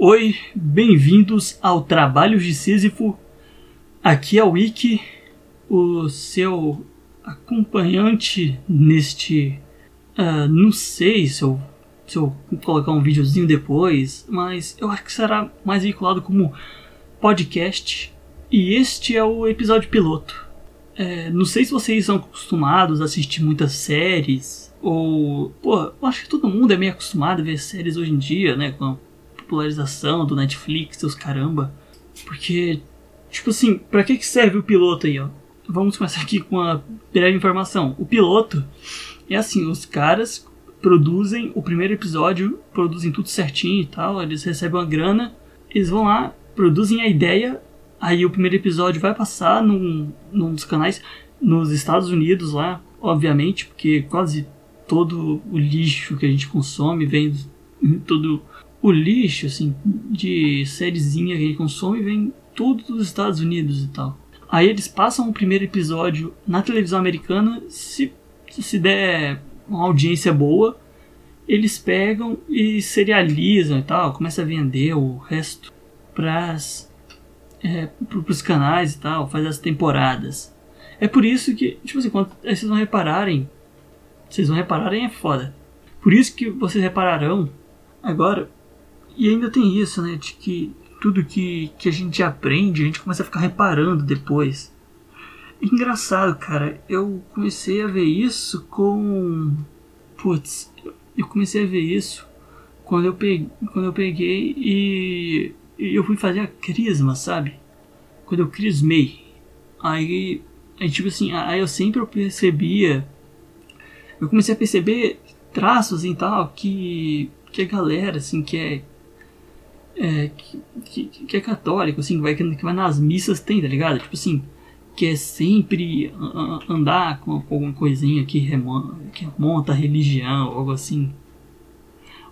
Oi, 0.00 0.36
bem-vindos 0.54 1.58
ao 1.60 1.82
Trabalho 1.82 2.38
de 2.38 2.54
Sísifo. 2.54 3.18
Aqui 4.00 4.38
é 4.38 4.44
o 4.44 4.50
Wiki, 4.50 5.00
o 5.68 6.08
seu 6.08 6.86
acompanhante 7.24 8.60
neste. 8.68 9.58
Uh, 10.16 10.46
não 10.48 10.70
sei 10.70 11.26
se 11.26 11.42
eu, 11.42 11.60
se 12.06 12.16
eu 12.16 12.32
colocar 12.62 12.92
um 12.92 13.02
videozinho 13.02 13.44
depois, 13.44 14.24
mas 14.30 14.76
eu 14.80 14.88
acho 14.88 15.02
que 15.02 15.12
será 15.12 15.50
mais 15.64 15.82
vinculado 15.82 16.22
como 16.22 16.52
podcast. 17.20 18.14
E 18.52 18.74
este 18.74 19.16
é 19.16 19.24
o 19.24 19.48
episódio 19.48 19.90
piloto. 19.90 20.46
É, 20.94 21.28
não 21.28 21.44
sei 21.44 21.64
se 21.64 21.72
vocês 21.72 22.04
são 22.04 22.16
acostumados 22.16 23.00
a 23.00 23.04
assistir 23.04 23.42
muitas 23.42 23.72
séries, 23.72 24.72
ou. 24.80 25.50
Pô, 25.60 25.92
eu 26.00 26.06
acho 26.08 26.22
que 26.22 26.28
todo 26.28 26.48
mundo 26.48 26.72
é 26.72 26.76
meio 26.76 26.92
acostumado 26.92 27.40
a 27.40 27.44
ver 27.44 27.58
séries 27.58 27.96
hoje 27.96 28.12
em 28.12 28.18
dia, 28.18 28.54
né? 28.54 28.70
Com 28.70 28.96
popularização 29.48 30.26
do 30.26 30.36
Netflix, 30.36 31.02
os 31.02 31.14
caramba. 31.14 31.72
Porque, 32.26 32.80
tipo 33.30 33.50
assim, 33.50 33.78
pra 33.78 34.04
que 34.04 34.24
serve 34.24 34.58
o 34.58 34.62
piloto 34.62 35.06
aí, 35.06 35.18
ó? 35.18 35.28
Vamos 35.68 35.96
começar 35.96 36.22
aqui 36.22 36.40
com 36.40 36.56
uma 36.56 36.84
breve 37.12 37.36
informação. 37.36 37.94
O 37.98 38.06
piloto 38.06 38.64
é 39.28 39.36
assim: 39.36 39.70
os 39.70 39.84
caras 39.84 40.46
produzem 40.80 41.52
o 41.54 41.62
primeiro 41.62 41.94
episódio, 41.94 42.58
produzem 42.72 43.10
tudo 43.10 43.28
certinho 43.28 43.82
e 43.82 43.86
tal, 43.86 44.22
eles 44.22 44.44
recebem 44.44 44.80
uma 44.80 44.86
grana, 44.86 45.34
eles 45.70 45.90
vão 45.90 46.04
lá, 46.04 46.32
produzem 46.54 47.00
a 47.00 47.08
ideia 47.08 47.60
Aí 48.00 48.24
o 48.24 48.30
primeiro 48.30 48.56
episódio 48.56 49.00
vai 49.00 49.14
passar 49.14 49.62
num, 49.62 50.12
num 50.30 50.54
dos 50.54 50.64
canais 50.64 51.02
nos 51.40 51.72
Estados 51.72 52.10
Unidos 52.10 52.52
lá, 52.52 52.80
obviamente, 53.00 53.66
porque 53.66 54.02
quase 54.02 54.46
todo 54.86 55.42
o 55.50 55.58
lixo 55.58 56.16
que 56.16 56.24
a 56.24 56.28
gente 56.28 56.48
consome 56.48 57.06
vem 57.06 57.34
todo 58.06 58.40
o 58.80 58.90
lixo 58.90 59.46
assim 59.46 59.74
de 59.84 60.64
sériezinha 60.66 61.36
que 61.36 61.42
a 61.42 61.46
gente 61.46 61.56
consome 61.56 62.02
vem 62.02 62.32
tudo 62.54 62.84
dos 62.84 63.06
Estados 63.06 63.40
Unidos 63.40 63.84
e 63.84 63.88
tal. 63.88 64.18
Aí 64.48 64.68
eles 64.68 64.88
passam 64.88 65.28
o 65.28 65.32
primeiro 65.32 65.64
episódio 65.64 66.32
na 66.46 66.62
televisão 66.62 66.98
americana, 66.98 67.62
se 67.68 68.12
se 68.50 68.78
der 68.78 69.42
uma 69.68 69.84
audiência 69.84 70.32
boa, 70.32 70.78
eles 71.46 71.78
pegam 71.78 72.38
e 72.48 72.80
serializam 72.82 73.78
e 73.78 73.82
tal, 73.82 74.12
começa 74.12 74.42
a 74.42 74.44
vender 74.44 74.94
o 74.94 75.18
resto 75.18 75.72
para 76.14 76.56
é, 77.62 77.86
pros 78.08 78.42
canais 78.42 78.94
e 78.94 78.98
tal, 78.98 79.28
faz 79.28 79.46
as 79.46 79.58
temporadas. 79.58 80.54
É 81.00 81.06
por 81.06 81.24
isso 81.24 81.54
que, 81.54 81.78
tipo 81.84 81.98
assim, 81.98 82.10
quando 82.10 82.30
vocês 82.42 82.64
vão 82.64 82.76
repararem, 82.76 83.48
vocês 84.28 84.48
vão 84.48 84.56
repararem 84.56 85.04
é 85.04 85.08
foda. 85.08 85.54
Por 86.02 86.12
isso 86.12 86.34
que 86.34 86.50
vocês 86.50 86.82
repararão 86.82 87.48
agora, 88.02 88.50
e 89.18 89.28
ainda 89.28 89.50
tem 89.50 89.76
isso, 89.78 90.00
né, 90.00 90.16
de 90.16 90.34
que 90.34 90.72
tudo 91.00 91.24
que, 91.24 91.70
que 91.78 91.88
a 91.88 91.92
gente 91.92 92.22
aprende, 92.22 92.82
a 92.82 92.86
gente 92.86 93.00
começa 93.00 93.22
a 93.22 93.26
ficar 93.26 93.40
reparando 93.40 94.02
depois. 94.02 94.72
Engraçado, 95.60 96.38
cara, 96.38 96.80
eu 96.88 97.22
comecei 97.34 97.82
a 97.82 97.86
ver 97.86 98.04
isso 98.04 98.64
com. 98.70 99.54
Putz, 100.16 100.72
eu 101.16 101.26
comecei 101.26 101.64
a 101.64 101.66
ver 101.66 101.80
isso 101.80 102.26
quando 102.84 103.06
eu 103.06 103.14
peguei, 103.14 103.48
quando 103.72 103.86
eu 103.86 103.92
peguei 103.92 104.54
e 104.56 105.54
e 105.78 105.94
eu 105.94 106.02
fui 106.02 106.16
fazer 106.16 106.40
a 106.40 106.46
crisma, 106.46 107.14
sabe? 107.14 107.54
Quando 108.26 108.40
eu 108.40 108.48
crismei. 108.48 109.24
Aí, 109.80 110.42
aí 110.80 110.90
tipo 110.90 111.08
assim, 111.08 111.32
aí 111.32 111.60
eu 111.60 111.68
sempre 111.68 112.04
percebia. 112.04 113.06
Eu 114.20 114.28
comecei 114.28 114.54
a 114.54 114.58
perceber 114.58 115.20
traços 115.52 116.04
e 116.04 116.14
tal 116.14 116.48
que, 116.48 117.30
que 117.52 117.62
a 117.62 117.64
galera, 117.64 118.18
assim, 118.18 118.42
que 118.42 118.56
é. 118.56 118.82
É 119.98 120.30
que, 120.36 120.60
que, 120.84 121.04
que, 121.26 121.36
é 121.36 121.40
católico, 121.40 122.00
assim, 122.00 122.16
que 122.16 122.22
vai, 122.22 122.34
que 122.34 122.62
vai 122.62 122.72
nas 122.72 123.00
missas 123.00 123.40
tem, 123.40 123.60
tá 123.60 123.66
ligado? 123.66 123.98
Tipo 123.98 124.14
assim, 124.14 124.42
que 124.96 125.06
é 125.06 125.16
sempre 125.16 126.12
andar 126.68 127.20
com 127.20 127.32
alguma 127.32 127.72
coisinha 127.72 128.24
que 128.24 128.38
remonta, 128.38 128.96
que 129.12 129.24
remonta 129.24 129.72
a 129.72 129.74
religião, 129.74 130.48
algo 130.48 130.70
assim. 130.70 131.12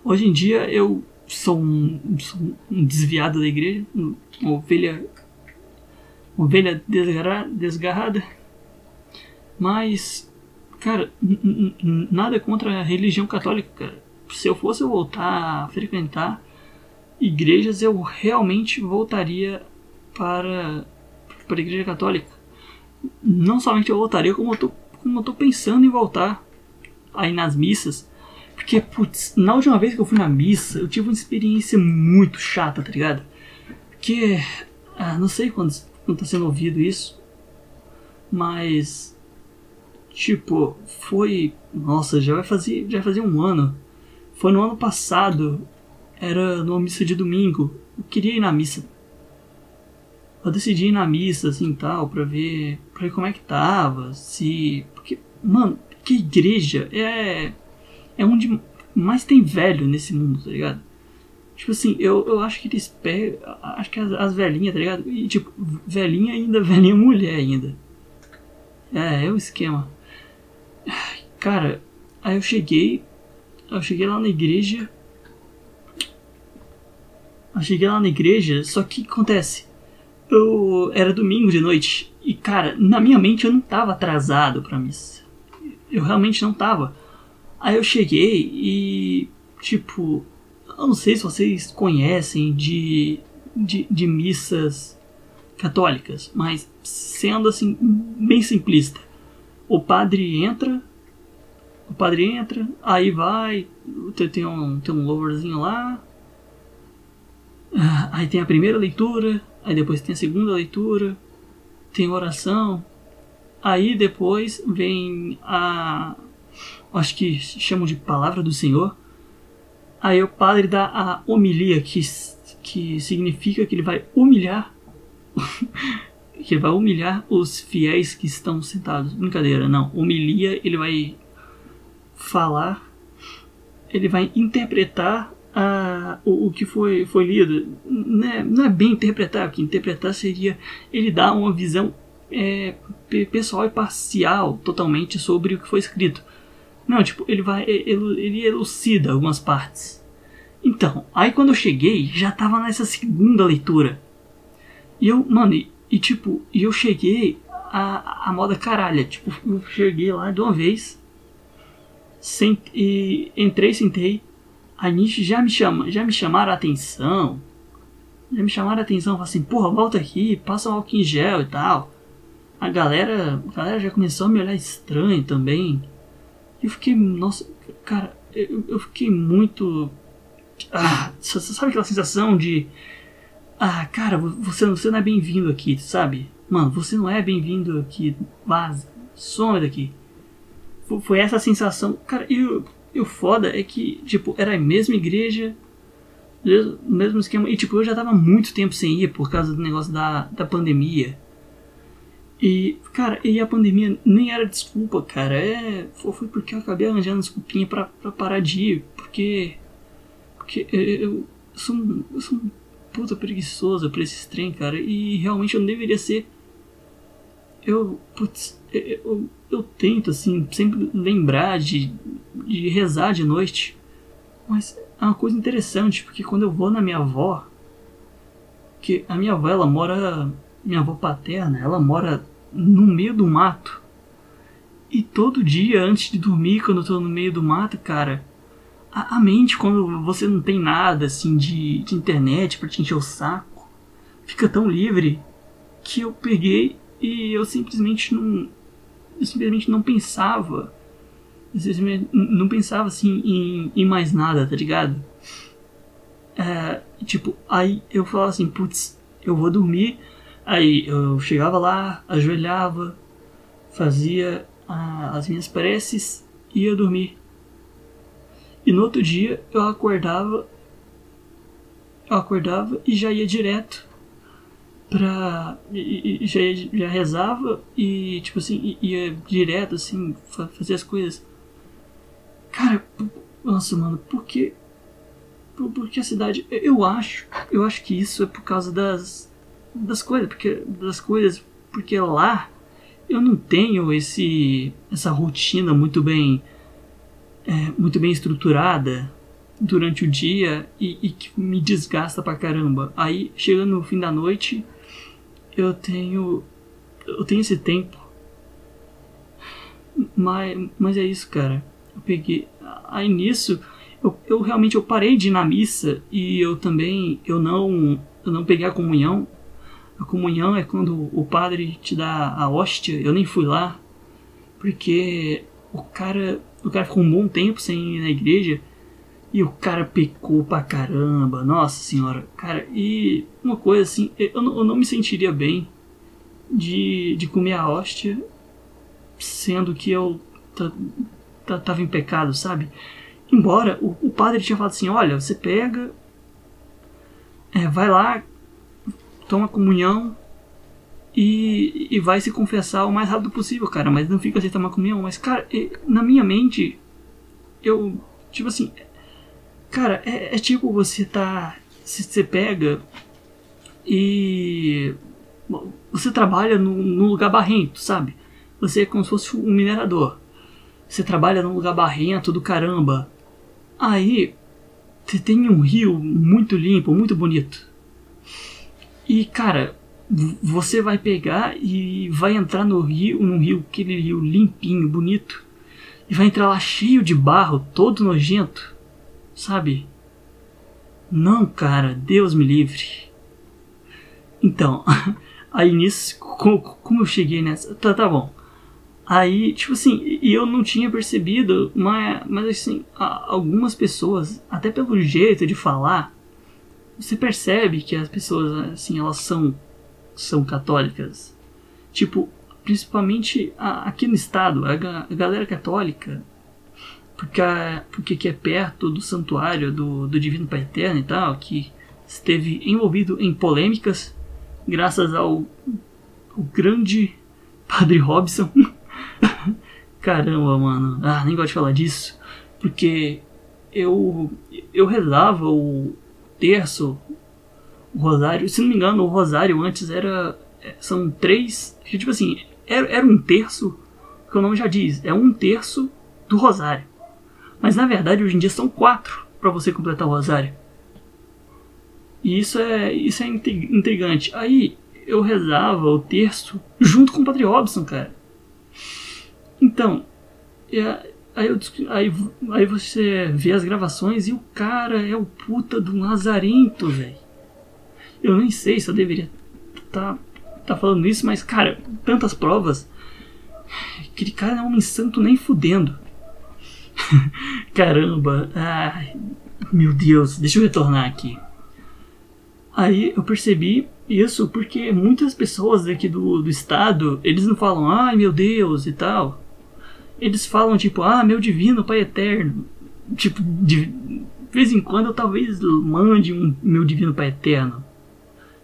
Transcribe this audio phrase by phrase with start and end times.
[0.03, 2.39] Hoje em dia eu sou um, sou
[2.71, 5.05] um desviado da igreja, uma ovelha,
[6.37, 8.23] uma ovelha desgarrada, desgarrada.
[9.59, 10.31] Mas,
[10.79, 11.11] cara,
[12.11, 14.03] nada contra a religião católica, cara.
[14.29, 16.41] Se eu fosse voltar a frequentar
[17.19, 19.63] igrejas, eu realmente voltaria
[20.15, 20.85] para,
[21.47, 22.31] para a igreja católica.
[23.21, 24.69] Não somente eu voltaria, como eu tô,
[25.01, 26.43] como eu tô pensando em voltar
[27.13, 28.07] aí nas missas
[28.57, 32.39] porque, putz, na última vez que eu fui na missa, eu tive uma experiência muito
[32.39, 33.23] chata, tá ligado?
[33.91, 34.39] Porque,
[34.97, 35.71] ah, não sei quando,
[36.03, 37.21] quando tá sendo ouvido isso,
[38.31, 39.15] mas,
[40.09, 43.73] tipo, foi, nossa, já vai fazer, já vai fazer um ano.
[44.33, 45.65] Foi no ano passado,
[46.19, 47.75] era numa missa de domingo.
[47.97, 48.87] Eu queria ir na missa.
[50.43, 54.13] Eu decidi ir na missa, assim, tal, pra ver, pra ver como é que tava,
[54.13, 54.85] se...
[54.93, 57.51] Porque, mano, que igreja é
[58.17, 58.59] é onde
[58.95, 60.81] mais tem velho nesse mundo, tá ligado?
[61.55, 63.39] Tipo assim, eu, eu acho que eles pegam.
[63.61, 65.09] Acho que as, as velhinhas, tá ligado?
[65.09, 65.51] E tipo,
[65.85, 67.75] velhinha ainda, velhinha mulher ainda.
[68.93, 69.89] É, é o esquema.
[71.39, 71.81] Cara,
[72.23, 73.03] aí eu cheguei.
[73.69, 74.89] Eu cheguei lá na igreja.
[77.57, 79.65] Eu cheguei lá na igreja, só que acontece?
[80.29, 82.13] Eu era domingo de noite.
[82.23, 85.23] E cara, na minha mente eu não tava atrasado pra missa.
[85.91, 86.95] Eu realmente não tava.
[87.59, 89.29] Aí eu cheguei e,
[89.59, 90.23] tipo,
[90.77, 93.19] eu não sei se vocês conhecem de,
[93.55, 94.97] de, de missas
[95.57, 98.99] católicas, mas sendo assim, bem simplista.
[99.67, 100.81] O padre entra,
[101.89, 103.67] o padre entra, aí vai,
[104.31, 106.01] tem um, tem um louvorzinho lá,
[108.11, 111.17] aí tem a primeira leitura, aí depois tem a segunda leitura,
[111.93, 112.83] tem oração,
[113.61, 116.15] aí depois vem a,
[116.93, 118.95] acho que chamam de palavra do Senhor.
[120.01, 122.01] Aí o padre dá a homilia, que,
[122.61, 124.73] que significa que ele vai humilhar
[126.43, 129.13] que ele vai humilhar os fiéis que estão sentados.
[129.13, 129.91] Brincadeira, não.
[129.93, 131.15] Homilia, ele vai
[132.15, 132.89] falar,
[133.89, 137.67] ele vai interpretar a, o, o que foi, foi lido.
[137.83, 140.55] Não é, não é bem interpretar, porque interpretar seria
[140.93, 141.95] ele dar uma visão
[142.31, 142.75] é,
[143.31, 146.23] pessoal e parcial totalmente sobre o que foi escrito.
[146.87, 147.63] Não, tipo, ele vai.
[147.63, 150.05] Ele, ele elucida algumas partes.
[150.63, 153.99] Então, aí quando eu cheguei, já tava nessa segunda leitura.
[155.01, 159.03] E eu, mano, e, e tipo, e eu cheguei a, a moda caralha.
[159.03, 161.01] Tipo, eu cheguei lá de uma vez.
[162.21, 164.21] Sent, e entrei, sentei.
[164.77, 167.41] A Nishi já me chama, já me chamaram a atenção.
[168.31, 171.41] já me chamaram a atenção, falaram assim, porra, volta aqui, passa um álcool em gel
[171.41, 171.91] e tal.
[172.59, 175.81] A galera, a galera já começou a me olhar estranho também.
[176.61, 177.47] Eu fiquei, nossa,
[177.83, 179.89] cara, eu, eu fiquei muito.
[180.71, 182.67] Ah, sabe aquela sensação de.
[183.59, 186.29] Ah, cara, você, você não é bem-vindo aqui, sabe?
[186.49, 188.15] Mano, você não é bem-vindo aqui,
[188.45, 189.91] vaza, some daqui.
[191.01, 191.97] Foi essa sensação.
[192.07, 192.63] Cara, e o,
[192.97, 195.55] e o foda é que, tipo, era a mesma igreja,
[196.81, 197.47] mesmo esquema.
[197.47, 200.43] E, tipo, eu já tava muito tempo sem ir por causa do negócio da, da
[200.47, 201.15] pandemia.
[202.41, 205.35] E, cara, e a pandemia nem era desculpa, cara.
[205.35, 208.85] É, foi porque eu acabei arranjando desculpinha pra, pra parar de ir.
[208.95, 209.57] Porque.
[210.35, 211.23] Porque eu,
[211.53, 212.49] sou, um, eu sou um
[212.91, 214.79] puta preguiçoso pra esses trem, cara.
[214.79, 216.25] E realmente eu não deveria ser.
[217.67, 217.99] Eu.
[218.15, 221.91] Putz, eu, eu, tento, assim, sempre lembrar de,
[222.33, 223.77] de rezar de noite.
[224.47, 227.45] Mas é uma coisa interessante, porque quando eu vou na minha avó.
[228.79, 230.31] Que a minha avó, ela mora
[230.63, 233.81] minha avó paterna, ela mora no meio do mato.
[234.89, 238.23] E todo dia, antes de dormir, quando eu tô no meio do mato, cara,
[238.89, 242.95] a, a mente, quando você não tem nada, assim, de, de internet para te encher
[242.95, 243.69] o saco,
[244.25, 245.19] fica tão livre
[245.83, 248.49] que eu peguei e eu simplesmente não.
[249.19, 250.73] Eu simplesmente não pensava.
[252.13, 255.03] Não pensava, assim, em, em mais nada, tá ligado?
[256.35, 259.97] É, tipo, aí eu falava assim, putz, eu vou dormir
[260.47, 262.97] Aí eu chegava lá, ajoelhava,
[263.69, 267.17] fazia ah, as minhas preces e ia dormir.
[268.65, 270.47] E no outro dia eu acordava,
[272.09, 273.85] eu acordava e já ia direto
[274.89, 275.57] pra.
[275.71, 276.39] E, e, já,
[276.73, 281.25] já rezava e tipo assim, ia direto assim, fazer as coisas.
[282.51, 282.83] Cara,
[283.43, 284.53] nossa mano, por que.
[285.55, 286.45] Por, por que a cidade.
[286.49, 289.31] Eu acho, eu acho que isso é por causa das
[289.73, 292.49] das coisas, porque das coisas, porque lá
[293.09, 296.41] eu não tenho esse essa rotina muito bem
[297.45, 299.11] é, muito bem estruturada
[299.59, 302.93] durante o dia e, e, que me desgasta pra caramba.
[302.95, 304.65] Aí chegando no fim da noite
[305.57, 306.43] eu tenho
[307.05, 307.97] eu tenho esse tempo.
[310.15, 311.63] Mas, mas é isso, cara.
[311.95, 312.47] Eu peguei
[312.87, 313.59] aí nisso
[314.03, 318.31] eu, eu realmente eu parei de ir na missa e eu também eu não eu
[318.31, 319.27] não peguei a comunhão
[319.99, 322.99] a comunhão é quando o padre te dá a hóstia.
[322.99, 323.79] Eu nem fui lá
[324.59, 325.43] porque
[325.73, 328.61] o cara, o cara ficou um bom tempo sem ir na igreja
[329.37, 331.43] e o cara pecou pra caramba.
[331.43, 332.65] Nossa senhora, cara.
[332.73, 335.67] E uma coisa assim, eu não, eu não me sentiria bem
[336.49, 338.19] de, de comer a hóstia
[339.19, 340.19] sendo que eu
[341.63, 342.67] tava em pecado, sabe?
[343.31, 345.91] Embora o, o padre tinha falado assim: olha, você pega,
[347.53, 348.23] é, vai lá,
[349.29, 350.17] toma comunhão
[351.15, 353.91] e, e vai se confessar o mais rápido possível, cara.
[353.91, 355.03] Mas não fica sem tomar comunhão.
[355.03, 355.47] Mas, cara,
[355.87, 356.79] na minha mente,
[357.61, 358.01] eu,
[358.31, 358.73] tipo assim,
[359.77, 361.55] cara, é, é tipo você tá.
[361.85, 362.81] Você pega
[363.85, 364.95] e.
[365.91, 368.15] Você trabalha num, num lugar barrento, sabe?
[368.59, 370.17] Você é como se fosse um minerador.
[370.89, 373.09] Você trabalha num lugar barrento do caramba.
[373.79, 374.33] Aí,
[375.05, 377.67] você tem um rio muito limpo, muito bonito.
[379.07, 379.75] E, cara,
[380.41, 385.45] você vai pegar e vai entrar no rio, num rio, aquele rio limpinho, bonito,
[386.09, 388.76] e vai entrar lá cheio de barro, todo nojento,
[389.37, 389.87] sabe?
[391.09, 393.07] Não, cara, Deus me livre.
[394.41, 394.83] Então,
[395.53, 397.73] aí nisso, como eu cheguei nessa?
[397.75, 398.33] Tá, tá bom.
[399.05, 405.47] Aí, tipo assim, eu não tinha percebido, mas, mas assim, algumas pessoas, até pelo jeito
[405.47, 406.13] de falar,
[406.99, 409.55] você percebe que as pessoas, assim, elas são,
[410.13, 411.37] são católicas.
[411.93, 412.27] Tipo,
[412.65, 416.21] principalmente aqui no estado, a galera católica,
[417.17, 417.41] porque,
[417.91, 421.71] porque que é perto do santuário do, do Divino Pai Eterno e tal, que
[422.07, 424.15] esteve envolvido em polêmicas
[424.67, 425.43] graças ao,
[426.35, 427.15] ao grande
[427.67, 428.49] Padre Robson.
[429.99, 430.99] Caramba, mano.
[431.03, 432.17] Ah, nem gosto de falar disso.
[432.59, 433.19] Porque
[433.73, 434.31] eu,
[434.73, 435.95] eu rezava o,
[436.39, 436.97] terço,
[437.93, 440.37] o rosário, se não me engano, o rosário antes era.
[440.61, 441.77] É, são três.
[441.85, 443.77] Tipo assim, era, era um terço,
[444.29, 445.89] que o nome já diz, é um terço
[446.27, 446.83] do rosário.
[447.61, 450.53] Mas na verdade hoje em dia são quatro para você completar o rosário.
[452.23, 454.33] E isso é, isso é intrigante.
[454.35, 458.15] Aí eu rezava o terço junto com o Padre Robson, cara.
[459.61, 460.05] Então,
[460.71, 461.59] é, Aí, eu,
[461.89, 462.11] aí,
[462.49, 467.15] aí você vê as gravações e o cara é o puta do Lazarento, velho.
[468.23, 469.29] Eu nem sei se eu deveria
[469.91, 470.17] tá,
[470.65, 472.89] tá falando isso, mas, cara, tantas provas.
[474.11, 475.99] Aquele cara é um santo nem fudendo.
[477.73, 479.15] Caramba, ai,
[479.71, 481.37] meu Deus, deixa eu retornar aqui.
[482.75, 488.15] Aí eu percebi isso porque muitas pessoas daqui do, do estado, eles não falam, ai
[488.15, 489.43] meu Deus e tal.
[490.19, 492.65] Eles falam tipo, ah, meu divino Pai Eterno.
[493.15, 493.91] Tipo, de
[494.51, 497.83] vez em quando eu talvez mande um meu divino Pai Eterno.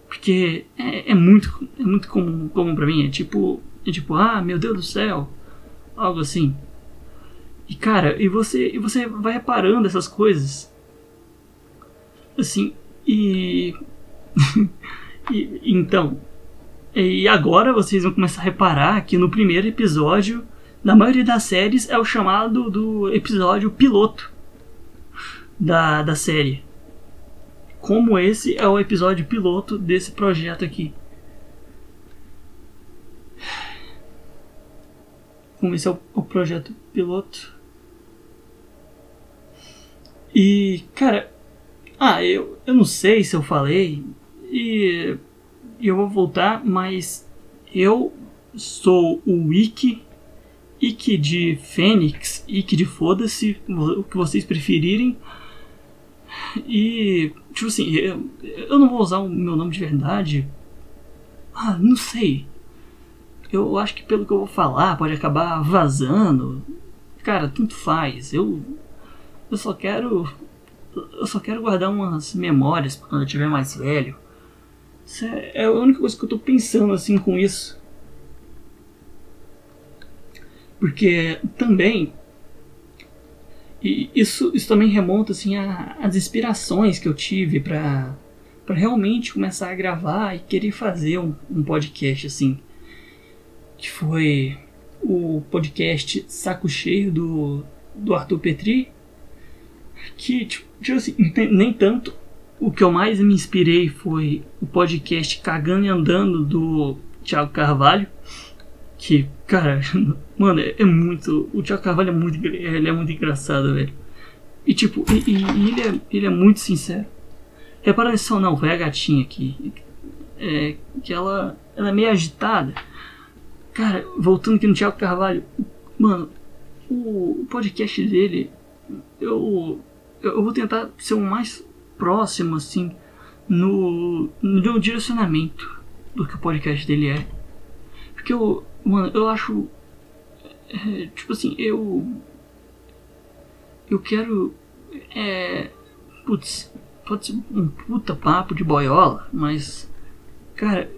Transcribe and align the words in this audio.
Porque 0.08 0.64
é, 0.78 1.10
é 1.10 1.14
muito, 1.14 1.68
é 1.78 1.82
muito 1.82 2.08
comum, 2.08 2.48
comum 2.48 2.74
pra 2.74 2.86
mim. 2.86 3.06
É 3.06 3.08
tipo, 3.08 3.60
é 3.86 3.90
tipo, 3.90 4.14
ah, 4.14 4.40
meu 4.40 4.58
Deus 4.58 4.76
do 4.76 4.82
céu. 4.82 5.28
Algo 5.96 6.20
assim. 6.20 6.54
E 7.68 7.74
cara, 7.74 8.20
e 8.22 8.28
você, 8.28 8.70
e 8.70 8.78
você 8.78 9.06
vai 9.06 9.34
reparando 9.34 9.86
essas 9.86 10.06
coisas. 10.06 10.72
Assim, 12.38 12.74
e. 13.06 13.74
e 15.32 15.60
então. 15.64 16.20
E 16.94 17.26
agora 17.26 17.72
vocês 17.72 18.04
vão 18.04 18.12
começar 18.12 18.40
a 18.40 18.44
reparar 18.44 19.04
que 19.04 19.18
no 19.18 19.30
primeiro 19.30 19.66
episódio 19.66 20.46
da 20.84 20.94
maioria 20.94 21.24
das 21.24 21.44
séries 21.44 21.88
é 21.88 21.98
o 21.98 22.04
chamado 22.04 22.70
do 22.70 23.12
episódio 23.12 23.70
piloto 23.70 24.30
da, 25.58 26.02
da 26.02 26.14
série. 26.14 26.62
Como 27.80 28.18
esse 28.18 28.56
é 28.56 28.66
o 28.68 28.78
episódio 28.78 29.24
piloto 29.24 29.78
desse 29.78 30.12
projeto 30.12 30.64
aqui. 30.64 30.92
Como 35.58 35.74
esse 35.74 35.88
é 35.88 35.90
o, 35.90 35.98
o 36.14 36.22
projeto 36.22 36.72
piloto. 36.92 37.53
E, 40.34 40.82
cara, 40.94 41.32
ah, 41.98 42.22
eu, 42.24 42.58
eu 42.66 42.74
não 42.74 42.84
sei 42.84 43.22
se 43.22 43.36
eu 43.36 43.42
falei, 43.42 44.04
e 44.50 45.16
eu 45.80 45.96
vou 45.96 46.08
voltar, 46.08 46.64
mas 46.64 47.28
eu 47.72 48.12
sou 48.54 49.22
o 49.24 49.48
Wiki, 49.48 50.02
Ike 50.80 51.16
de 51.16 51.56
Fênix, 51.62 52.44
Ike 52.48 52.76
de 52.76 52.84
Foda-se, 52.84 53.56
o 53.68 54.02
que 54.02 54.16
vocês 54.16 54.44
preferirem. 54.44 55.16
E, 56.66 57.32
tipo 57.52 57.68
assim, 57.68 57.94
eu, 57.94 58.28
eu 58.42 58.78
não 58.78 58.88
vou 58.88 59.00
usar 59.00 59.18
o 59.18 59.28
meu 59.28 59.56
nome 59.56 59.70
de 59.70 59.80
verdade. 59.80 60.48
Ah, 61.54 61.78
não 61.78 61.96
sei. 61.96 62.46
Eu 63.52 63.78
acho 63.78 63.94
que 63.94 64.02
pelo 64.02 64.26
que 64.26 64.32
eu 64.32 64.38
vou 64.38 64.46
falar 64.46 64.96
pode 64.96 65.14
acabar 65.14 65.62
vazando. 65.62 66.62
Cara, 67.22 67.48
tanto 67.48 67.74
faz. 67.74 68.32
Eu 68.34 68.62
eu 69.50 69.56
só 69.56 69.72
quero 69.72 70.28
eu 70.94 71.26
só 71.26 71.40
quero 71.40 71.60
guardar 71.60 71.90
umas 71.90 72.34
memórias 72.34 72.96
para 72.96 73.08
quando 73.08 73.22
eu 73.22 73.26
tiver 73.28 73.48
mais 73.48 73.76
velho. 73.76 74.16
Isso 75.04 75.24
é, 75.24 75.50
é 75.54 75.64
a 75.64 75.70
única 75.70 76.00
coisa 76.00 76.16
que 76.16 76.24
eu 76.24 76.28
tô 76.28 76.38
pensando 76.38 76.92
assim 76.92 77.18
com 77.18 77.36
isso. 77.36 77.80
Porque 80.78 81.38
também 81.58 82.12
isso, 83.82 84.50
isso 84.54 84.66
também 84.66 84.88
remonta 84.88 85.32
assim 85.32 85.56
às 85.56 86.16
inspirações 86.16 86.98
que 86.98 87.06
eu 87.06 87.14
tive 87.14 87.60
para 87.60 88.14
para 88.64 88.74
realmente 88.74 89.34
começar 89.34 89.70
a 89.70 89.74
gravar 89.74 90.34
e 90.34 90.38
querer 90.38 90.72
fazer 90.72 91.18
um, 91.18 91.34
um 91.50 91.62
podcast 91.62 92.26
assim 92.28 92.58
que 93.76 93.90
foi 93.90 94.56
o 95.02 95.42
podcast 95.50 96.24
Saco 96.28 96.66
Cheio 96.66 97.12
do, 97.12 97.62
do 97.94 98.14
Arthur 98.14 98.38
Petri 98.38 98.93
que 100.16 100.44
tipo, 100.44 100.66
tipo 100.80 100.96
assim, 100.96 101.14
nem 101.50 101.72
tanto 101.72 102.14
o 102.60 102.70
que 102.70 102.82
eu 102.82 102.90
mais 102.90 103.18
me 103.20 103.34
inspirei 103.34 103.88
foi 103.88 104.42
o 104.60 104.66
podcast 104.66 105.40
Cagando 105.40 105.86
e 105.86 105.88
Andando 105.88 106.44
do 106.44 106.98
Thiago 107.24 107.50
Carvalho 107.50 108.06
que, 109.04 109.28
cara, 109.46 109.82
mano, 110.38 110.60
é, 110.60 110.74
é, 110.78 110.84
muito. 110.84 111.50
O 111.52 111.62
Thiago 111.62 111.82
Carvalho 111.82 112.08
é 112.08 112.12
muito, 112.12 112.44
ele 112.46 112.88
é 112.88 112.92
muito 112.92 113.12
engraçado, 113.12 113.74
velho. 113.74 113.92
E 114.66 114.72
tipo, 114.72 115.04
e, 115.12 115.30
e, 115.30 115.68
ele, 115.68 115.80
é, 115.82 116.00
ele 116.10 116.26
é 116.26 116.30
muito 116.30 116.60
sincero. 116.60 117.04
Repara 117.82 118.10
nisso 118.10 118.40
não, 118.40 118.56
foi 118.56 118.70
a 118.70 118.76
gatinha 118.76 119.22
aqui. 119.22 119.74
É, 120.38 120.76
que 121.02 121.12
ela, 121.12 121.54
ela 121.76 121.90
é 121.90 121.92
meio 121.92 122.08
agitada. 122.08 122.74
Cara, 123.74 124.06
voltando 124.18 124.56
aqui 124.56 124.66
no 124.66 124.72
Thiago 124.72 124.96
Carvalho, 124.96 125.44
mano, 125.98 126.30
o 126.88 127.46
podcast 127.50 128.06
dele, 128.06 128.50
eu, 129.20 129.80
eu 130.28 130.42
vou 130.42 130.52
tentar 130.52 130.90
ser 130.98 131.14
o 131.14 131.20
mais 131.20 131.64
próximo, 131.98 132.56
assim, 132.56 132.94
no, 133.48 134.30
no 134.42 134.80
direcionamento 134.80 135.80
do 136.14 136.26
que 136.26 136.34
o 136.34 136.38
podcast 136.38 136.86
dele 136.86 137.08
é. 137.08 137.26
Porque 138.14 138.32
eu, 138.32 138.64
Mano, 138.84 139.10
eu 139.14 139.28
acho. 139.28 139.66
É, 140.68 141.06
tipo 141.14 141.32
assim, 141.32 141.54
eu. 141.58 142.06
Eu 143.90 143.98
quero. 143.98 144.54
É. 145.14 145.70
Putz, 146.26 146.72
pode 147.06 147.26
ser 147.26 147.32
um 147.50 147.68
puta 147.68 148.14
papo 148.14 148.54
de 148.54 148.62
boiola, 148.62 149.26
mas. 149.32 149.90
Cara, 150.54 150.90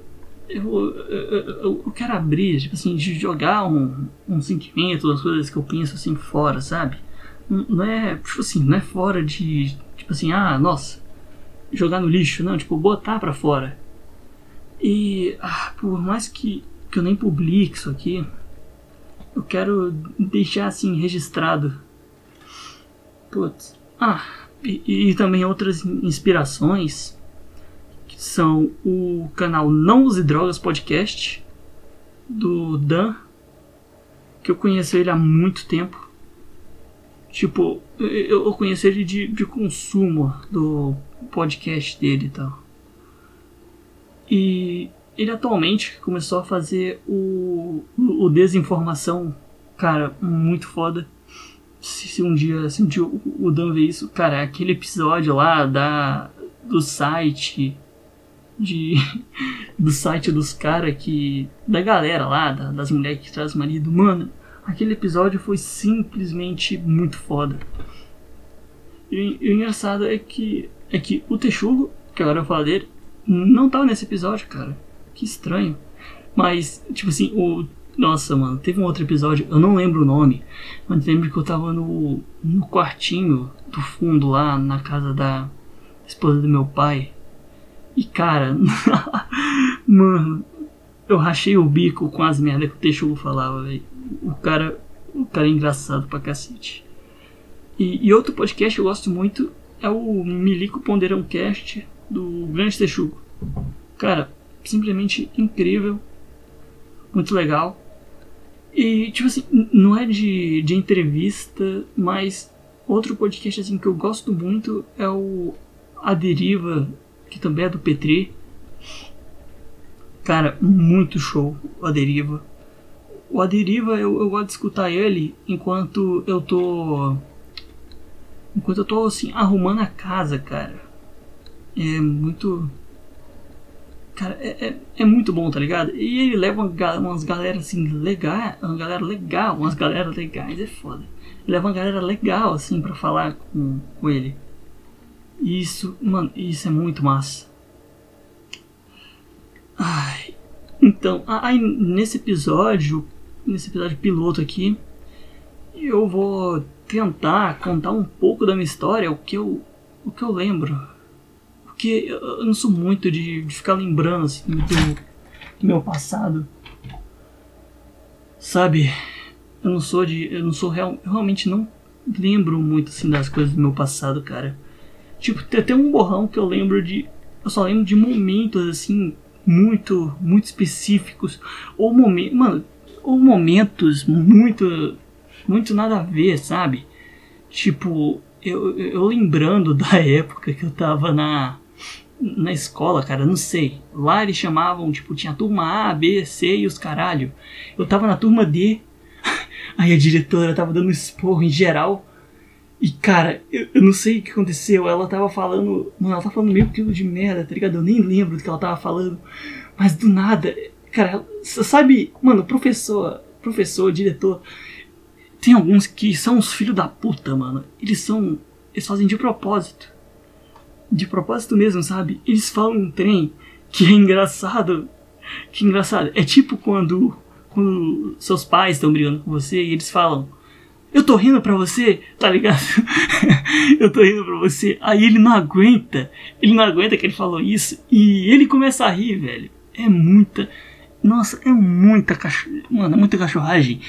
eu, 0.49 0.95
eu, 1.09 1.83
eu, 1.85 1.92
quero 1.95 2.12
abrir, 2.12 2.61
tipo 2.61 2.75
assim, 2.75 2.99
jogar 2.99 3.66
um, 3.66 4.06
um 4.28 4.40
sentimento 4.40 5.09
das 5.09 5.23
coisas 5.23 5.49
que 5.49 5.56
eu 5.56 5.62
penso 5.62 5.95
assim 5.95 6.14
fora, 6.14 6.61
sabe? 6.61 6.99
Não 7.49 7.85
é, 7.85 8.17
tipo 8.17 8.41
assim, 8.41 8.65
não 8.65 8.76
é 8.76 8.81
fora 8.81 9.25
de, 9.25 9.76
tipo 9.97 10.12
assim, 10.12 10.33
ah, 10.33 10.59
nossa, 10.59 11.00
jogar 11.73 12.00
no 12.00 12.09
lixo, 12.09 12.43
não, 12.43 12.57
tipo, 12.57 12.76
botar 12.76 13.19
pra 13.19 13.33
fora. 13.33 13.79
E, 14.81 15.37
ah, 15.41 15.73
por 15.76 16.00
mais 16.00 16.29
que 16.29 16.65
que 16.97 16.99
eu 16.99 17.03
nem 17.03 17.15
publique 17.15 17.76
isso 17.76 17.91
aqui. 17.91 18.26
Eu 19.35 19.43
quero 19.43 19.93
deixar 20.19 20.67
assim 20.67 20.99
registrado. 20.99 21.79
Putz. 23.31 23.79
Ah, 24.00 24.25
e, 24.65 25.11
e 25.11 25.15
também 25.15 25.45
outras 25.45 25.85
inspirações 25.85 27.15
que 28.09 28.23
são 28.23 28.71
o 28.83 29.29
canal 29.37 29.71
Não 29.71 30.05
Use 30.05 30.23
Drogas 30.23 30.59
Podcast 30.59 31.45
do 32.26 32.79
Dan, 32.79 33.15
que 34.43 34.50
eu 34.50 34.57
conheço 34.57 34.97
ele 34.97 35.11
há 35.11 35.17
muito 35.17 35.67
tempo. 35.67 36.06
Tipo, 37.37 37.83
eu, 38.00 38.50
conheci 38.55 38.87
ele 38.87 39.05
de, 39.05 39.28
de 39.28 39.45
consumo 39.45 40.33
do 40.50 40.97
podcast 41.31 42.00
dele 42.00 42.28
e 42.28 42.31
tal. 42.31 42.62
E 44.31 44.90
ele 45.19 45.31
atualmente 45.31 45.99
começou 46.00 46.38
a 46.38 46.45
fazer 46.45 46.99
o, 47.07 47.85
o 47.99 48.31
Desinformação, 48.31 49.37
cara, 49.76 50.16
muito 50.19 50.66
foda. 50.66 51.07
Se, 51.78 52.09
se 52.09 52.23
um 52.23 52.35
dia, 52.35 52.71
se 52.71 52.83
um 52.83 52.87
dia 52.87 53.05
o, 53.05 53.21
o 53.38 53.50
Dan 53.50 53.71
ver 53.75 53.85
isso, 53.85 54.09
cara, 54.09 54.43
aquele 54.43 54.73
episódio 54.73 55.35
lá 55.35 55.66
da, 55.66 56.31
do 56.64 56.81
site 56.81 57.76
de 58.59 58.95
do 59.78 59.90
site 59.90 60.33
dos 60.33 60.55
caras 60.55 60.97
que 60.97 61.50
da 61.69 61.83
galera 61.83 62.26
lá, 62.26 62.52
da, 62.52 62.73
das 62.73 62.90
mulheres 62.90 63.21
que 63.21 63.31
traz 63.31 63.55
marido, 63.55 63.93
mano, 63.93 64.31
aquele 64.67 64.93
episódio 64.93 65.41
foi 65.41 65.57
simplesmente 65.57 66.77
muito 66.77 67.17
foda. 67.17 67.59
E, 69.11 69.39
e 69.41 69.51
o 69.51 69.55
engraçado 69.55 70.05
é 70.07 70.19
que 70.19 70.69
é 70.91 70.99
que 70.99 71.25
o 71.29 71.39
Texugo, 71.39 71.91
que 72.15 72.23
agora 72.23 72.41
eu 72.41 72.45
falo 72.45 72.65
dele, 72.65 72.89
não 73.27 73.71
tava 73.71 73.87
nesse 73.87 74.05
episódio, 74.05 74.47
cara 74.49 74.77
que 75.17 75.25
estranho. 75.25 75.77
Mas, 76.37 76.85
tipo 76.93 77.09
assim, 77.09 77.33
o. 77.35 77.67
Nossa, 77.97 78.37
mano, 78.37 78.59
teve 78.59 78.79
um 78.79 78.85
outro 78.85 79.05
episódio, 79.05 79.47
eu 79.51 79.59
não 79.59 79.75
lembro 79.75 80.03
o 80.03 80.05
nome, 80.05 80.43
mas 80.87 81.07
lembro 81.07 81.31
que 81.31 81.37
eu 81.39 81.43
tava 81.43 81.73
no, 81.73 82.21
no 82.45 82.67
quartinho 82.67 83.51
do 83.73 83.81
fundo 83.81 84.29
lá 84.29 84.59
na 84.59 84.81
casa 84.81 85.15
da 85.15 85.49
esposa 86.07 86.43
do 86.43 86.47
meu 86.49 86.67
pai. 86.67 87.11
E 87.97 88.05
cara, 88.05 88.55
mano, 89.89 90.45
eu 91.09 91.17
rachei 91.17 91.57
o 91.57 91.65
bico 91.65 92.11
com 92.11 92.23
as 92.23 92.39
merdas 92.39 92.69
que 92.69 92.77
o 92.77 92.81
Teixugo 92.81 93.17
falava, 93.17 93.63
velho. 93.63 93.83
O 94.23 94.35
cara, 94.35 94.81
o 95.15 95.25
cara 95.27 95.47
é 95.47 95.51
engraçado 95.51 96.07
pra 96.07 96.21
cacete. 96.21 96.85
E, 97.79 98.07
e, 98.07 98.13
outro 98.13 98.33
podcast 98.33 98.75
que 98.75 98.81
eu 98.81 98.87
gosto 98.87 99.11
muito 99.11 99.53
é 99.81 99.89
o 99.89 100.25
Milico 100.25 100.81
Ponderão 100.81 101.23
Cast 101.23 101.87
do 102.09 102.47
Grande 102.47 102.79
Texugo. 102.79 103.21
Cara, 103.99 104.31
simplesmente 104.65 105.31
incrível, 105.37 106.01
muito 107.13 107.35
legal. 107.35 107.81
E, 108.73 109.11
tipo 109.11 109.27
assim, 109.27 109.45
não 109.73 109.97
é 109.97 110.07
de, 110.07 110.63
de 110.63 110.75
entrevista, 110.75 111.85
mas 111.97 112.53
outro 112.87 113.17
podcast 113.17 113.61
assim 113.61 113.79
que 113.79 113.87
eu 113.87 113.95
gosto 113.95 114.33
muito 114.33 114.85
é 114.99 115.09
o 115.09 115.55
A 116.03 116.15
Deriva, 116.15 116.89
que 117.29 117.39
também 117.39 117.65
é 117.65 117.69
do 117.69 117.79
Petri, 117.79 118.33
Cara, 120.27 120.59
muito 120.61 121.21
show 121.21 121.57
A 121.81 121.93
Deriva. 121.93 122.45
O 123.28 123.40
A 123.40 123.47
Deriva 123.47 123.99
eu, 123.99 124.21
eu 124.21 124.30
gosto 124.30 124.47
de 124.47 124.52
escutar 124.52 124.90
ele 124.90 125.35
enquanto 125.47 126.23
eu 126.26 126.40
tô. 126.40 127.16
Enquanto 128.56 128.78
eu 128.78 128.85
tô 128.85 129.04
assim, 129.04 129.33
arrumando 129.33 129.80
a 129.80 129.87
casa, 129.87 130.38
cara. 130.38 130.80
É 131.76 132.00
muito. 132.00 132.71
Cara, 134.14 134.38
é, 134.40 134.68
é, 134.68 134.76
é, 134.97 135.04
muito 135.04 135.30
bom, 135.30 135.50
tá 135.50 135.61
ligado? 135.61 135.95
E 135.95 136.21
ele 136.21 136.37
leva 136.37 136.62
uma, 136.62 136.99
umas 136.99 137.23
galera 137.23 137.59
assim, 137.59 137.87
legal, 137.87 138.54
uma 138.62 138.76
galera 138.76 139.04
legal, 139.04 139.56
umas 139.56 139.75
galera 139.75 140.09
legais, 140.09 140.59
é 140.59 140.66
foda. 140.66 141.04
Ele 141.45 141.52
leva 141.52 141.68
uma 141.68 141.75
galera 141.75 142.00
legal, 142.00 142.54
assim, 142.54 142.80
pra 142.80 142.95
falar 142.95 143.35
com, 143.35 143.78
com 144.00 144.09
ele. 144.09 144.35
Isso, 145.38 145.99
mano, 146.00 146.30
isso 146.35 146.66
é 146.66 146.71
muito 146.71 147.04
massa. 147.04 147.47
Ai. 149.76 150.35
Então, 150.80 151.23
aí 151.26 151.59
nesse 151.59 152.16
episódio, 152.16 153.06
nesse 153.47 153.69
episódio 153.69 153.97
piloto 153.97 154.41
aqui, 154.41 154.76
eu 155.75 156.09
vou 156.09 156.65
tentar 156.87 157.59
contar 157.59 157.91
um 157.91 158.05
pouco 158.05 158.47
da 158.47 158.55
minha 158.55 158.65
história, 158.65 159.11
o 159.11 159.17
que 159.17 159.37
eu, 159.37 159.62
o 160.05 160.11
que 160.11 160.23
eu 160.23 160.33
lembro. 160.33 160.79
Porque 161.65 162.07
eu 162.09 162.45
não 162.45 162.55
sou 162.55 162.71
muito 162.71 163.11
de, 163.11 163.43
de 163.43 163.55
ficar 163.55 163.75
lembrando 163.75 164.25
assim, 164.25 164.50
do, 164.50 164.61
do 165.61 165.67
meu 165.67 165.83
passado. 165.83 166.49
Sabe? 168.38 168.91
Eu 169.62 169.71
não 169.71 169.81
sou 169.81 170.07
de. 170.07 170.33
Eu 170.33 170.45
não 170.45 170.53
sou 170.53 170.71
real. 170.71 170.99
Eu 171.05 171.11
realmente 171.11 171.49
não 171.49 171.69
lembro 172.19 172.59
muito 172.59 172.88
assim 172.88 173.11
das 173.11 173.29
coisas 173.29 173.53
do 173.55 173.61
meu 173.61 173.73
passado, 173.73 174.23
cara. 174.23 174.57
Tipo, 175.19 175.43
tem 175.45 175.61
até 175.61 175.75
um 175.75 175.91
borrão 175.91 176.26
que 176.26 176.38
eu 176.38 176.47
lembro 176.47 176.83
de. 176.83 177.09
Eu 177.45 177.50
só 177.50 177.65
lembro 177.65 177.85
de 177.85 177.95
momentos 177.95 178.69
assim 178.69 179.15
muito, 179.45 180.17
muito 180.21 180.45
específicos. 180.45 181.41
Ou 181.76 181.93
momentos. 181.93 182.38
Mano, 182.38 182.65
ou 183.07 183.19
momentos 183.19 184.05
muito. 184.05 184.99
Muito 185.47 185.73
nada 185.73 186.01
a 186.01 186.03
ver, 186.03 186.39
sabe? 186.39 186.85
Tipo, 187.49 188.21
eu, 188.43 188.77
eu 188.77 189.05
lembrando 189.05 189.73
da 189.73 189.97
época 190.05 190.53
que 190.53 190.65
eu 190.65 190.71
tava 190.73 191.13
na. 191.13 191.59
Na 192.19 192.51
escola, 192.51 193.05
cara, 193.05 193.27
não 193.27 193.37
sei. 193.37 193.79
Lá 193.95 194.23
eles 194.23 194.37
chamavam, 194.37 194.91
tipo, 194.91 195.15
tinha 195.15 195.35
turma 195.35 195.91
A, 195.91 195.95
B, 195.95 196.25
C 196.25 196.57
e 196.57 196.67
os 196.67 196.79
caralho. 196.79 197.31
Eu 197.79 197.87
tava 197.87 198.07
na 198.07 198.17
turma 198.17 198.45
D. 198.45 198.81
Aí 199.77 199.93
a 199.93 199.99
diretora 199.99 200.55
tava 200.55 200.73
dando 200.73 200.91
esporro 200.91 201.43
em 201.43 201.51
geral. 201.51 202.07
E 202.81 202.91
cara, 202.91 203.43
eu, 203.53 203.69
eu, 203.75 203.83
não 203.83 203.93
sei 203.93 204.19
o 204.19 204.23
que 204.23 204.31
aconteceu. 204.31 204.89
Ela 204.89 205.07
tava 205.07 205.29
falando. 205.29 205.93
Mano, 206.01 206.15
ela 206.15 206.23
tava 206.23 206.35
falando 206.35 206.53
meio 206.53 206.71
quilo 206.71 206.91
de 206.91 207.05
merda, 207.05 207.45
tá 207.45 207.55
ligado? 207.55 207.75
Eu 207.75 207.83
nem 207.83 208.01
lembro 208.01 208.39
do 208.39 208.43
que 208.43 208.49
ela 208.49 208.59
tava 208.59 208.79
falando. 208.79 209.21
Mas 209.79 209.95
do 209.95 210.09
nada, 210.09 210.55
cara, 210.97 211.23
sabe, 211.43 212.11
mano, 212.23 212.43
professor, 212.43 213.21
professor, 213.43 213.93
diretor. 213.93 214.41
Tem 215.38 215.53
alguns 215.53 215.87
que 215.87 216.17
são 216.17 216.38
os 216.38 216.55
filhos 216.55 216.75
da 216.75 216.88
puta, 216.88 217.37
mano. 217.37 217.65
Eles 217.79 218.00
são. 218.00 218.38
Eles 218.73 218.87
fazem 218.87 219.07
de 219.07 219.15
propósito. 219.15 219.93
De 220.91 221.07
propósito 221.07 221.55
mesmo, 221.55 221.83
sabe? 221.83 222.19
Eles 222.26 222.49
falam 222.49 222.79
um 222.79 222.91
trem 222.91 223.31
que 223.71 223.85
é 223.85 223.91
engraçado. 223.91 224.88
Que 225.53 225.67
engraçado. 225.67 226.11
É 226.15 226.25
tipo 226.25 226.57
quando, 226.57 227.15
quando 227.50 228.17
seus 228.19 228.43
pais 228.43 228.76
estão 228.76 228.91
brigando 228.91 229.19
com 229.21 229.31
você 229.31 229.62
e 229.62 229.73
eles 229.73 229.91
falam 229.91 230.29
eu 230.95 231.03
tô 231.03 231.15
rindo 231.17 231.43
pra 231.43 231.55
você, 231.55 232.00
tá 232.19 232.31
ligado? 232.31 232.62
eu 233.79 233.93
tô 233.93 234.03
rindo 234.03 234.25
pra 234.25 234.37
você. 234.37 234.79
Aí 234.81 235.05
ele 235.05 235.19
não 235.19 235.33
aguenta, 235.33 236.11
ele 236.41 236.55
não 236.55 236.65
aguenta 236.65 236.97
que 236.97 237.05
ele 237.05 237.12
falou 237.12 237.38
isso 237.38 237.85
e 237.91 238.31
ele 238.33 238.47
começa 238.47 238.87
a 238.87 238.91
rir, 238.91 239.17
velho. 239.17 239.50
É 239.75 239.88
muita. 239.91 240.49
Nossa, 241.06 241.40
é 241.45 241.49
muita 241.50 242.14
cachorro. 242.14 242.62
Mano, 242.71 242.95
é 242.95 242.99
muita 242.99 243.16
cachorragem. 243.16 243.80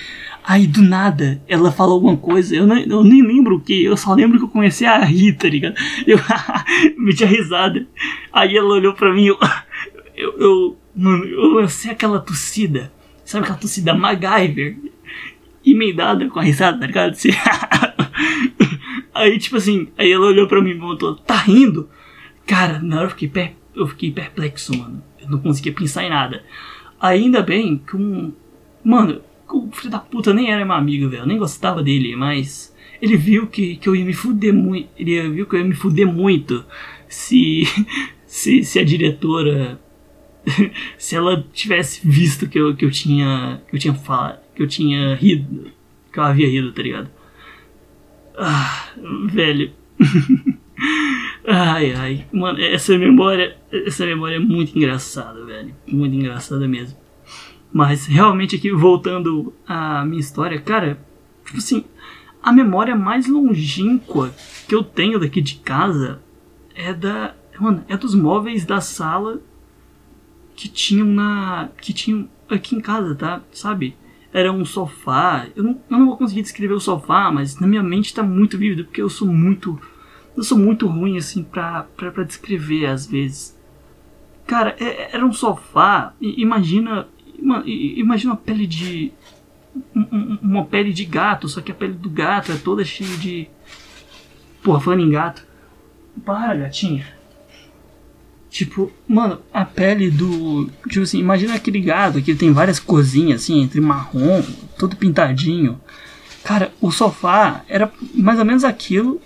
Aí 0.44 0.68
do 0.68 0.82
nada 0.82 1.42
ela 1.48 1.72
falou 1.72 1.96
alguma 1.96 2.16
coisa, 2.16 2.56
eu, 2.56 2.66
não, 2.66 2.78
eu 2.78 3.04
nem 3.04 3.22
lembro 3.22 3.56
o 3.56 3.60
que, 3.60 3.84
eu 3.84 3.98
só 3.98 4.14
lembro 4.14 4.38
que 4.38 4.46
eu 4.46 4.50
comecei 4.50 4.88
a 4.88 5.04
rir, 5.04 5.34
tá 5.34 5.50
ligado? 5.50 5.76
Eu 6.08 6.20
meti 6.98 7.24
a 7.24 7.28
risada. 7.28 7.86
Aí 8.32 8.56
ela 8.56 8.70
olhou 8.70 8.94
pra 8.94 9.14
mim, 9.14 9.26
eu, 9.26 9.38
eu, 10.16 10.40
eu, 10.40 10.78
mano, 10.96 11.26
eu 11.26 11.50
lancei 11.56 11.92
aquela 11.92 12.20
tossida, 12.20 12.94
sabe 13.26 13.44
aquela 13.44 13.60
tossida 13.60 13.94
MacGyver? 13.94 14.78
emendada 15.66 16.30
com 16.30 16.40
a 16.40 16.44
risada, 16.44 16.80
tá 16.80 16.86
ligado? 16.86 17.12
Assim, 17.12 17.30
aí, 19.14 19.38
tipo 19.38 19.58
assim, 19.58 19.90
aí 19.98 20.12
ela 20.12 20.28
olhou 20.28 20.48
pra 20.48 20.62
mim 20.62 20.72
e 20.72 20.76
perguntou, 20.76 21.16
tá 21.16 21.36
rindo? 21.36 21.90
Cara, 22.46 22.80
na 22.80 22.98
hora 22.98 23.06
eu 23.06 23.10
fiquei, 23.10 23.28
per 23.28 23.54
eu 23.76 23.88
fiquei 23.88 24.12
perplexo, 24.12 24.76
mano. 24.76 25.04
Eu 25.22 25.30
não 25.30 25.40
conseguia 25.40 25.74
pensar 25.74 26.04
em 26.04 26.10
nada. 26.10 26.44
Ainda 27.00 27.42
bem 27.42 27.78
que 27.78 27.96
um. 27.96 28.34
Mano, 28.84 29.22
o 29.50 29.70
filho 29.72 29.92
da 29.92 30.00
puta 30.00 30.34
nem 30.34 30.52
era 30.52 30.66
meu 30.66 30.76
amigo, 30.76 31.10
velho. 31.10 31.24
Eu 31.24 31.28
nem 31.28 31.38
gostava 31.38 31.84
dele, 31.84 32.16
mas. 32.16 32.76
Ele 33.02 33.16
viu 33.16 33.46
que, 33.48 33.76
que 33.76 33.88
eu 33.88 33.96
ia 33.96 34.04
me 34.04 34.14
fuder 34.14 34.54
muito. 34.54 34.90
Ele 34.98 35.30
viu 35.30 35.46
que 35.46 35.56
eu 35.56 35.60
ia 35.60 35.66
me 35.66 35.76
fuder 35.76 36.08
muito 36.08 36.66
se. 37.08 37.64
se, 38.26 38.64
se 38.64 38.80
a 38.80 38.84
diretora. 38.84 39.80
se 40.98 41.16
ela 41.16 41.46
tivesse 41.54 42.08
visto 42.08 42.48
que 42.48 42.60
eu, 42.60 42.76
que 42.76 42.86
eu 42.86 42.92
tinha. 42.92 43.62
que 43.70 43.76
eu 43.76 43.80
tinha 43.80 43.94
falado 43.94 44.48
que 44.58 44.64
eu 44.64 44.68
tinha 44.68 45.14
rido, 45.14 45.72
que 46.12 46.18
eu 46.18 46.24
havia 46.24 46.50
rido, 46.50 46.72
tá 46.72 46.82
ligado? 46.82 47.12
Ah, 48.36 48.90
velho. 49.32 49.72
ai, 51.46 51.94
ai. 51.94 52.28
Mano, 52.32 52.60
essa 52.62 52.98
memória, 52.98 53.58
essa 53.72 54.06
memória 54.06 54.36
é 54.36 54.40
muito 54.40 54.78
engraçada, 54.78 55.44
velho. 55.46 55.76
Muito 55.88 56.16
engraçada 56.16 56.68
mesmo. 56.68 56.98
Mas 57.72 58.06
realmente 58.06 58.56
aqui 58.56 58.72
voltando 58.72 59.54
à 59.68 60.06
minha 60.06 60.20
história, 60.20 60.60
cara, 60.60 61.00
tipo 61.46 61.58
assim, 61.58 61.86
a 62.42 62.52
memória 62.52 62.96
mais 62.96 63.28
longínqua 63.28 64.34
que 64.68 64.74
eu 64.74 64.84
tenho 64.84 65.20
daqui 65.20 65.42
de 65.42 65.56
casa 65.56 66.22
é 66.74 66.94
da, 66.94 67.36
mano, 67.60 67.84
é 67.88 67.98
dos 67.98 68.16
móveis 68.16 68.66
da 68.66 68.80
sala 68.80 69.42
que 70.56 70.68
tinham 70.68 71.08
na 71.08 71.70
que 71.82 71.94
tinham 71.94 72.28
aqui 72.50 72.76
em 72.76 72.80
casa, 72.80 73.14
tá? 73.14 73.42
Sabe? 73.52 73.96
era 74.34 74.52
um 74.52 74.66
sofá. 74.66 75.48
Eu 75.56 75.64
não, 75.64 75.82
eu 75.90 75.98
não 75.98 76.06
vou 76.08 76.18
conseguir 76.18 76.42
descrever 76.42 76.74
o 76.74 76.80
sofá, 76.80 77.32
mas 77.32 77.60
na 77.60 77.68
minha 77.68 77.84
mente 77.84 78.06
está 78.06 78.22
muito 78.22 78.58
vívido, 78.58 78.86
porque 78.86 79.02
eu 79.02 79.10
sou 79.10 79.28
muito. 79.28 79.80
Eu 80.38 80.44
sou 80.44 80.56
muito 80.56 80.86
ruim, 80.86 81.18
assim, 81.18 81.42
pra, 81.42 81.88
descrever 82.24 82.86
às 82.86 83.08
vezes. 83.08 83.58
Cara, 84.46 84.76
é, 84.80 85.16
era 85.16 85.26
um 85.26 85.34
sofá. 85.34 86.14
Imagina. 86.22 87.08
Imagina 87.66 88.34
uma 88.34 88.38
pele 88.38 88.68
de. 88.68 89.12
Uma 89.96 90.64
pele 90.64 90.94
de 90.94 91.06
gato, 91.06 91.50
só 91.50 91.60
que 91.60 91.72
a 91.72 91.76
pele 91.76 91.94
do 91.94 92.10
gato 92.10 92.52
é 92.52 92.56
toda 92.56 92.86
cheia 92.86 93.18
de. 93.18 93.50
Porra, 94.62 94.80
falando 94.80 95.02
em 95.02 95.10
gato. 95.10 95.44
Para, 96.24 96.56
gatinha. 96.56 97.06
Tipo, 98.48 98.92
mano, 99.08 99.42
a 99.52 99.66
pele 99.66 100.12
do. 100.12 100.70
Tipo 100.88 101.02
assim, 101.02 101.20
imagina 101.20 101.56
aquele 101.56 101.82
gado 101.82 102.22
que 102.22 102.36
tem 102.36 102.52
várias 102.52 102.80
cozinhas 102.80 103.42
assim, 103.42 103.64
entre 103.64 103.82
marrom, 103.82 104.44
todo 104.78 104.96
pintadinho. 104.96 105.82
Cara, 106.44 106.72
o 106.80 106.92
sofá 106.92 107.64
era 107.68 107.92
mais 108.14 108.38
ou 108.38 108.46
menos 108.46 108.64
aquilo 108.64 109.20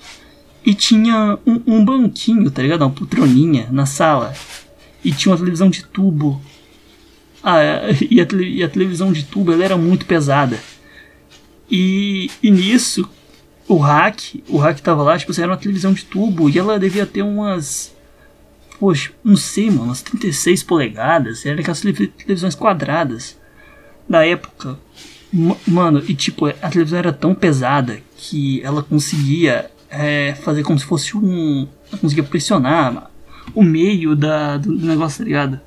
e 0.65 0.73
tinha 0.73 1.37
um, 1.45 1.61
um 1.65 1.85
banquinho, 1.85 2.49
tá 2.51 2.61
ligado? 2.61 2.81
Uma 2.81 2.91
poltroninha 2.91 3.67
na 3.71 3.85
sala. 3.85 4.33
E 5.03 5.11
tinha 5.11 5.31
uma 5.31 5.37
televisão 5.37 5.69
de 5.69 5.83
tubo. 5.83 6.41
Ah, 7.43 7.59
e 8.09 8.21
a, 8.21 8.27
e 8.41 8.63
a 8.63 8.69
televisão 8.69 9.11
de 9.11 9.23
tubo 9.23 9.51
ela 9.51 9.63
era 9.63 9.77
muito 9.77 10.05
pesada. 10.05 10.59
E, 11.69 12.29
e 12.43 12.51
nisso, 12.51 13.09
o 13.67 13.77
hack, 13.77 14.43
o 14.47 14.57
hack 14.57 14.79
tava 14.81 15.01
lá, 15.03 15.17
tipo, 15.17 15.31
era 15.39 15.51
uma 15.51 15.57
televisão 15.57 15.93
de 15.93 16.03
tubo 16.05 16.49
e 16.49 16.59
ela 16.59 16.77
devia 16.77 17.05
ter 17.05 17.21
umas 17.21 17.93
poxa, 18.81 19.11
não 19.23 19.37
sei, 19.37 19.69
mano, 19.69 19.83
umas 19.83 20.01
36 20.01 20.63
polegadas, 20.63 21.45
era 21.45 21.61
aquelas 21.61 21.79
televisões 21.81 22.55
quadradas 22.55 23.37
da 24.09 24.25
época. 24.25 24.75
Mano, 25.67 26.03
e 26.07 26.15
tipo, 26.15 26.47
a 26.47 26.69
televisão 26.69 26.97
era 26.97 27.13
tão 27.13 27.35
pesada 27.35 28.01
que 28.17 28.59
ela 28.63 28.81
conseguia 28.81 29.69
é, 29.91 30.33
fazer 30.35 30.63
como 30.63 30.79
se 30.79 30.85
fosse 30.85 31.15
um. 31.17 31.67
Conseguia 31.99 32.23
pressionar 32.23 33.11
o 33.53 33.61
meio 33.61 34.15
da, 34.15 34.57
do 34.57 34.73
negócio, 34.73 35.19
tá 35.19 35.25
ligado? 35.25 35.59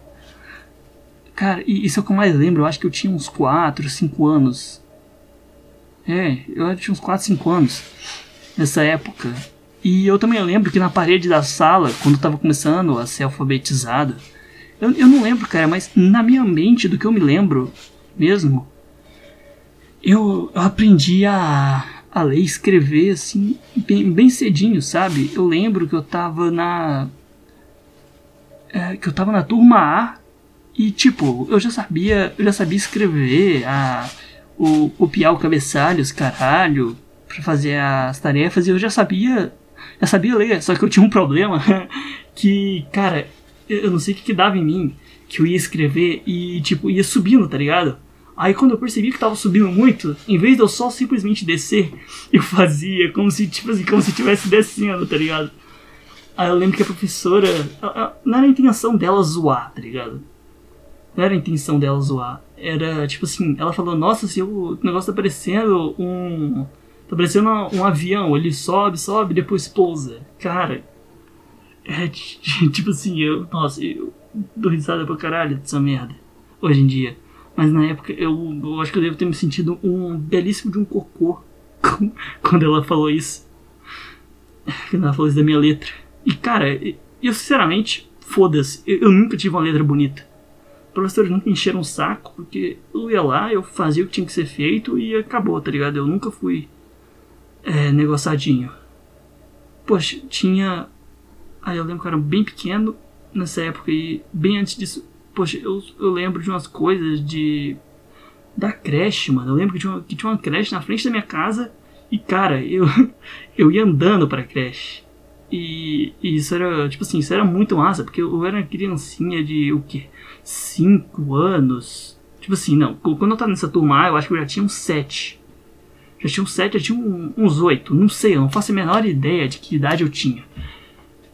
Cara, 1.37 1.63
isso 1.67 2.01
é 2.01 2.03
o 2.03 2.07
que 2.07 2.11
eu 2.11 2.17
mais 2.17 2.35
lembro. 2.35 2.63
Eu 2.63 2.67
acho 2.67 2.81
que 2.81 2.87
eu 2.87 2.91
tinha 2.91 3.13
uns 3.13 3.29
4, 3.29 3.89
5 3.89 4.27
anos. 4.27 4.83
É, 6.09 6.39
eu 6.49 6.75
tinha 6.77 6.93
uns 6.93 7.01
4, 7.01 7.27
5 7.27 7.51
anos 7.51 7.83
nessa 8.57 8.83
época. 8.83 9.35
E 9.83 10.07
eu 10.07 10.19
também 10.19 10.43
lembro 10.43 10.71
que 10.71 10.79
na 10.79 10.89
parede 10.89 11.29
da 11.29 11.43
sala, 11.43 11.93
quando 12.03 12.15
eu 12.15 12.21
tava 12.21 12.39
começando 12.39 12.99
a 12.99 13.07
ser 13.07 13.25
alfabetizado, 13.25 14.17
eu, 14.81 14.91
eu 14.93 15.07
não 15.07 15.23
lembro, 15.23 15.47
cara, 15.47 15.69
mas 15.69 15.91
na 15.95 16.23
minha 16.23 16.43
mente, 16.43 16.89
do 16.89 16.99
que 16.99 17.05
eu 17.05 17.13
me 17.13 17.21
lembro 17.21 17.71
mesmo, 18.17 18.67
eu, 20.03 20.51
eu 20.55 20.61
aprendi 20.61 21.27
a, 21.27 21.85
a 22.15 22.23
ler 22.23 22.39
e 22.39 22.45
escrever 22.45 23.11
assim, 23.11 23.59
bem, 23.75 24.11
bem 24.13 24.31
cedinho, 24.31 24.81
sabe? 24.81 25.33
Eu 25.35 25.45
lembro 25.45 25.89
que 25.89 25.95
eu 25.95 26.03
tava 26.03 26.51
na. 26.51 27.09
É, 28.73 28.97
que 28.97 29.09
eu 29.09 29.13
tava 29.13 29.33
na 29.33 29.43
turma 29.43 29.79
A 29.79 30.19
e 30.77 30.91
tipo, 30.91 31.47
eu 31.51 31.59
já 31.59 31.71
sabia, 31.71 32.33
eu 32.39 32.45
já 32.45 32.53
sabia 32.53 32.77
escrever 32.77 33.65
a 33.65 34.09
o 34.57 34.89
copiar 34.91 35.33
o 35.33 35.39
cabeçalho, 35.39 36.01
os 36.01 36.13
caralho, 36.13 36.97
para 37.27 37.43
fazer 37.43 37.77
as 37.77 38.21
tarefas, 38.21 38.67
e 38.67 38.71
eu 38.71 38.79
já 38.79 38.89
sabia, 38.89 39.53
já 40.01 40.07
sabia 40.07 40.37
ler, 40.37 40.63
só 40.63 40.75
que 40.77 40.85
eu 40.85 40.89
tinha 40.89 41.05
um 41.05 41.11
problema 41.11 41.61
que, 42.35 42.87
cara, 42.93 43.27
eu 43.69 43.91
não 43.91 43.99
sei 43.99 44.15
o 44.15 44.17
que, 44.17 44.23
que 44.23 44.33
dava 44.33 44.57
em 44.57 44.65
mim, 44.65 44.97
que 45.29 45.41
eu 45.41 45.47
ia 45.47 45.57
escrever 45.57 46.23
e 46.25 46.61
tipo 46.61 46.89
ia 46.89 47.03
subindo, 47.03 47.49
tá 47.49 47.59
ligado? 47.59 47.99
Aí 48.37 48.53
quando 48.53 48.73
eu 48.73 48.79
percebi 48.79 49.13
que 49.13 49.19
tava 49.19 49.37
subindo 49.37 49.69
muito, 49.69 50.17
em 50.27 50.37
vez 50.37 50.57
de 50.57 50.63
eu 50.63 50.69
só 50.69 50.91
simplesmente 50.91 51.45
descer, 51.45 51.93
eu 52.33 52.43
fazia 52.43 53.13
como 53.13 53.31
se, 53.31 53.47
tipo 53.47 53.71
assim, 53.71 53.85
como 53.85 54.03
se 54.03 54.11
estivesse 54.11 54.49
descendo, 54.49 55.07
tá 55.07 55.17
ligado? 55.17 55.51
Aí 56.37 56.49
eu 56.49 56.55
lembro 56.55 56.77
que 56.77 56.83
a 56.83 56.87
professora. 56.87 57.49
Não 58.25 58.39
era 58.39 58.47
a 58.47 58.51
intenção 58.51 58.97
dela 58.97 59.23
zoar, 59.23 59.73
tá 59.73 59.81
ligado? 59.81 60.21
Não 61.17 61.25
era 61.25 61.33
a 61.33 61.37
intenção 61.37 61.79
dela 61.79 62.01
zoar. 62.01 62.43
Era 62.57 63.07
tipo 63.07 63.25
assim, 63.25 63.55
ela 63.59 63.73
falou, 63.73 63.97
nossa, 63.97 64.27
se 64.27 64.43
o 64.43 64.79
negócio 64.83 65.13
tá 65.13 65.17
parecendo 65.17 65.95
um. 65.99 66.67
Tá 67.09 67.15
parecendo 67.15 67.49
um 67.49 67.85
avião, 67.85 68.37
ele 68.37 68.53
sobe, 68.53 68.99
sobe, 68.99 69.35
depois 69.35 69.69
pousa. 69.69 70.23
Cara. 70.41 70.85
É 71.85 72.09
tipo 72.73 72.91
assim, 72.91 73.21
eu. 73.21 73.47
Nossa, 73.53 73.85
eu 73.85 74.13
dou 74.57 74.73
risada 74.73 75.07
pra 75.07 75.17
caralho 75.17 75.57
dessa 75.57 75.79
merda. 75.79 76.17
Hoje 76.61 76.81
em 76.81 76.87
dia. 76.87 77.17
Mas 77.57 77.73
na 77.73 77.87
época 77.87 78.13
eu, 78.13 78.61
eu 78.63 78.81
acho 78.81 78.93
que 78.93 78.99
eu 78.99 79.03
devo 79.03 79.17
ter 79.17 79.25
me 79.25 79.35
sentido 79.35 79.79
um 79.83 80.17
belíssimo 80.17 80.73
de 80.73 80.79
um 80.79 80.85
cocô 80.85 81.41
quando 82.43 82.65
ela 82.65 82.83
falou 82.83 83.11
isso. 83.11 83.49
Quando 84.91 85.05
ela 85.05 85.13
falou 85.13 85.29
isso 85.29 85.37
da 85.37 85.45
minha 85.45 85.59
letra. 85.59 85.91
E 86.25 86.35
cara, 86.35 86.67
eu 87.23 87.33
sinceramente, 87.33 88.11
foda-se, 88.21 88.83
eu, 88.87 89.03
eu, 89.03 89.13
nunca 89.13 89.37
tive 89.37 89.55
uma 89.55 89.63
letra 89.63 89.85
bonita. 89.85 90.27
Os 90.89 90.95
professores 90.95 91.31
nunca 91.31 91.51
encheram 91.51 91.81
o 91.81 91.85
saco, 91.85 92.33
porque 92.37 92.79
eu 92.93 93.11
ia 93.11 93.23
lá, 93.23 93.53
eu 93.53 93.63
fazia 93.63 94.03
o 94.03 94.07
que 94.07 94.13
tinha 94.13 94.27
que 94.27 94.33
ser 94.33 94.47
feito 94.47 94.99
e 94.99 95.15
acabou, 95.17 95.61
tá 95.61 95.71
ligado? 95.71 95.97
Eu 95.97 96.07
nunca 96.07 96.31
fui 96.31 96.69
é, 97.63 97.91
negociadinho. 97.93 98.71
Poxa, 99.87 100.19
tinha. 100.29 100.89
Aí 101.63 101.77
eu 101.77 101.85
lembro 101.85 102.03
que 102.03 102.07
eu 102.07 102.13
era 102.13 102.21
bem 102.21 102.45
pequeno 102.45 102.97
nessa 103.33 103.63
época 103.63 103.91
e 103.91 104.23
bem 104.33 104.59
antes 104.59 104.77
disso 104.77 105.05
Poxa, 105.35 105.59
eu, 105.59 105.83
eu 105.99 106.11
lembro 106.11 106.43
de 106.43 106.49
umas 106.49 106.67
coisas 106.67 107.25
de. 107.25 107.77
Da 108.57 108.73
creche, 108.73 109.33
mano. 109.33 109.51
Eu 109.51 109.55
lembro 109.55 109.75
que 109.75 109.81
tinha, 109.81 109.93
uma, 109.93 110.03
que 110.03 110.15
tinha 110.15 110.31
uma 110.31 110.39
creche 110.39 110.73
na 110.73 110.81
frente 110.81 111.05
da 111.05 111.11
minha 111.11 111.23
casa. 111.23 111.73
E, 112.11 112.19
cara, 112.19 112.63
eu, 112.63 112.87
eu 113.59 113.71
ia 113.71 113.83
andando 113.83 114.29
pra 114.29 114.45
creche. 114.45 115.03
E, 115.51 116.13
e, 116.23 116.37
isso 116.37 116.55
era, 116.55 116.89
tipo 116.89 117.03
assim, 117.03 117.19
isso 117.19 117.35
era 117.35 117.45
muito 117.45 117.77
massa, 117.77 118.05
porque 118.05 118.23
eu 118.23 118.45
era 118.45 118.57
uma 118.57 118.67
criancinha 118.67 119.43
de 119.43 119.73
o 119.73 119.83
quê? 119.83 120.07
5 120.43 121.35
anos. 121.35 122.19
Tipo 122.41 122.55
assim, 122.55 122.77
não, 122.77 122.95
quando 122.95 123.31
eu 123.31 123.37
tava 123.37 123.51
nessa 123.51 123.69
turma, 123.69 124.07
eu 124.07 124.17
acho 124.17 124.29
que 124.29 124.35
eu 124.35 124.39
já 124.39 124.47
tinha 124.47 124.65
uns 124.65 124.75
7. 124.75 125.41
Já 126.21 126.29
tinha 126.29 126.45
uns 126.45 126.53
7, 126.53 126.79
já 126.79 126.85
tinha 126.85 127.33
uns 127.37 127.61
8, 127.61 127.95
não 127.95 128.09
sei, 128.09 128.37
eu 128.37 128.41
não 128.41 128.51
faço 128.51 128.73
a 128.73 128.75
menor 128.75 129.05
ideia 129.05 129.49
de 129.49 129.59
que 129.59 129.77
idade 129.77 130.03
eu 130.03 130.09
tinha. 130.09 130.45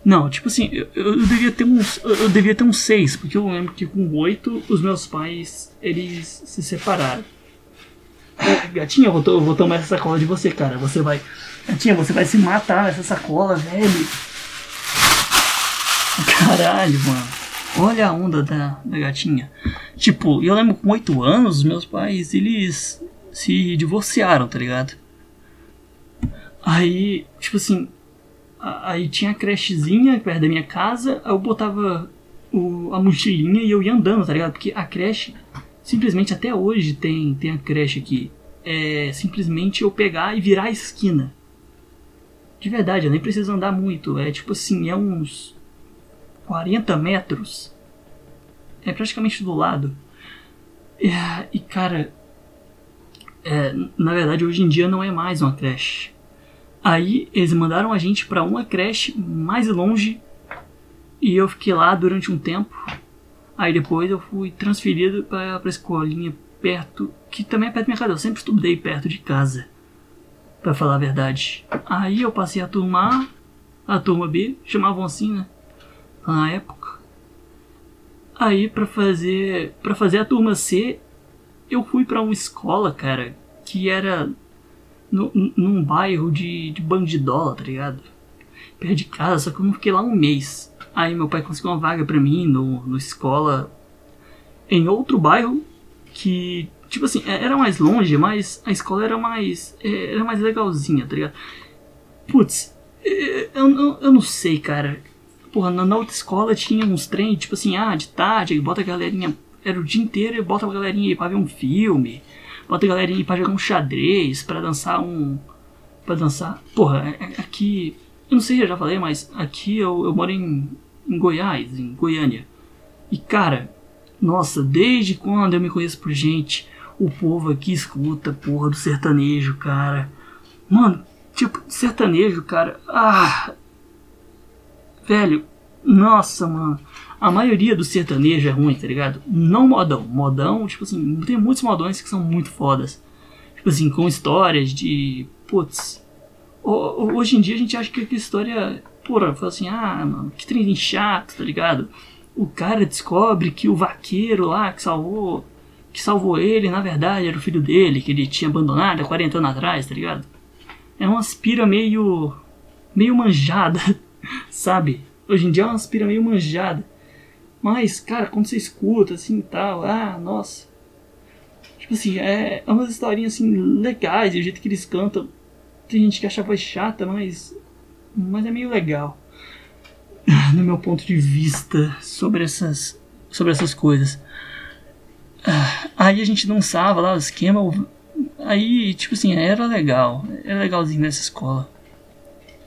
Não, 0.05 0.31
tipo 0.31 0.49
assim, 0.49 0.71
eu, 0.73 0.89
eu, 0.95 1.27
devia 1.27 1.53
ter 1.53 1.65
uns. 1.65 2.01
Eu 2.03 2.29
devia 2.29 2.55
ter 2.55 2.65
uns 2.65 2.79
seis, 2.79 3.17
porque 3.17 3.37
eu 3.37 3.47
lembro 3.47 3.75
que 3.75 3.87
com 3.87 4.11
oito 4.17 4.63
os 4.69 4.81
meus 4.81 5.07
pais 5.07 5.77
eles 5.83 6.43
se 6.47 6.63
separaram. 6.63 7.23
É, 8.39 8.67
gatinha, 8.69 9.09
eu 9.09 9.13
vou, 9.13 9.23
eu 9.35 9.41
vou 9.41 9.55
tomar 9.55 9.77
essa 9.77 9.97
sacola 9.97 10.19
de 10.19 10.25
você, 10.25 10.51
cara. 10.51 10.79
Você 10.79 11.03
vai. 11.03 11.21
Gatinha, 11.69 11.95
você 11.95 12.13
vai 12.13 12.25
se 12.25 12.39
matar 12.39 12.85
nessa 12.85 13.03
sacola, 13.03 13.57
velho. 13.57 14.07
Caralho, 16.39 16.99
mano. 17.01 17.29
Olha 17.79 18.09
a 18.09 18.13
onda 18.13 18.43
da, 18.43 18.81
da 18.85 18.99
gatinha. 18.99 19.51
Tipo, 19.97 20.43
eu 20.43 20.55
lembro 20.55 20.75
com 20.75 20.91
oito 20.91 21.23
anos, 21.23 21.63
meus 21.63 21.85
pais, 21.85 22.33
eles 22.33 23.03
se 23.33 23.77
divorciaram, 23.77 24.49
tá 24.49 24.59
ligado? 24.59 24.95
Aí, 26.63 27.27
tipo 27.39 27.59
assim, 27.59 27.89
Aí 28.61 29.09
tinha 29.09 29.31
a 29.31 29.35
crechezinha 29.35 30.21
perto 30.21 30.43
da 30.43 30.49
minha 30.49 30.63
casa, 30.63 31.23
eu 31.25 31.39
botava 31.39 32.11
o, 32.53 32.93
a 32.93 33.03
mochilinha 33.03 33.63
e 33.63 33.71
eu 33.71 33.83
ia 33.83 33.95
andando, 33.95 34.27
tá 34.27 34.33
ligado? 34.33 34.53
Porque 34.53 34.73
a 34.75 34.85
creche, 34.85 35.35
simplesmente 35.83 36.35
até 36.35 36.55
hoje 36.55 36.95
tem, 36.95 37.35
tem 37.35 37.53
a 37.53 37.59
creche 37.59 38.01
aqui. 38.01 38.31
É 38.63 39.11
simplesmente 39.15 39.83
eu 39.83 39.91
pegar 39.91 40.37
e 40.37 40.41
virar 40.41 40.65
a 40.65 40.71
esquina. 40.71 41.35
De 42.61 42.69
verdade, 42.69 43.07
eu 43.07 43.11
nem 43.11 43.21
preciso 43.21 43.51
andar 43.51 43.73
muito. 43.73 44.19
É 44.19 44.31
tipo 44.31 44.53
assim, 44.53 44.91
é 44.91 44.97
uns 44.97 45.57
40 46.47 46.97
metros. 46.99 47.75
É 48.85 48.93
praticamente 48.93 49.43
do 49.43 49.55
lado. 49.55 49.97
É, 50.99 51.49
e 51.51 51.59
cara, 51.59 52.13
é, 53.43 53.75
na 53.97 54.13
verdade 54.13 54.45
hoje 54.45 54.63
em 54.63 54.69
dia 54.69 54.87
não 54.87 55.03
é 55.03 55.11
mais 55.11 55.41
uma 55.41 55.55
creche. 55.55 56.11
Aí 56.83 57.29
eles 57.33 57.53
mandaram 57.53 57.93
a 57.93 57.99
gente 57.99 58.27
para 58.27 58.43
uma 58.43 58.65
creche 58.65 59.15
mais 59.19 59.69
longe 59.69 60.21
e 61.21 61.35
eu 61.35 61.49
fiquei 61.49 61.75
lá 61.75 61.95
durante 61.95 62.33
um 62.33 62.39
tempo. 62.39 62.75
Aí 63.57 63.73
depois 63.73 64.11
eu 64.11 64.19
fui 64.19 64.51
transferido 64.51 65.23
para 65.23 65.61
a 65.63 65.69
escolinha 65.69 66.35
perto, 66.63 67.13
que 67.31 67.45
também 67.45 67.69
é 67.69 67.73
perto 67.73 67.87
da 67.87 67.91
minha 67.91 67.99
casa. 67.99 68.13
Eu 68.13 68.19
sempre 68.19 68.39
estudei 68.39 68.77
perto 68.77 69.09
de 69.09 69.19
casa, 69.19 69.69
para 70.63 70.73
falar 70.73 70.95
a 70.95 70.99
verdade. 70.99 71.67
Aí 71.85 72.23
eu 72.23 72.33
passei 72.33 72.63
a 72.63 72.69
turma 72.69 73.29
A, 73.87 73.97
a 73.97 74.01
turma 74.01 74.27
B, 74.27 74.57
chamavam 74.65 75.05
assim, 75.05 75.33
né? 75.33 75.47
Na 76.27 76.51
época. 76.51 77.01
Aí 78.39 78.69
para 78.69 78.87
fazer 78.87 79.75
para 79.83 79.95
fazer 79.95 80.19
a 80.19 80.25
turma 80.25 80.55
C, 80.55 80.99
eu 81.71 81.85
fui 81.85 82.07
para 82.07 82.23
uma 82.23 82.33
escola, 82.33 82.93
cara, 82.93 83.37
que 83.67 83.91
era 83.91 84.31
no, 85.11 85.31
num 85.57 85.83
bairro 85.83 86.31
de, 86.31 86.71
de 86.71 86.81
bandidola, 86.81 87.55
tá 87.55 87.65
ligado? 87.65 88.01
Perto 88.79 88.95
de 88.95 89.05
casa, 89.05 89.45
só 89.45 89.51
que 89.51 89.61
eu 89.61 89.67
não 89.67 89.73
fiquei 89.73 89.93
lá 89.93 90.01
um 90.01 90.15
mês. 90.15 90.75
Aí 90.95 91.15
meu 91.15 91.29
pai 91.29 91.43
conseguiu 91.43 91.71
uma 91.71 91.79
vaga 91.79 92.05
pra 92.05 92.21
mim 92.21 92.47
no, 92.47 92.87
no 92.87 92.97
escola 92.97 93.71
em 94.69 94.89
outro 94.89 95.19
bairro 95.19 95.63
que, 96.13 96.69
tipo 96.89 97.05
assim, 97.05 97.23
é, 97.27 97.45
era 97.45 97.57
mais 97.57 97.79
longe, 97.79 98.17
mas 98.17 98.63
a 98.65 98.71
escola 98.71 99.05
era 99.05 99.19
mais, 99.19 99.77
é, 99.83 100.15
era 100.15 100.25
mais 100.25 100.41
legalzinha, 100.41 101.07
tá 101.07 101.15
ligado? 101.15 101.33
Putz, 102.29 102.75
é, 103.05 103.51
eu, 103.55 103.71
eu, 103.71 103.99
eu 104.01 104.13
não 104.13 104.21
sei, 104.21 104.59
cara. 104.59 105.01
Porra, 105.53 105.71
na, 105.71 105.85
na 105.85 105.97
outra 105.97 106.15
escola 106.15 106.55
tinha 106.55 106.85
uns 106.85 107.07
trem, 107.07 107.35
tipo 107.35 107.55
assim, 107.55 107.77
ah, 107.77 107.97
de 107.97 108.09
tarde, 108.09 108.61
bota 108.61 108.81
a 108.81 108.85
galerinha, 108.85 109.37
era 109.65 109.79
o 109.79 109.85
dia 109.85 110.03
inteiro 110.03 110.37
e 110.37 110.43
bota 110.43 110.67
a 110.67 110.73
galerinha 110.73 111.09
aí 111.09 111.17
pra 111.17 111.29
ver 111.29 111.35
um 111.35 111.47
filme 111.47 112.23
bota 112.71 112.87
a 112.87 112.89
galerinha 112.89 113.25
pra 113.25 113.35
jogar 113.35 113.53
um 113.53 113.59
xadrez, 113.59 114.45
pra 114.45 114.61
dançar 114.61 115.03
um. 115.03 115.37
pra 116.07 116.15
dançar. 116.15 116.63
Porra, 116.73 117.17
é, 117.19 117.25
é, 117.25 117.41
aqui. 117.41 117.97
Eu 118.31 118.37
não 118.37 118.41
sei 118.41 118.57
se 118.57 118.63
eu 118.63 118.69
já 118.69 118.77
falei, 118.77 118.97
mas 118.97 119.29
aqui 119.35 119.77
eu, 119.77 120.05
eu 120.05 120.15
moro 120.15 120.31
em, 120.31 120.71
em 121.09 121.19
Goiás, 121.19 121.77
em 121.77 121.93
Goiânia. 121.95 122.47
E 123.11 123.19
cara, 123.19 123.75
nossa, 124.23 124.63
desde 124.63 125.17
quando 125.17 125.55
eu 125.55 125.61
me 125.61 125.69
conheço 125.69 125.99
por 125.99 126.13
gente, 126.13 126.69
o 126.97 127.11
povo 127.11 127.51
aqui 127.51 127.73
escuta 127.73 128.33
porra 128.33 128.71
do 128.71 128.77
sertanejo, 128.77 129.57
cara. 129.57 130.09
Mano, 130.69 131.03
tipo, 131.35 131.61
sertanejo, 131.67 132.43
cara. 132.43 132.79
Ah. 132.89 133.53
Velho, 135.09 135.45
nossa, 135.83 136.47
mano 136.47 136.79
a 137.21 137.31
maioria 137.31 137.77
do 137.77 137.85
sertanejo 137.85 138.49
é 138.49 138.51
ruim, 138.51 138.75
tá 138.75 138.87
ligado? 138.87 139.23
Não 139.27 139.69
modão. 139.69 140.01
Modão, 140.01 140.67
tipo 140.67 140.85
assim, 140.85 141.17
tem 141.27 141.37
muitos 141.37 141.63
modões 141.63 142.01
que 142.01 142.09
são 142.09 142.21
muito 142.21 142.49
fodas. 142.49 143.03
Tipo 143.55 143.69
assim, 143.69 143.91
com 143.91 144.09
histórias 144.09 144.71
de. 144.73 145.27
Putz. 145.47 146.03
Hoje 146.63 147.37
em 147.37 147.41
dia 147.41 147.55
a 147.55 147.59
gente 147.59 147.77
acha 147.77 147.91
que 147.91 148.09
a 148.11 148.17
história. 148.17 148.83
Porra, 149.05 149.35
fala 149.35 149.49
assim, 149.49 149.69
ah, 149.69 150.05
mano, 150.07 150.33
que 150.35 150.47
trem 150.47 150.75
chato, 150.75 151.37
tá 151.37 151.45
ligado? 151.45 151.91
O 152.35 152.47
cara 152.47 152.87
descobre 152.87 153.51
que 153.51 153.69
o 153.69 153.77
vaqueiro 153.77 154.47
lá 154.47 154.73
que 154.73 154.81
salvou. 154.81 155.45
Que 155.93 156.01
salvou 156.01 156.39
ele, 156.39 156.71
na 156.71 156.81
verdade, 156.81 157.27
era 157.27 157.37
o 157.37 157.41
filho 157.41 157.61
dele, 157.61 158.01
que 158.01 158.13
ele 158.13 158.27
tinha 158.27 158.49
abandonado 158.49 159.03
há 159.03 159.05
40 159.05 159.39
anos 159.39 159.51
atrás, 159.51 159.87
tá 159.87 159.95
ligado? 159.95 160.27
É 160.99 161.07
uma 161.07 161.19
aspira 161.19 161.67
meio. 161.67 162.33
meio 162.95 163.15
manjada, 163.15 163.81
sabe? 164.49 165.03
Hoje 165.29 165.47
em 165.47 165.51
dia 165.51 165.65
é 165.65 165.67
uma 165.67 165.75
aspira 165.75 166.07
meio 166.07 166.23
manjada. 166.23 166.83
Mas, 167.63 168.01
cara, 168.01 168.27
quando 168.27 168.47
você 168.47 168.57
escuta 168.57 169.15
assim 169.15 169.41
tal, 169.41 169.85
ah, 169.85 170.19
nossa. 170.19 170.67
Tipo 171.79 171.95
assim, 171.95 172.19
é, 172.19 172.63
é 172.67 172.73
umas 172.73 172.91
historinhas 172.91 173.35
assim 173.35 173.55
legais, 173.81 174.35
o 174.35 174.43
jeito 174.43 174.61
que 174.61 174.69
eles 174.69 174.85
cantam. 174.85 175.29
Tem 175.89 176.01
gente 176.03 176.21
que 176.21 176.27
acha 176.27 176.43
voz 176.43 176.61
chata, 176.61 177.05
mas. 177.05 177.55
Mas 178.17 178.47
é 178.47 178.51
meio 178.51 178.69
legal. 178.69 179.19
No 180.55 180.63
meu 180.63 180.79
ponto 180.79 181.05
de 181.05 181.17
vista 181.17 181.97
sobre 182.01 182.45
essas. 182.45 183.01
Sobre 183.29 183.53
essas 183.53 183.75
coisas. 183.75 184.21
Ah, 185.45 185.89
aí 185.97 186.21
a 186.21 186.25
gente 186.25 186.47
dançava 186.47 187.01
lá 187.01 187.15
o 187.15 187.19
esquema. 187.19 187.89
Aí, 188.39 188.95
tipo 188.95 189.15
assim, 189.15 189.35
era 189.35 189.67
legal. 189.67 190.25
Era 190.45 190.61
legalzinho 190.61 191.01
nessa 191.01 191.21
escola. 191.21 191.71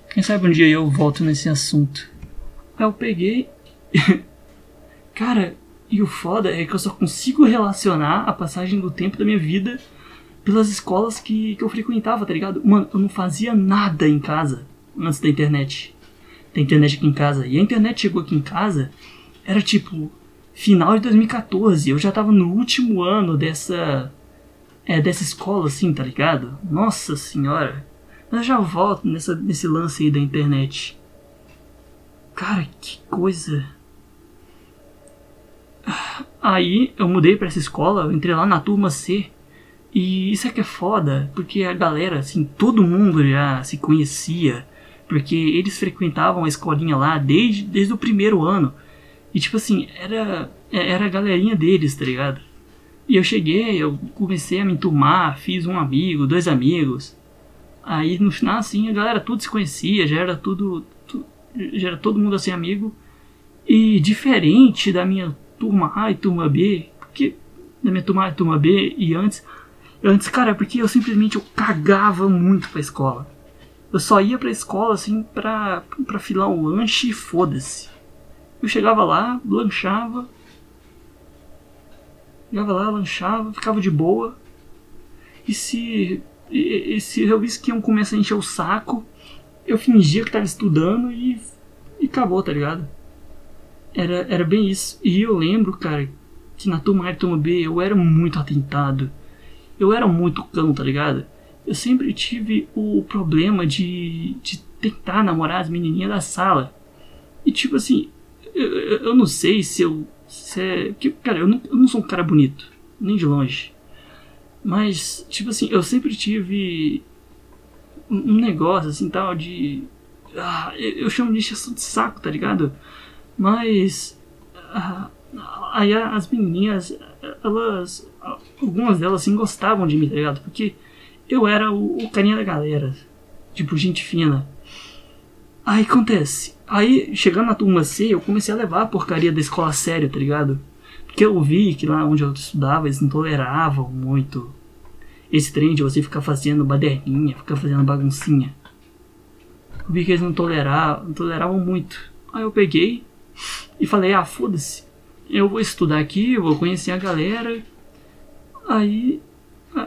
Quem 0.10 0.22
sabe 0.22 0.48
um 0.48 0.52
dia 0.52 0.68
eu 0.68 0.90
volto 0.90 1.24
nesse 1.24 1.50
assunto. 1.50 2.10
Aí 2.78 2.86
eu 2.86 2.94
peguei. 2.94 3.50
Cara, 5.14 5.56
e 5.90 6.02
o 6.02 6.08
foda 6.08 6.50
é 6.50 6.66
que 6.66 6.74
eu 6.74 6.80
só 6.80 6.90
consigo 6.90 7.46
relacionar 7.46 8.24
a 8.24 8.34
passagem 8.34 8.80
do 8.80 8.90
tempo 8.90 9.18
da 9.18 9.24
minha 9.26 9.38
vida 9.38 9.80
pelas 10.44 10.70
escolas 10.70 11.20
que, 11.20 11.56
que 11.56 11.64
eu 11.64 11.70
frequentava, 11.70 12.26
tá 12.26 12.34
ligado? 12.34 12.62
Mano, 12.66 12.90
eu 12.94 13.00
não 13.00 13.10
fazia 13.10 13.54
nada 13.54 14.08
em 14.08 14.20
casa 14.20 14.66
antes 14.98 15.20
da 15.20 15.30
internet. 15.30 15.96
Da 16.54 16.62
internet 16.62 16.98
aqui 16.98 17.08
em 17.08 17.14
casa. 17.14 17.48
E 17.48 17.58
a 17.58 17.62
internet 17.62 18.02
chegou 18.02 18.22
aqui 18.22 18.36
em 18.36 18.42
casa, 18.42 18.92
era 19.46 19.62
tipo 19.62 20.12
final 20.54 20.96
de 20.96 21.02
2014. 21.02 21.90
Eu 21.90 21.98
já 21.98 22.12
tava 22.12 22.32
no 22.32 22.54
último 22.54 23.02
ano 23.02 23.38
dessa. 23.38 24.12
É, 24.86 25.00
dessa 25.02 25.24
escola, 25.24 25.68
assim, 25.68 25.94
tá 25.94 26.04
ligado? 26.04 26.58
Nossa 26.70 27.16
senhora. 27.16 27.88
Mas 28.30 28.46
já 28.46 28.60
volto 28.60 29.08
nessa, 29.08 29.34
nesse 29.34 29.66
lance 29.66 30.04
aí 30.04 30.12
da 30.12 30.20
internet. 30.20 31.00
Cara, 32.36 32.68
que 32.82 33.00
coisa. 33.10 33.66
Aí 36.42 36.94
eu 36.98 37.08
mudei 37.08 37.36
para 37.36 37.48
essa 37.48 37.60
escola, 37.60 38.04
eu 38.04 38.12
entrei 38.12 38.36
lá 38.36 38.46
na 38.46 38.60
turma 38.60 38.90
C. 38.90 39.28
E 39.94 40.32
isso 40.32 40.48
é 40.48 40.52
que 40.52 40.62
é 40.62 40.64
foda, 40.64 41.32
porque 41.36 41.64
a 41.64 41.74
galera, 41.74 42.20
assim, 42.20 42.44
todo 42.44 42.84
mundo 42.84 43.28
já 43.28 43.64
se 43.64 43.78
conhecia. 43.78 44.66
Porque 45.08 45.36
eles 45.36 45.78
frequentavam 45.78 46.46
a 46.46 46.48
escolinha 46.48 46.98
lá 46.98 47.18
desde, 47.18 47.64
desde 47.64 47.94
o 47.94 47.98
primeiro 47.98 48.44
ano. 48.44 48.74
E 49.34 49.40
tipo 49.40 49.58
assim, 49.58 49.88
era, 49.96 50.52
era 50.72 51.06
a 51.06 51.10
galerinha 51.10 51.56
deles, 51.56 51.96
tá 51.96 52.06
ligado? 52.06 52.42
E 53.08 53.18
eu 53.18 53.24
cheguei, 53.24 53.78
eu 53.78 54.00
comecei 54.16 54.60
a 54.60 54.66
me 54.66 54.74
enturmar, 54.74 55.38
fiz 55.38 55.66
um 55.66 55.78
amigo, 55.78 56.26
dois 56.26 56.48
amigos. 56.48 57.16
Aí 57.84 58.18
no 58.18 58.32
final, 58.32 58.58
assim, 58.58 58.90
a 58.90 58.94
galera 58.94 59.20
tudo 59.20 59.42
se 59.42 59.50
conhecia, 59.50 60.08
já 60.08 60.20
era 60.20 60.36
tudo. 60.36 60.86
tudo 61.06 61.26
já 61.74 61.90
era 61.90 61.98
todo 61.98 62.18
mundo 62.18 62.36
assim 62.36 62.52
amigo. 62.52 62.96
E 63.68 64.00
diferente 64.00 64.92
da 64.92 65.06
minha 65.06 65.36
turma 65.64 65.94
A 65.96 66.12
e 66.12 66.16
turma 66.16 66.50
B, 66.50 66.90
porque 67.00 67.38
da 67.82 67.90
minha 67.90 68.04
turma 68.04 68.26
A 68.26 68.30
e 68.30 68.34
turma 68.34 68.60
B 68.60 68.94
e 68.98 69.16
antes. 69.16 69.46
Antes, 70.04 70.28
cara, 70.28 70.54
porque 70.54 70.82
eu 70.82 70.88
simplesmente 70.90 71.38
eu 71.38 71.44
cagava 71.56 72.28
muito 72.28 72.68
pra 72.68 72.82
escola. 72.82 73.26
Eu 73.92 74.00
só 74.00 74.20
ia 74.20 74.38
pra 74.38 74.52
escola 74.52 74.94
assim 74.94 75.24
pra, 75.24 75.84
pra 76.06 76.20
filar 76.20 76.50
um 76.50 76.66
lanche 76.66 77.12
e 77.12 77.14
foda-se. 77.14 77.90
Eu 78.62 78.68
chegava 78.68 79.06
lá, 79.06 79.40
lanchava. 79.46 80.28
Chegava 82.50 82.74
lá, 82.74 82.90
lanchava, 82.90 83.54
ficava 83.54 83.80
de 83.80 83.90
boa. 83.90 84.36
E 85.48 85.54
se, 85.54 86.22
e, 86.52 86.96
e 86.96 87.00
se 87.00 87.22
eu 87.22 87.40
visse 87.40 87.62
que 87.62 87.72
iam 87.72 87.80
começar 87.80 88.18
a 88.18 88.20
encher 88.20 88.34
o 88.34 88.42
saco, 88.42 89.06
eu 89.66 89.78
fingia 89.78 90.26
que 90.26 90.32
tava 90.32 90.44
estudando 90.44 91.10
e, 91.10 91.40
e 92.02 92.06
acabou, 92.08 92.44
tá 92.44 92.52
ligado? 92.52 92.86
Era, 93.94 94.26
era 94.30 94.44
bem 94.44 94.68
isso. 94.68 95.00
E 95.04 95.22
eu 95.22 95.38
lembro, 95.38 95.74
cara, 95.74 96.10
que 96.58 96.70
na 96.70 96.80
turma 96.80 97.08
A 97.08 97.12
e 97.12 97.16
turma 97.16 97.38
B 97.38 97.62
eu 97.62 97.82
era 97.82 97.96
muito 97.96 98.40
atentado. 98.40 99.12
Eu 99.80 99.94
era 99.94 100.08
muito 100.08 100.44
cão, 100.44 100.74
tá 100.74 100.84
ligado? 100.84 101.26
Eu 101.66 101.74
sempre 101.74 102.14
tive 102.14 102.68
o 102.76 103.04
problema 103.08 103.66
de, 103.66 104.36
de 104.42 104.60
tentar 104.82 105.24
namorar 105.24 105.62
as 105.62 105.70
menininhas 105.70 106.10
da 106.10 106.22
sala. 106.22 106.74
E 107.46 107.52
tipo 107.52 107.76
assim, 107.76 108.10
eu, 108.54 108.68
eu 109.00 109.16
não 109.16 109.26
sei 109.26 109.64
se 109.64 109.82
eu. 109.82 110.08
Se 110.28 110.62
é, 110.62 110.96
cara, 111.22 111.40
eu 111.40 111.48
não, 111.48 111.62
eu 111.66 111.76
não 111.76 111.88
sou 111.88 112.02
um 112.02 112.08
cara 112.08 112.24
bonito, 112.24 112.72
nem 113.00 113.16
de 113.16 113.26
longe. 113.26 113.74
Mas, 114.64 115.26
tipo 115.30 115.50
assim, 115.50 115.68
eu 115.70 115.84
sempre 115.84 116.16
tive 116.16 117.04
um, 118.10 118.36
negócio 118.36 118.90
assim 118.90 119.10
tal 119.10 119.36
de. 119.36 119.84
Ah, 120.36 120.74
eu 120.78 121.10
chamo 121.10 121.32
de 121.32 121.40
encheção 121.40 121.74
de 121.74 121.82
saco, 121.82 122.22
tá 122.22 122.30
ligado? 122.30 122.72
Mas. 123.38 124.20
Ah, 124.56 125.10
aí 125.74 125.94
as 125.94 126.30
menininhas, 126.30 126.98
elas. 127.44 128.10
Algumas 128.62 129.00
delas 129.00 129.22
assim 129.22 129.36
gostavam 129.36 129.86
de 129.86 129.98
mim, 129.98 130.08
tá 130.08 130.16
ligado? 130.16 130.42
Porque 130.42 130.76
eu 131.30 131.48
era 131.48 131.72
o, 131.72 131.98
o 131.98 132.10
carinha 132.10 132.36
da 132.36 132.44
galera. 132.44 132.96
Tipo, 133.54 133.78
gente 133.78 134.04
fina. 134.04 134.48
Aí 135.66 135.84
acontece. 135.84 136.56
Aí, 136.68 137.16
chegando 137.16 137.48
na 137.48 137.56
turma 137.56 137.84
C, 137.84 138.14
eu 138.14 138.20
comecei 138.20 138.54
a 138.54 138.58
levar 138.58 138.82
a 138.82 138.88
porcaria 138.88 139.32
da 139.32 139.40
escola 139.40 139.70
a 139.70 139.74
sério, 139.74 140.10
tá 140.10 140.18
ligado? 140.18 140.60
Porque 141.06 141.26
eu 141.26 141.40
vi 141.42 141.76
que 141.76 141.86
lá 141.86 142.04
onde 142.04 142.24
eu 142.24 142.34
estudava 142.34 142.88
eles 142.88 143.00
não 143.00 143.08
toleravam 143.08 143.90
muito 143.90 144.52
esse 145.32 145.54
trem 145.54 145.74
de 145.74 145.84
você 145.84 146.02
ficar 146.02 146.22
fazendo 146.22 146.66
baderninha, 146.66 147.38
ficar 147.38 147.56
fazendo 147.56 147.84
baguncinha. 147.84 148.54
Eu 149.88 149.94
vi 149.94 150.06
que 150.06 150.12
eles 150.12 150.22
não 150.22 150.34
toleravam, 150.34 151.06
não 151.06 151.14
toleravam 151.14 151.60
muito. 151.60 152.12
Aí 152.34 152.42
eu 152.42 152.52
peguei 152.52 153.04
e 153.80 153.86
falei, 153.86 154.14
ah, 154.14 154.26
foda-se. 154.26 154.84
Eu 155.30 155.50
vou 155.50 155.60
estudar 155.60 156.00
aqui, 156.00 156.38
vou 156.38 156.58
conhecer 156.58 156.92
a 156.92 156.98
galera. 156.98 157.62
Aí 158.68 159.22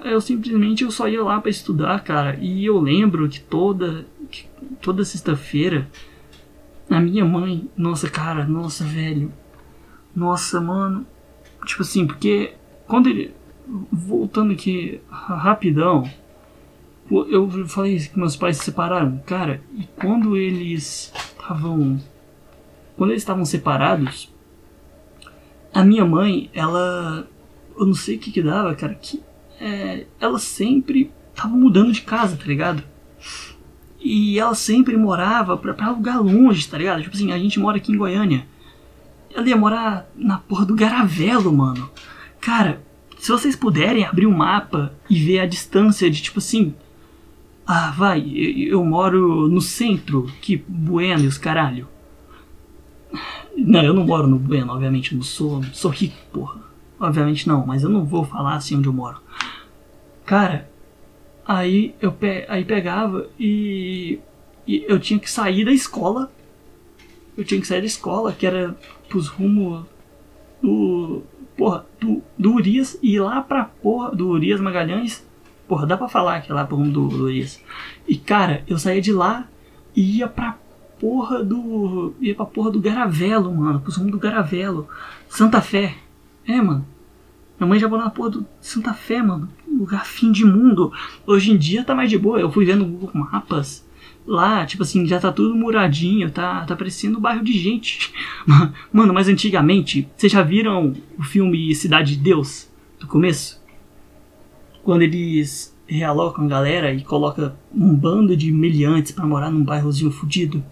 eu 0.04 0.20
simplesmente 0.20 0.82
eu 0.84 0.90
só 0.90 1.08
ia 1.08 1.22
lá 1.22 1.40
para 1.40 1.50
estudar, 1.50 2.02
cara. 2.02 2.36
E 2.40 2.64
eu 2.64 2.78
lembro 2.78 3.28
que 3.28 3.40
toda 3.40 4.06
que 4.30 4.46
toda 4.80 5.04
sexta-feira 5.04 5.88
a 6.90 7.00
minha 7.00 7.24
mãe, 7.24 7.68
nossa 7.76 8.08
cara, 8.08 8.44
nossa 8.44 8.84
velho. 8.84 9.32
Nossa, 10.14 10.60
mano. 10.60 11.06
Tipo 11.64 11.82
assim, 11.82 12.06
porque 12.06 12.54
quando 12.86 13.08
ele 13.08 13.34
voltando 13.90 14.52
aqui 14.52 15.00
rapidão, 15.10 16.08
eu 17.10 17.48
falei 17.68 17.98
que 17.98 18.18
meus 18.18 18.36
pais 18.36 18.58
se 18.58 18.64
separaram, 18.64 19.20
cara, 19.26 19.60
e 19.74 19.84
quando 19.96 20.36
eles 20.36 21.12
estavam 21.14 22.00
quando 22.96 23.10
eles 23.10 23.22
estavam 23.22 23.44
separados, 23.44 24.32
a 25.72 25.84
minha 25.84 26.04
mãe, 26.04 26.50
ela 26.54 27.28
eu 27.78 27.86
não 27.86 27.94
sei 27.94 28.16
o 28.16 28.18
que 28.18 28.32
que 28.32 28.42
dava, 28.42 28.74
cara, 28.74 28.94
que 28.94 29.22
é, 29.60 30.06
ela 30.18 30.38
sempre 30.38 31.10
tava 31.34 31.54
mudando 31.54 31.92
de 31.92 32.02
casa, 32.02 32.36
tá 32.36 32.44
ligado? 32.46 32.82
E 34.00 34.38
ela 34.38 34.54
sempre 34.54 34.96
morava 34.96 35.56
pra, 35.56 35.74
pra 35.74 35.90
lugar 35.90 36.20
longe, 36.20 36.66
tá 36.68 36.78
ligado? 36.78 37.02
Tipo 37.02 37.14
assim, 37.14 37.32
a 37.32 37.38
gente 37.38 37.58
mora 37.60 37.76
aqui 37.76 37.92
em 37.92 37.96
Goiânia. 37.96 38.46
Ela 39.34 39.48
ia 39.48 39.56
morar 39.56 40.08
na 40.16 40.38
porra 40.38 40.64
do 40.64 40.74
Garavelo, 40.74 41.52
mano. 41.52 41.90
Cara, 42.40 42.82
se 43.18 43.30
vocês 43.30 43.56
puderem 43.56 44.04
abrir 44.04 44.26
um 44.26 44.36
mapa 44.36 44.94
e 45.10 45.18
ver 45.18 45.40
a 45.40 45.46
distância 45.46 46.10
de 46.10 46.22
tipo 46.22 46.38
assim. 46.38 46.74
Ah, 47.66 47.90
vai, 47.90 48.20
eu, 48.20 48.78
eu 48.78 48.84
moro 48.84 49.48
no 49.48 49.60
centro, 49.60 50.30
que 50.40 50.56
Bueno 50.68 51.24
e 51.24 51.26
os 51.26 51.36
caralho. 51.36 51.88
Não, 53.56 53.82
eu 53.82 53.94
não 53.94 54.04
moro 54.04 54.26
no 54.26 54.38
Bueno, 54.38 54.72
obviamente, 54.72 55.12
eu 55.12 55.16
não 55.16 55.24
sou, 55.24 55.62
sou 55.72 55.90
rico, 55.90 56.16
porra. 56.32 56.60
Obviamente 57.00 57.48
não, 57.48 57.66
mas 57.66 57.82
eu 57.82 57.88
não 57.88 58.04
vou 58.04 58.24
falar 58.24 58.54
assim 58.54 58.76
onde 58.76 58.86
eu 58.86 58.92
moro. 58.92 59.20
Cara, 60.24 60.68
aí 61.46 61.94
eu 62.00 62.12
pe 62.12 62.44
aí 62.48 62.64
pegava 62.64 63.28
e, 63.38 64.18
e, 64.66 64.84
eu 64.88 64.98
tinha 64.98 65.18
que 65.18 65.30
sair 65.30 65.64
da 65.64 65.72
escola. 65.72 66.30
Eu 67.36 67.44
tinha 67.44 67.60
que 67.60 67.66
sair 67.66 67.80
da 67.80 67.86
escola, 67.86 68.32
que 68.32 68.46
era 68.46 68.76
pros 69.08 69.28
rumos 69.28 69.84
do. 70.62 71.22
Porra, 71.56 71.86
do, 71.98 72.22
do 72.36 72.52
Urias 72.52 72.98
e 73.02 73.14
ir 73.14 73.20
lá 73.20 73.40
pra 73.40 73.64
porra 73.64 74.14
do 74.14 74.28
Urias 74.28 74.60
Magalhães. 74.60 75.24
Porra, 75.66 75.86
dá 75.86 75.96
pra 75.96 76.08
falar 76.08 76.42
que 76.42 76.50
é 76.50 76.54
lá 76.54 76.64
pro 76.64 76.76
rumo 76.76 76.92
do, 76.92 77.08
do 77.08 77.24
Urias. 77.24 77.62
E 78.06 78.16
cara, 78.16 78.62
eu 78.68 78.78
saía 78.78 79.00
de 79.00 79.12
lá 79.12 79.48
e 79.94 80.18
ia 80.18 80.28
pra 80.28 80.58
porra 80.98 81.42
do. 81.42 82.14
ia 82.20 82.34
pra 82.34 82.44
porra 82.44 82.70
do 82.70 82.80
Garavelo, 82.80 83.54
mano. 83.54 83.80
Pros 83.80 83.96
rumos 83.96 84.12
do 84.12 84.18
Garavelo. 84.18 84.88
Santa 85.28 85.60
Fé. 85.60 85.96
É, 86.46 86.60
mano. 86.60 86.86
Minha 87.58 87.68
mãe 87.68 87.78
já 87.78 87.88
morou 87.88 88.04
na 88.04 88.10
porra 88.10 88.30
do 88.30 88.46
Santa 88.60 88.92
Fé, 88.92 89.22
mano. 89.22 89.48
Lugar 89.68 90.06
fim 90.06 90.30
de 90.30 90.44
mundo. 90.44 90.92
Hoje 91.26 91.52
em 91.52 91.56
dia 91.56 91.84
tá 91.84 91.94
mais 91.94 92.10
de 92.10 92.18
boa. 92.18 92.40
Eu 92.40 92.50
fui 92.50 92.64
vendo 92.64 92.84
Google 92.84 93.10
Mapas. 93.14 93.86
Lá, 94.26 94.66
tipo 94.66 94.82
assim, 94.82 95.06
já 95.06 95.20
tá 95.20 95.30
tudo 95.30 95.54
muradinho, 95.54 96.28
tá, 96.30 96.64
tá 96.64 96.74
parecendo 96.74 97.18
um 97.18 97.20
bairro 97.20 97.44
de 97.44 97.52
gente. 97.52 98.12
Mano, 98.92 99.14
mas 99.14 99.28
antigamente, 99.28 100.08
vocês 100.16 100.32
já 100.32 100.42
viram 100.42 100.94
o 101.16 101.22
filme 101.22 101.72
Cidade 101.76 102.16
de 102.16 102.22
Deus? 102.22 102.68
Do 102.98 103.06
começo? 103.06 103.62
Quando 104.82 105.02
eles 105.02 105.76
realocam 105.86 106.44
a 106.44 106.48
galera 106.48 106.92
e 106.92 107.04
coloca 107.04 107.56
um 107.72 107.94
bando 107.94 108.36
de 108.36 108.50
meliantes 108.50 109.12
para 109.12 109.24
morar 109.24 109.50
num 109.50 109.62
bairrozinho 109.62 110.10
fudido. 110.10 110.62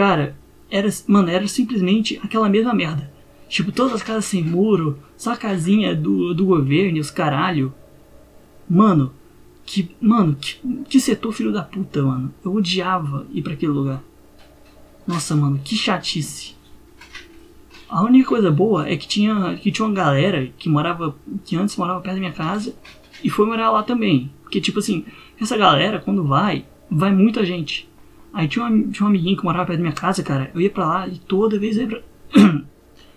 Cara, 0.00 0.34
era, 0.70 0.88
mano, 1.06 1.28
era 1.28 1.46
simplesmente 1.46 2.18
aquela 2.24 2.48
mesma 2.48 2.72
merda. 2.72 3.12
Tipo, 3.50 3.70
todas 3.70 3.92
as 3.92 4.02
casas 4.02 4.24
sem 4.24 4.42
muro, 4.42 4.98
só 5.14 5.34
a 5.34 5.36
casinha 5.36 5.94
do, 5.94 6.32
do 6.32 6.46
governo 6.46 6.96
e 6.96 7.00
os 7.00 7.10
caralho. 7.10 7.70
Mano, 8.66 9.12
que. 9.62 9.94
Mano, 10.00 10.34
que, 10.40 10.58
que 10.88 10.98
setor 10.98 11.32
filho 11.32 11.52
da 11.52 11.62
puta, 11.62 12.02
mano. 12.02 12.32
Eu 12.42 12.54
odiava 12.54 13.26
ir 13.30 13.42
para 13.42 13.52
aquele 13.52 13.72
lugar. 13.72 14.02
Nossa, 15.06 15.36
mano, 15.36 15.60
que 15.62 15.76
chatice. 15.76 16.56
A 17.86 18.02
única 18.02 18.26
coisa 18.26 18.50
boa 18.50 18.88
é 18.88 18.96
que 18.96 19.06
tinha, 19.06 19.58
que 19.58 19.70
tinha 19.70 19.84
uma 19.84 19.94
galera 19.94 20.50
que 20.56 20.70
morava. 20.70 21.14
que 21.44 21.56
antes 21.56 21.76
morava 21.76 22.00
perto 22.00 22.14
da 22.14 22.20
minha 22.20 22.32
casa 22.32 22.74
e 23.22 23.28
foi 23.28 23.44
morar 23.44 23.70
lá 23.70 23.82
também. 23.82 24.32
Porque, 24.44 24.62
tipo 24.62 24.78
assim, 24.78 25.04
essa 25.38 25.58
galera, 25.58 25.98
quando 25.98 26.24
vai, 26.24 26.64
vai 26.90 27.12
muita 27.12 27.44
gente. 27.44 27.89
Aí 28.32 28.48
tinha 28.48 28.64
uma, 28.64 28.70
tinha 28.70 29.04
uma 29.04 29.10
amiguinha 29.10 29.36
que 29.36 29.44
morava 29.44 29.66
perto 29.66 29.78
da 29.78 29.82
minha 29.82 29.94
casa, 29.94 30.22
cara. 30.22 30.50
Eu 30.54 30.60
ia 30.60 30.70
pra 30.70 30.86
lá 30.86 31.08
e 31.08 31.18
toda 31.18 31.58
vez 31.58 31.76
eu 31.76 31.82
ia 31.82 31.88
pra, 31.88 32.00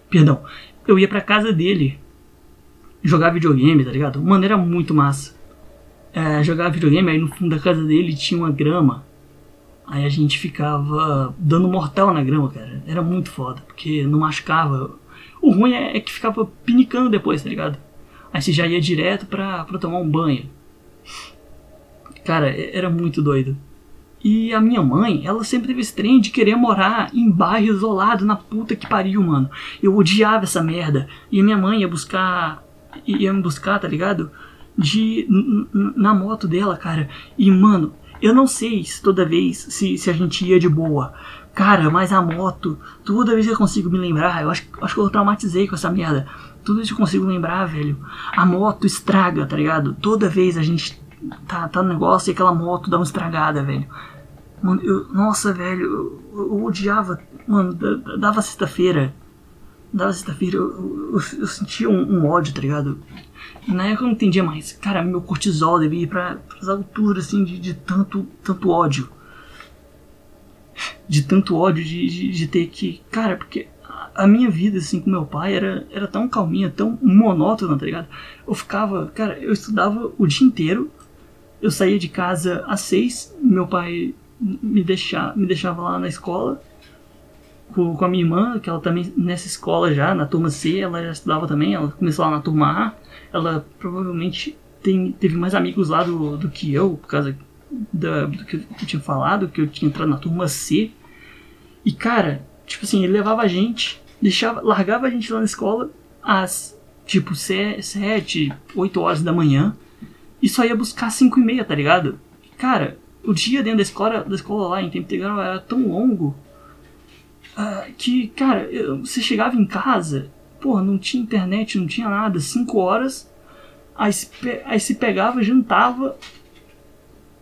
Perdão, 0.09 0.43
eu 0.87 0.97
ia 0.97 1.07
pra 1.07 1.21
casa 1.21 1.51
dele 1.51 1.99
jogar 3.03 3.31
videogame, 3.31 3.83
tá 3.83 3.91
ligado? 3.91 4.21
Mano, 4.21 4.43
era 4.45 4.57
muito 4.57 4.93
massa. 4.93 5.35
É, 6.13 6.43
jogar 6.43 6.69
videogame, 6.69 7.09
aí 7.09 7.17
no 7.17 7.27
fundo 7.27 7.55
da 7.55 7.61
casa 7.61 7.83
dele 7.83 8.15
tinha 8.15 8.39
uma 8.39 8.51
grama. 8.51 9.03
Aí 9.85 10.05
a 10.05 10.09
gente 10.09 10.39
ficava 10.39 11.35
dando 11.37 11.67
mortal 11.67 12.13
na 12.13 12.23
grama, 12.23 12.49
cara. 12.49 12.83
Era 12.87 13.01
muito 13.01 13.29
foda, 13.29 13.61
porque 13.65 14.03
não 14.03 14.19
machucava. 14.19 14.91
O 15.41 15.51
ruim 15.51 15.73
é, 15.73 15.97
é 15.97 15.99
que 15.99 16.11
ficava 16.11 16.45
pinicando 16.45 17.09
depois, 17.09 17.43
tá 17.43 17.49
ligado? 17.49 17.77
Aí 18.31 18.41
você 18.41 18.51
já 18.51 18.65
ia 18.65 18.79
direto 18.79 19.25
pra, 19.25 19.65
pra 19.65 19.77
tomar 19.77 19.99
um 19.99 20.09
banho. 20.09 20.49
Cara, 22.23 22.49
era 22.49 22.89
muito 22.89 23.21
doido. 23.21 23.57
E 24.23 24.53
a 24.53 24.61
minha 24.61 24.81
mãe, 24.81 25.25
ela 25.25 25.43
sempre 25.43 25.67
teve 25.67 25.81
esse 25.81 25.93
trem 25.93 26.21
de 26.21 26.29
querer 26.29 26.55
morar 26.55 27.09
em 27.13 27.29
bairro 27.29 27.75
isolado, 27.75 28.23
na 28.23 28.35
puta 28.37 28.75
que 28.75 28.87
pariu, 28.87 29.21
mano. 29.21 29.49
Eu 29.81 29.95
odiava 29.97 30.45
essa 30.45 30.63
merda. 30.63 31.07
E 31.29 31.41
a 31.41 31.43
minha 31.43 31.57
mãe 31.57 31.81
ia 31.81 31.87
buscar. 31.87 32.63
ia 33.05 33.33
me 33.33 33.41
buscar, 33.41 33.79
tá 33.79 33.87
ligado? 33.87 34.31
De. 34.77 35.27
na 35.73 36.13
moto 36.13 36.47
dela, 36.47 36.77
cara. 36.77 37.09
E, 37.37 37.51
mano, 37.51 37.93
eu 38.21 38.33
não 38.33 38.47
sei 38.47 38.85
se 38.85 39.01
toda 39.01 39.25
vez 39.25 39.57
se, 39.57 39.97
se 39.97 40.09
a 40.09 40.13
gente 40.13 40.45
ia 40.45 40.57
de 40.57 40.69
boa. 40.69 41.13
Cara, 41.53 41.91
mas 41.91 42.13
a 42.13 42.21
moto, 42.21 42.79
toda 43.03 43.33
vez 43.33 43.45
que 43.45 43.51
eu 43.51 43.57
consigo 43.57 43.89
me 43.89 43.97
lembrar, 43.97 44.41
eu 44.41 44.49
acho, 44.49 44.65
acho 44.81 44.95
que 44.95 45.01
eu 45.01 45.09
traumatizei 45.09 45.67
com 45.67 45.75
essa 45.75 45.91
merda. 45.91 46.25
Toda 46.63 46.77
vez 46.77 46.87
que 46.87 46.93
eu 46.93 46.97
consigo 46.97 47.25
lembrar, 47.25 47.65
velho, 47.65 47.99
a 48.31 48.45
moto 48.45 48.87
estraga, 48.87 49.45
tá 49.45 49.57
ligado? 49.57 49.93
Toda 49.95 50.29
vez 50.29 50.57
a 50.57 50.63
gente 50.63 50.99
tá, 51.47 51.67
tá 51.67 51.83
no 51.83 51.89
negócio 51.89 52.31
e 52.31 52.33
aquela 52.33 52.53
moto 52.53 52.89
dá 52.89 52.97
uma 52.97 53.03
estragada, 53.03 53.61
velho. 53.61 53.85
Mano, 54.63 54.81
eu, 54.81 55.09
nossa, 55.13 55.51
velho, 55.51 55.83
eu, 55.83 56.23
eu 56.33 56.63
odiava. 56.63 57.19
Mano, 57.45 57.73
dava 58.17 58.41
sexta-feira. 58.41 59.13
Dava 59.91 60.13
sexta-feira, 60.13 60.55
eu, 60.55 61.11
eu, 61.11 61.39
eu, 61.39 61.47
sentia 61.47 61.89
um, 61.89 62.19
um, 62.19 62.25
ódio, 62.25 62.53
tá 62.53 62.61
ligado? 62.61 62.97
Na 63.67 63.87
época 63.87 64.03
eu 64.03 64.07
não 64.07 64.13
entendia 64.13 64.41
mais. 64.41 64.71
Cara, 64.71 65.03
meu 65.03 65.21
cortisol 65.21 65.79
devia 65.79 66.03
ir 66.03 66.07
pra, 66.07 66.37
as 66.61 66.69
alturas, 66.69 67.27
assim, 67.27 67.43
de, 67.43 67.59
de 67.59 67.73
tanto, 67.73 68.25
tanto 68.41 68.69
ódio. 68.69 69.09
De 71.09 71.23
tanto 71.23 71.57
ódio 71.57 71.83
de, 71.83 72.07
de, 72.07 72.31
de 72.31 72.47
ter 72.47 72.67
que. 72.67 73.01
Cara, 73.11 73.35
porque 73.35 73.67
a 74.15 74.25
minha 74.25 74.49
vida, 74.49 74.77
assim, 74.77 75.01
com 75.01 75.09
meu 75.09 75.25
pai 75.25 75.55
era, 75.55 75.85
era 75.91 76.07
tão 76.07 76.27
calminha, 76.27 76.69
tão 76.69 76.97
monótona, 77.01 77.77
tá 77.77 77.85
ligado? 77.85 78.07
Eu 78.47 78.53
ficava, 78.53 79.07
cara, 79.07 79.37
eu 79.37 79.51
estudava 79.51 80.11
o 80.17 80.25
dia 80.25 80.47
inteiro, 80.47 80.89
eu 81.61 81.69
saía 81.69 81.99
de 81.99 82.07
casa 82.07 82.63
às 82.65 82.79
seis, 82.81 83.35
meu 83.41 83.67
pai 83.67 84.15
me, 84.39 84.83
deixar, 84.83 85.35
me 85.35 85.45
deixava 85.45 85.81
lá 85.81 85.99
na 85.99 86.07
escola 86.07 86.61
com, 87.73 87.95
com 87.95 88.05
a 88.05 88.07
minha 88.07 88.23
irmã, 88.23 88.59
que 88.59 88.69
ela 88.69 88.79
também 88.79 89.11
nessa 89.17 89.47
escola 89.47 89.93
já, 89.93 90.13
na 90.13 90.25
turma 90.25 90.49
C, 90.49 90.79
ela 90.79 91.01
já 91.01 91.11
estudava 91.11 91.47
também, 91.47 91.73
ela 91.73 91.91
começou 91.91 92.25
lá 92.25 92.31
na 92.31 92.41
turma 92.41 92.67
A, 92.67 92.93
ela 93.31 93.65
provavelmente 93.79 94.57
tem, 94.81 95.11
teve 95.11 95.35
mais 95.35 95.55
amigos 95.55 95.89
lá 95.89 96.03
do, 96.03 96.37
do 96.37 96.49
que 96.49 96.73
eu, 96.73 96.97
por 96.97 97.07
causa 97.07 97.37
da, 97.91 98.25
do 98.25 98.45
que 98.45 98.57
eu 98.57 98.85
tinha 98.85 99.01
falado, 99.01 99.47
que 99.47 99.61
eu 99.61 99.67
tinha 99.67 99.89
entrado 99.89 100.09
na 100.09 100.17
turma 100.17 100.47
C. 100.47 100.91
E 101.83 101.91
cara, 101.91 102.45
tipo 102.65 102.85
assim, 102.85 103.03
ele 103.03 103.13
levava 103.13 103.41
a 103.41 103.47
gente, 103.47 104.01
deixava, 104.21 104.61
largava 104.61 105.07
a 105.07 105.09
gente 105.09 105.31
lá 105.31 105.39
na 105.39 105.45
escola 105.45 105.89
às 106.21 106.79
tipo 107.05 107.35
7, 107.35 108.53
8 108.75 109.01
horas 109.01 109.21
da 109.21 109.33
manhã 109.33 109.75
e 110.41 110.47
só 110.47 110.63
ia 110.63 110.75
buscar 110.75 111.09
5 111.09 111.39
e 111.39 111.43
meia, 111.43 111.65
tá 111.65 111.75
ligado? 111.75 112.19
Cara, 112.57 112.97
o 113.23 113.33
dia 113.33 113.63
dentro 113.63 113.77
da 113.77 113.83
escola, 113.83 114.23
da 114.23 114.35
escola 114.35 114.67
lá 114.67 114.81
em 114.81 114.89
tempo 114.89 115.05
integral 115.05 115.41
era 115.41 115.59
tão 115.59 115.87
longo 115.87 116.35
uh, 117.57 117.93
que, 117.97 118.27
cara, 118.29 118.63
eu, 118.65 118.99
você 118.99 119.21
chegava 119.21 119.55
em 119.55 119.65
casa, 119.65 120.29
porra, 120.59 120.83
não 120.83 120.97
tinha 120.97 121.23
internet, 121.23 121.77
não 121.77 121.87
tinha 121.87 122.09
nada, 122.09 122.39
5 122.39 122.77
horas, 122.77 123.31
aí 123.95 124.11
se, 124.11 124.29
aí 124.65 124.79
se 124.79 124.95
pegava, 124.95 125.41
jantava 125.41 126.17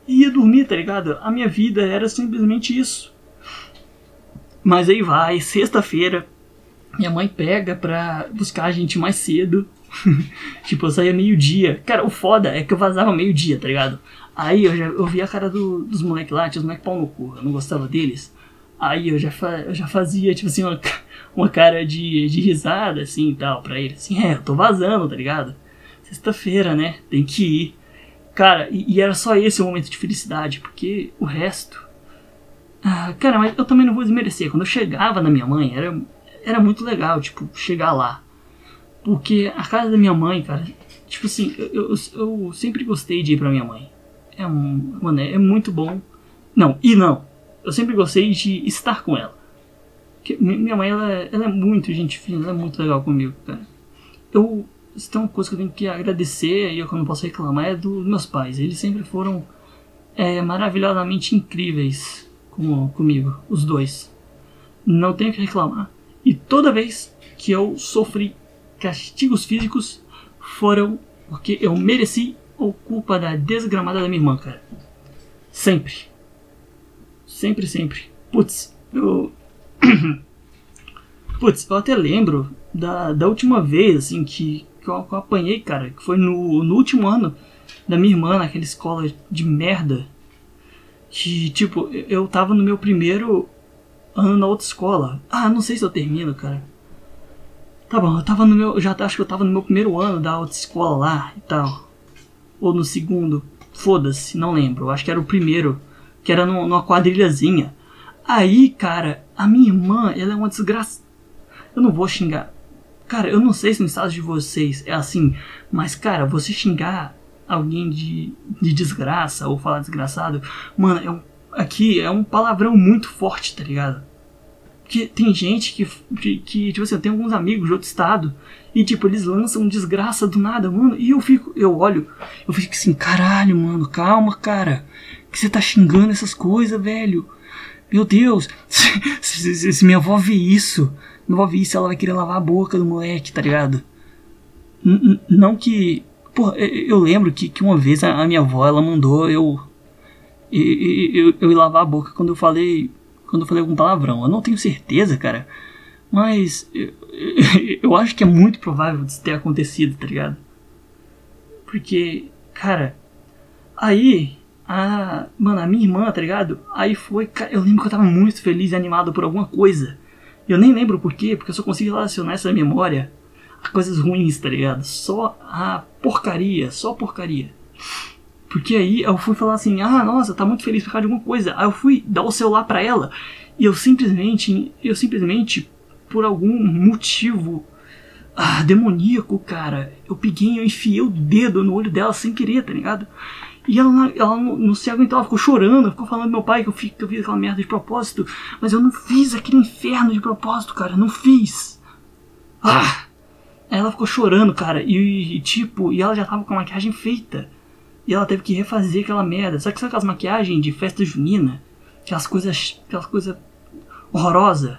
e 0.08 0.22
ia 0.22 0.32
dormir, 0.32 0.66
tá 0.66 0.76
ligado? 0.76 1.18
A 1.22 1.32
minha 1.32 1.48
vida 1.48 1.82
era 1.82 2.08
simplesmente 2.08 2.78
isso. 2.78 3.14
Mas 4.64 4.90
aí 4.90 5.02
vai, 5.02 5.40
sexta-feira, 5.40 6.28
minha 6.98 7.10
mãe 7.10 7.28
pega 7.28 7.76
pra 7.76 8.28
buscar 8.32 8.66
a 8.66 8.72
gente 8.72 9.00
mais 9.00 9.16
cedo. 9.16 9.68
tipo, 10.66 10.86
eu 10.86 10.92
saía 10.92 11.14
meio-dia. 11.14 11.82
Cara, 11.86 12.06
o 12.06 12.10
foda 12.10 12.50
é 12.50 12.64
que 12.64 12.74
eu 12.74 12.78
vazava 12.78 13.14
meio-dia, 13.14 13.60
tá 13.60 13.68
ligado? 13.68 14.00
Aí 14.36 14.66
eu 14.66 14.76
já 14.76 14.86
eu 14.86 15.06
vi 15.06 15.22
a 15.22 15.28
cara 15.28 15.50
do, 15.50 15.84
dos 15.84 16.02
moleques 16.02 16.32
lá, 16.32 16.50
tinha 16.50 16.60
os 16.60 16.66
moleques 16.66 16.86
pau 16.86 17.00
no 17.00 17.08
cu, 17.08 17.36
eu 17.36 17.44
não 17.44 17.52
gostava 17.52 17.88
deles. 17.88 18.34
Aí 18.80 19.10
eu 19.10 19.20
já, 19.20 19.32
eu 19.66 19.76
já 19.76 19.88
fazia, 19.88 20.34
tipo 20.34 20.50
assim, 20.50 20.64
uma, 20.64 20.80
uma 21.36 21.50
cara 21.50 21.86
de, 21.86 22.28
de 22.28 22.42
risada, 22.42 23.02
assim 23.02 23.30
e 23.30 23.36
tal, 23.36 23.62
pra 23.62 23.80
eles. 23.80 24.00
Assim, 24.00 24.24
é, 24.24 24.34
eu 24.34 24.42
tô 24.42 24.56
vazando, 24.56 25.08
tá 25.08 25.16
ligado? 25.16 25.56
Sexta-feira, 26.04 26.76
né? 26.76 26.96
Tem 27.10 27.24
que 27.24 27.46
ir. 27.46 27.76
Cara, 28.34 28.70
e, 28.72 28.96
e, 28.96 29.02
era 29.02 29.14
só 29.14 29.36
esse 29.36 29.62
o 29.62 29.66
momento 29.66 29.90
de 29.90 29.98
felicidade, 29.98 30.60
porque 30.60 31.12
o 31.20 31.26
resto. 31.26 31.86
Ah, 32.84 33.14
cara, 33.20 33.38
mas 33.38 33.56
eu 33.56 33.66
também 33.66 33.86
não 33.86 33.94
vou 33.94 34.04
desmerecer. 34.04 34.50
Quando 34.50 34.64
eu 34.64 34.68
chegava 34.68 35.22
na 35.22 35.30
minha 35.30 35.46
mãe, 35.46 35.76
era, 35.76 36.02
era 36.44 36.60
muito 36.60 36.84
legal, 36.84 37.22
tipo, 37.22 37.48
chegar 37.54 37.92
lá. 37.92 38.24
Porque 39.04 39.52
a 39.56 39.64
casa 39.64 39.90
da 39.90 39.98
minha 39.98 40.14
mãe, 40.14 40.44
cara, 40.44 40.66
tipo 41.08 41.26
assim, 41.26 41.56
eu, 41.58 41.90
eu, 41.90 41.96
eu 42.16 42.54
sempre 42.54 42.84
gostei 42.84 43.24
de 43.24 43.34
ir 43.34 43.38
pra 43.38 43.50
minha 43.50 43.64
mãe. 43.64 43.90
É, 44.38 44.46
um, 44.46 45.00
mano, 45.02 45.20
é 45.20 45.38
muito 45.38 45.72
bom. 45.72 46.00
Não, 46.56 46.78
e 46.82 46.96
não. 46.96 47.26
Eu 47.64 47.72
sempre 47.72 47.96
gostei 47.96 48.32
de 48.32 48.66
estar 48.68 49.04
com 49.04 49.18
ela. 49.18 49.38
Porque 50.18 50.38
minha 50.40 50.76
mãe, 50.76 50.90
ela, 50.90 51.12
ela 51.12 51.46
é 51.46 51.48
muito 51.48 51.92
gente 51.94 52.20
fina, 52.20 52.44
ela 52.44 52.52
é 52.52 52.60
muito 52.60 52.80
legal 52.82 53.02
comigo, 53.04 53.34
cara. 53.46 53.62
Eu, 54.32 54.66
se 54.96 55.10
tem 55.10 55.20
uma 55.20 55.28
coisa 55.28 55.50
que 55.50 55.56
eu 55.56 55.60
tenho 55.60 55.72
que 55.72 55.88
agradecer 55.88 56.72
e 56.72 56.80
eu 56.80 56.88
não 56.92 57.06
posso 57.06 57.26
reclamar 57.26 57.66
é 57.66 57.76
dos 57.76 58.06
meus 58.06 58.26
pais. 58.26 58.60
Eles 58.60 58.78
sempre 58.78 59.04
foram 59.04 59.44
é, 60.16 60.42
maravilhosamente 60.42 61.36
incríveis 61.36 62.30
com, 62.52 62.90
comigo, 62.90 63.36
os 63.50 63.66
dois. 63.66 64.14
Não 64.86 65.14
tenho 65.14 65.34
que 65.34 65.42
reclamar. 65.42 65.90
E 66.24 66.34
toda 66.34 66.72
vez 66.72 67.16
que 67.38 67.52
eu 67.52 67.76
sofri 67.78 68.36
castigos 68.82 69.46
físicos, 69.46 70.04
foram 70.40 71.00
porque 71.30 71.58
eu 71.62 71.74
mereci 71.78 72.36
ou 72.58 72.74
culpa 72.74 73.18
da 73.18 73.38
desgramada 73.38 74.02
da 74.02 74.08
minha 74.10 74.20
irmã, 74.20 74.36
cara? 74.36 74.62
Sempre. 75.50 75.94
Sempre, 77.26 77.66
sempre. 77.68 78.12
Putz, 78.32 78.76
eu. 78.94 79.32
Putz, 81.40 81.68
eu 81.70 81.78
até 81.78 81.96
lembro 81.96 82.54
da, 82.74 83.14
da 83.14 83.28
última 83.28 83.62
vez, 83.62 83.98
assim, 83.98 84.24
que, 84.24 84.66
que, 84.82 84.90
eu, 84.90 85.04
que 85.04 85.14
eu 85.14 85.18
apanhei, 85.18 85.62
cara, 85.62 85.90
que 85.90 86.04
foi 86.04 86.18
no, 86.18 86.64
no 86.64 86.76
último 86.76 87.08
ano 87.08 87.36
da 87.88 87.98
minha 87.98 88.14
irmã, 88.14 88.38
naquela 88.38 88.64
escola 88.64 89.10
de 89.30 89.46
merda. 89.46 90.06
Que, 91.10 91.50
tipo, 91.50 91.90
eu 91.94 92.28
tava 92.28 92.54
no 92.54 92.64
meu 92.64 92.78
primeiro 92.78 93.48
ano 94.14 94.38
na 94.38 94.48
outra 94.48 94.66
escola. 94.66 95.22
Ah, 95.30 95.50
não 95.50 95.62
sei 95.62 95.78
se 95.78 95.84
eu 95.84 95.90
termino, 95.90 96.36
cara. 96.36 96.64
Tá 97.92 98.00
bom, 98.00 98.18
eu 98.18 98.24
tava 98.24 98.46
no 98.46 98.56
meu. 98.56 98.80
Já 98.80 98.96
acho 98.98 99.18
que 99.18 99.22
eu 99.22 99.28
tava 99.28 99.44
no 99.44 99.52
meu 99.52 99.62
primeiro 99.62 100.00
ano 100.00 100.20
da 100.20 100.40
outra 100.40 100.56
escola 100.56 100.98
lá 100.98 101.34
e 101.38 101.42
tal 101.42 101.92
ou 102.62 102.74
no 102.74 102.86
segundo, 102.86 103.44
foda-se, 103.74 104.38
não 104.38 104.54
lembro. 104.54 104.92
Acho 104.92 105.04
que 105.04 105.10
era 105.10 105.20
o 105.20 105.26
primeiro, 105.26 105.82
que 106.24 106.32
era 106.32 106.46
no, 106.46 106.68
numa 106.68 106.86
quadrilhazinha. 106.86 107.74
Aí, 108.26 108.70
cara, 108.70 109.26
a 109.36 109.48
minha 109.48 109.68
irmã, 109.68 110.14
ela 110.16 110.34
é 110.34 110.36
uma 110.36 110.48
desgraça. 110.48 111.02
Eu 111.76 111.82
não 111.82 111.92
vou 111.92 112.08
xingar. 112.08 112.54
Cara, 113.08 113.28
eu 113.28 113.40
não 113.40 113.52
sei 113.52 113.74
se 113.74 113.82
no 113.82 113.88
estado 113.88 114.12
de 114.12 114.22
vocês 114.22 114.84
é 114.86 114.94
assim, 114.94 115.36
mas, 115.72 115.96
cara, 115.96 116.26
você 116.26 116.54
xingar 116.54 117.18
alguém 117.48 117.90
de, 117.90 118.34
de 118.62 118.72
desgraça 118.72 119.50
ou 119.50 119.58
falar 119.58 119.80
desgraçado, 119.80 120.42
mano, 120.78 121.02
é 121.04 121.10
um, 121.10 121.20
aqui 121.52 122.00
é 122.00 122.10
um 122.10 122.24
palavrão 122.24 122.78
muito 122.78 123.10
forte, 123.10 123.56
tá 123.56 123.64
ligado? 123.64 124.04
Porque 124.92 125.08
tem 125.08 125.34
gente 125.34 125.74
que, 125.74 125.88
que, 126.18 126.38
que 126.40 126.74
tipo 126.74 126.84
assim, 126.84 126.96
eu 126.96 127.00
tenho 127.00 127.16
alguns 127.16 127.32
amigos 127.32 127.68
de 127.68 127.72
outro 127.72 127.88
estado 127.88 128.34
e, 128.76 128.84
tipo, 128.84 129.08
eles 129.08 129.24
lançam 129.24 129.66
desgraça 129.66 130.28
do 130.28 130.38
nada, 130.38 130.70
mano. 130.70 130.98
E 130.98 131.12
eu 131.12 131.22
fico, 131.22 131.54
eu 131.56 131.78
olho, 131.78 132.08
eu 132.46 132.54
fico 132.54 132.74
assim, 132.74 132.94
caralho, 132.94 133.56
mano, 133.56 133.88
calma, 133.88 134.36
cara. 134.36 134.86
Que 135.32 135.40
você 135.40 135.50
tá 135.50 135.62
xingando 135.62 136.12
essas 136.12 136.34
coisas, 136.34 136.82
velho. 136.82 137.26
Meu 137.90 138.04
Deus, 138.04 138.50
se, 138.68 139.56
se, 139.56 139.72
se, 139.72 139.86
minha 139.86 139.96
avó 139.96 140.18
ver 140.18 140.34
isso, 140.34 140.92
minha 141.26 141.42
avó 141.42 141.50
ver 141.50 141.60
isso, 141.60 141.78
ela 141.78 141.88
vai 141.88 141.96
querer 141.96 142.12
lavar 142.12 142.36
a 142.36 142.42
boca 142.42 142.78
do 142.78 142.84
moleque, 142.84 143.32
tá 143.32 143.42
ligado? 143.42 143.82
N 144.84 145.22
não 145.30 145.56
que. 145.56 146.04
Pô, 146.36 146.52
eu 146.52 147.00
lembro 147.00 147.32
que, 147.32 147.48
que 147.48 147.64
uma 147.64 147.78
vez 147.78 148.04
a, 148.04 148.22
a 148.22 148.28
minha 148.28 148.42
avó, 148.42 148.68
ela 148.68 148.82
mandou 148.82 149.30
eu, 149.30 149.58
eu, 150.52 150.62
eu, 150.62 151.34
eu 151.40 151.50
ir 151.50 151.56
lavar 151.56 151.84
a 151.84 151.86
boca 151.86 152.12
quando 152.12 152.34
eu 152.34 152.36
falei. 152.36 152.92
Quando 153.32 153.44
eu 153.44 153.48
falei 153.48 153.62
algum 153.62 153.78
palavrão. 153.78 154.22
Eu 154.24 154.28
não 154.28 154.42
tenho 154.42 154.58
certeza, 154.58 155.16
cara. 155.16 155.48
Mas 156.12 156.70
eu, 156.74 156.92
eu 157.82 157.96
acho 157.96 158.14
que 158.14 158.26
é 158.26 158.28
muito 158.28 158.60
provável 158.60 159.06
disso 159.06 159.24
ter 159.24 159.32
acontecido, 159.32 159.98
tá 159.98 160.06
ligado? 160.06 160.36
Porque, 161.66 162.26
cara, 162.54 162.94
aí, 163.78 164.38
a, 164.68 165.28
mano, 165.40 165.62
a 165.62 165.66
minha 165.66 165.86
irmã, 165.86 166.12
tá 166.12 166.20
ligado? 166.20 166.60
Aí 166.76 166.94
foi, 166.94 167.30
eu 167.50 167.62
lembro 167.62 167.80
que 167.82 167.88
eu 167.88 167.92
tava 167.92 168.04
muito 168.04 168.42
feliz 168.42 168.74
e 168.74 168.76
animado 168.76 169.14
por 169.14 169.24
alguma 169.24 169.46
coisa. 169.46 169.98
Eu 170.46 170.58
nem 170.58 170.74
lembro 170.74 171.00
por 171.00 171.14
quê, 171.14 171.38
porque 171.38 171.52
eu 171.52 171.56
só 171.56 171.64
consigo 171.64 171.96
relacionar 171.96 172.34
essa 172.34 172.52
memória 172.52 173.14
a 173.64 173.70
coisas 173.70 173.98
ruins, 173.98 174.38
tá 174.38 174.50
ligado? 174.50 174.84
Só 174.84 175.40
a 175.42 175.86
porcaria, 176.02 176.70
só 176.70 176.94
porcaria. 176.94 177.54
Porque 178.52 178.76
aí 178.76 179.02
eu 179.02 179.18
fui 179.18 179.34
falar 179.34 179.54
assim, 179.54 179.82
ah, 179.82 180.04
nossa, 180.04 180.34
tá 180.34 180.46
muito 180.46 180.64
feliz 180.64 180.84
por 180.84 180.92
causa 180.92 181.08
de 181.08 181.12
alguma 181.14 181.26
coisa. 181.26 181.54
Aí 181.56 181.66
eu 181.66 181.72
fui 181.72 182.04
dar 182.06 182.24
o 182.24 182.32
celular 182.32 182.66
para 182.66 182.84
ela 182.84 183.10
e 183.58 183.64
eu 183.64 183.74
simplesmente, 183.74 184.74
eu 184.84 184.96
simplesmente, 184.96 185.70
por 186.10 186.26
algum 186.26 186.62
motivo 186.62 187.66
ah, 188.36 188.62
demoníaco, 188.64 189.40
cara, 189.40 189.94
eu 190.10 190.16
peguei, 190.16 190.60
eu 190.60 190.66
enfiei 190.66 191.02
o 191.02 191.10
dedo 191.10 191.64
no 191.64 191.74
olho 191.74 191.90
dela 191.90 192.12
sem 192.12 192.34
querer, 192.34 192.64
tá 192.64 192.74
ligado? 192.74 193.08
E 193.68 193.80
ela, 193.80 194.12
ela 194.16 194.36
não 194.36 194.76
se 194.76 194.90
aguentou, 194.90 195.18
ela 195.18 195.24
ficou 195.24 195.38
chorando, 195.38 195.92
ficou 195.92 196.08
falando 196.08 196.32
meu 196.32 196.44
pai 196.44 196.64
que 196.64 196.70
eu, 196.70 196.74
fiz, 196.74 196.92
que 196.92 197.04
eu 197.04 197.08
fiz 197.08 197.22
aquela 197.22 197.38
merda 197.38 197.62
de 197.62 197.68
propósito. 197.68 198.26
Mas 198.60 198.74
eu 198.74 198.82
não 198.82 198.92
fiz 198.92 199.34
aquele 199.34 199.58
inferno 199.58 200.12
de 200.12 200.20
propósito, 200.20 200.74
cara, 200.74 200.98
não 200.98 201.08
fiz. 201.08 201.82
Ah! 202.62 203.06
Ela 203.70 203.92
ficou 203.92 204.08
chorando, 204.08 204.54
cara, 204.54 204.84
e, 204.84 205.38
e 205.38 205.40
tipo, 205.40 205.94
e 205.94 206.02
ela 206.02 206.14
já 206.14 206.26
tava 206.26 206.44
com 206.44 206.54
a 206.54 206.58
maquiagem 206.58 206.92
feita. 206.92 207.50
E 208.12 208.14
ela 208.14 208.26
teve 208.26 208.44
que 208.44 208.54
refazer 208.54 209.04
aquela 209.04 209.24
merda. 209.24 209.58
Sabe, 209.58 209.80
sabe 209.80 209.88
aquelas 209.88 210.04
maquiagens 210.04 210.62
de 210.62 210.74
festa 210.74 211.06
junina? 211.06 211.64
Aquelas 212.02 212.28
coisas. 212.28 212.82
Aquelas 212.86 213.06
coisas 213.06 213.38
horrorosas. 214.12 214.78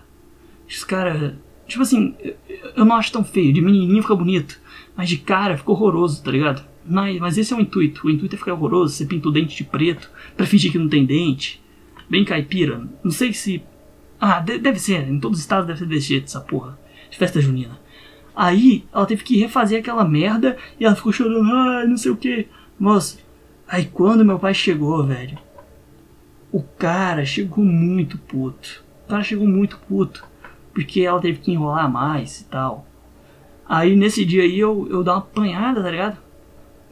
Os 0.68 0.84
caras. 0.84 1.32
Tipo 1.66 1.82
assim, 1.82 2.14
eu 2.76 2.84
não 2.84 2.94
acho 2.94 3.10
tão 3.10 3.24
feio. 3.24 3.50
De 3.50 3.62
menininho 3.62 4.02
fica 4.02 4.14
bonito. 4.14 4.60
Mas 4.94 5.08
de 5.08 5.16
cara 5.16 5.56
fica 5.56 5.70
horroroso, 5.70 6.22
tá 6.22 6.30
ligado? 6.30 6.62
Mas, 6.84 7.38
esse 7.38 7.54
é 7.54 7.56
o 7.56 7.60
intuito. 7.62 8.06
O 8.06 8.10
intuito 8.10 8.34
é 8.34 8.38
ficar 8.38 8.52
horroroso. 8.52 8.92
Você 8.92 9.06
pinta 9.06 9.26
o 9.30 9.32
dente 9.32 9.56
de 9.56 9.64
preto 9.64 10.10
pra 10.36 10.44
fingir 10.44 10.70
que 10.70 10.76
não 10.76 10.90
tem 10.90 11.06
dente. 11.06 11.58
Bem 12.10 12.26
caipira. 12.26 12.86
Não 13.02 13.10
sei 13.10 13.32
se. 13.32 13.62
Ah, 14.20 14.40
deve 14.40 14.78
ser. 14.78 15.08
Em 15.08 15.18
todos 15.18 15.38
os 15.38 15.42
estados 15.42 15.66
deve 15.66 15.78
ser 15.78 15.86
desse 15.86 16.08
jeito, 16.08 16.24
essa 16.24 16.40
porra. 16.42 16.78
De 17.10 17.16
festa 17.16 17.40
junina. 17.40 17.80
Aí 18.36 18.84
ela 18.92 19.06
teve 19.06 19.24
que 19.24 19.38
refazer 19.38 19.80
aquela 19.80 20.04
merda 20.04 20.58
e 20.78 20.84
ela 20.84 20.94
ficou 20.94 21.12
chorando. 21.12 21.50
Ai, 21.50 21.86
não 21.86 21.96
sei 21.96 22.12
o 22.12 22.16
que. 22.16 22.46
Moça, 22.82 23.18
aí 23.68 23.84
quando 23.84 24.24
meu 24.24 24.40
pai 24.40 24.52
chegou, 24.52 25.06
velho. 25.06 25.38
O 26.50 26.60
cara 26.64 27.24
chegou 27.24 27.64
muito 27.64 28.18
puto. 28.18 28.82
O 29.04 29.08
cara 29.08 29.22
chegou 29.22 29.46
muito 29.46 29.78
puto. 29.86 30.26
Porque 30.74 31.02
ela 31.02 31.20
teve 31.20 31.38
que 31.38 31.52
enrolar 31.52 31.88
mais 31.88 32.40
e 32.40 32.44
tal. 32.46 32.84
Aí 33.68 33.94
nesse 33.94 34.24
dia 34.24 34.42
aí 34.42 34.58
eu, 34.58 34.88
eu 34.90 35.04
dei 35.04 35.12
uma 35.12 35.20
apanhada, 35.20 35.80
tá 35.80 35.92
ligado? 35.92 36.18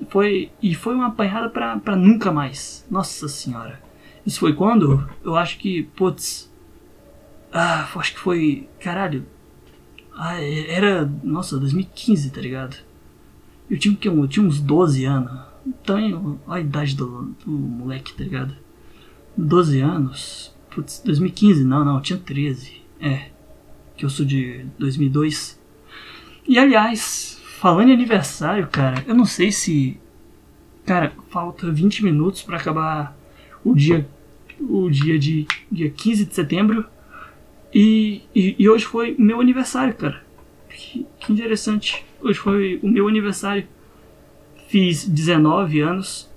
Foi, 0.09 0.53
e 0.62 0.76
foi 0.76 0.95
uma 0.95 1.09
apanhada 1.09 1.51
pra, 1.51 1.76
pra 1.80 1.97
nunca 1.97 2.30
mais. 2.30 2.86
Nossa 2.88 3.26
senhora. 3.26 3.82
Isso 4.24 4.38
foi 4.38 4.53
quando? 4.53 5.11
Eu 5.24 5.34
acho 5.34 5.59
que, 5.59 5.82
putz. 5.97 6.49
Ah, 7.53 7.88
acho 7.97 8.14
que 8.14 8.20
foi. 8.20 8.68
Caralho. 8.78 9.26
Ah, 10.16 10.41
era. 10.41 11.05
Nossa, 11.24 11.59
2015, 11.59 12.30
tá 12.30 12.41
ligado? 12.41 12.76
Eu 13.68 13.76
tinha, 13.76 13.99
eu 14.01 14.28
tinha 14.28 14.47
uns 14.47 14.61
12 14.61 15.05
anos. 15.05 15.49
Então, 15.70 16.40
a 16.48 16.58
idade 16.58 16.96
do, 16.96 17.34
do 17.44 17.50
moleque, 17.50 18.12
tá 18.12 18.24
ligado? 18.24 18.56
12 19.36 19.80
anos. 19.80 20.54
Putz, 20.70 21.00
2015, 21.04 21.64
não, 21.64 21.84
não, 21.84 22.00
tinha 22.00 22.18
13. 22.18 22.82
É. 23.00 23.30
Que 23.96 24.04
eu 24.04 24.10
sou 24.10 24.26
de 24.26 24.66
2002. 24.78 25.60
E 26.46 26.58
aliás, 26.58 27.40
falando 27.58 27.90
em 27.90 27.94
aniversário, 27.94 28.66
cara, 28.66 29.04
eu 29.06 29.14
não 29.14 29.24
sei 29.24 29.52
se. 29.52 29.98
Cara, 30.84 31.12
falta 31.30 31.70
20 31.70 32.04
minutos 32.04 32.42
para 32.42 32.56
acabar 32.56 33.16
o 33.64 33.74
dia. 33.74 34.08
O 34.58 34.90
dia 34.90 35.18
de. 35.18 35.46
Dia 35.70 35.90
15 35.90 36.24
de 36.24 36.34
setembro. 36.34 36.84
E, 37.72 38.22
e, 38.34 38.56
e 38.58 38.68
hoje 38.68 38.84
foi 38.84 39.14
meu 39.16 39.40
aniversário, 39.40 39.94
cara. 39.94 40.24
Que, 40.68 41.06
que 41.20 41.32
interessante. 41.32 42.04
Hoje 42.20 42.38
foi 42.38 42.80
o 42.82 42.88
meu 42.88 43.06
aniversário. 43.06 43.66
Fiz 44.70 45.04
19 45.04 45.80
anos 45.80 46.30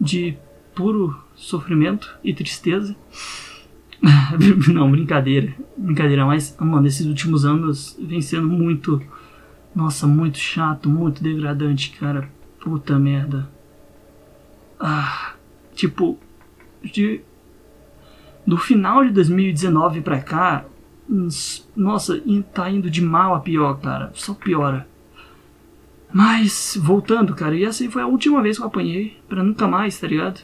de 0.00 0.38
puro 0.72 1.20
sofrimento 1.34 2.16
e 2.22 2.32
tristeza. 2.32 2.94
Não, 4.72 4.88
brincadeira. 4.88 5.52
Brincadeira, 5.76 6.24
mas, 6.24 6.56
mano, 6.60 6.86
esses 6.86 7.04
últimos 7.04 7.44
anos 7.44 7.98
vem 8.00 8.22
sendo 8.22 8.46
muito 8.46 9.02
nossa, 9.74 10.06
muito 10.06 10.38
chato, 10.38 10.88
muito 10.88 11.20
degradante, 11.20 11.90
cara. 11.90 12.30
Puta 12.60 12.96
merda. 13.00 13.50
Ah, 14.78 15.34
tipo, 15.74 16.20
de, 16.84 17.20
do 18.46 18.56
final 18.56 19.04
de 19.04 19.10
2019 19.10 20.02
pra 20.02 20.20
cá, 20.22 20.64
nossa, 21.76 22.22
tá 22.54 22.70
indo 22.70 22.88
de 22.88 23.02
mal 23.02 23.34
a 23.34 23.40
pior, 23.40 23.80
cara. 23.80 24.12
Só 24.14 24.34
piora. 24.34 24.86
Mas, 26.16 26.78
voltando, 26.80 27.34
cara, 27.34 27.54
e 27.54 27.64
essa 27.64 27.88
foi 27.90 28.00
a 28.00 28.06
última 28.06 28.40
vez 28.40 28.56
que 28.56 28.62
eu 28.62 28.66
apanhei, 28.66 29.18
pra 29.28 29.44
nunca 29.44 29.68
mais, 29.68 30.00
tá 30.00 30.06
ligado? 30.06 30.40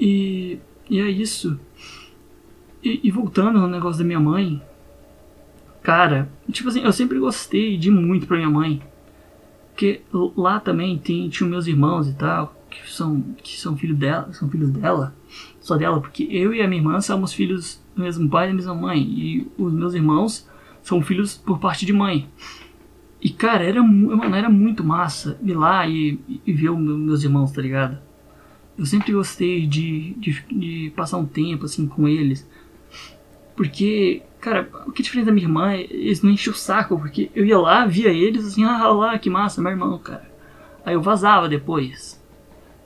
E, 0.00 0.58
e 0.88 0.98
é 0.98 1.10
isso. 1.10 1.60
E, 2.82 3.00
e 3.04 3.10
voltando 3.10 3.60
no 3.60 3.68
negócio 3.68 3.98
da 3.98 4.04
minha 4.04 4.20
mãe, 4.20 4.62
Cara, 5.84 6.30
tipo 6.50 6.70
assim, 6.70 6.80
eu 6.80 6.92
sempre 6.94 7.18
gostei 7.18 7.76
de 7.76 7.90
muito 7.90 8.26
pra 8.26 8.38
minha 8.38 8.48
mãe. 8.48 8.80
Porque 9.68 10.00
lá 10.34 10.58
também 10.58 10.96
tem, 10.96 11.28
tinha 11.28 11.48
meus 11.48 11.66
irmãos 11.66 12.08
e 12.08 12.14
tal, 12.14 12.56
que 12.70 12.90
são, 12.90 13.20
que 13.42 13.60
são 13.60 13.76
filhos 13.76 13.98
dela, 13.98 14.32
são 14.32 14.48
filhos 14.48 14.70
dela, 14.70 15.14
só 15.60 15.76
dela, 15.76 16.00
porque 16.00 16.26
eu 16.30 16.54
e 16.54 16.62
a 16.62 16.66
minha 16.66 16.80
irmã 16.80 16.98
somos 17.02 17.34
filhos 17.34 17.82
do 17.94 18.02
mesmo 18.02 18.30
pai 18.30 18.46
e 18.46 18.48
da 18.48 18.54
mesma 18.54 18.74
mãe. 18.74 19.02
E 19.02 19.46
os 19.58 19.74
meus 19.74 19.92
irmãos 19.92 20.48
são 20.82 21.02
filhos 21.02 21.36
por 21.36 21.58
parte 21.58 21.84
de 21.84 21.92
mãe. 21.92 22.30
E 23.24 23.30
cara, 23.30 23.64
era, 23.64 23.82
mano, 23.82 24.36
era 24.36 24.48
muito 24.48 24.84
massa 24.84 25.36
ir 25.42 25.54
lá 25.54 25.84
e, 25.88 26.20
e 26.46 26.52
ver 26.52 26.70
os 26.70 26.78
meus 26.78 27.24
irmãos, 27.24 27.50
tá 27.50 27.60
ligado? 27.60 27.98
Eu 28.78 28.86
sempre 28.86 29.12
gostei 29.12 29.66
de, 29.66 30.14
de, 30.14 30.44
de 30.52 30.92
passar 30.94 31.18
um 31.18 31.26
tempo 31.26 31.64
assim 31.64 31.88
com 31.88 32.06
eles. 32.06 32.48
Porque 33.56 34.22
Cara, 34.44 34.68
o 34.86 34.92
que 34.92 35.00
é 35.00 35.02
diferente 35.02 35.24
da 35.24 35.32
minha 35.32 35.46
irmã, 35.46 35.72
eles 35.72 36.20
não 36.20 36.30
enchem 36.30 36.52
o 36.52 36.54
saco, 36.54 36.98
porque 36.98 37.30
eu 37.34 37.46
ia 37.46 37.58
lá, 37.58 37.86
via 37.86 38.10
eles, 38.10 38.46
assim, 38.46 38.62
ah 38.62 38.88
lá, 38.88 39.18
que 39.18 39.30
massa, 39.30 39.62
meu 39.62 39.70
irmão, 39.70 39.96
cara. 39.96 40.30
Aí 40.84 40.92
eu 40.92 41.00
vazava 41.00 41.48
depois. 41.48 42.22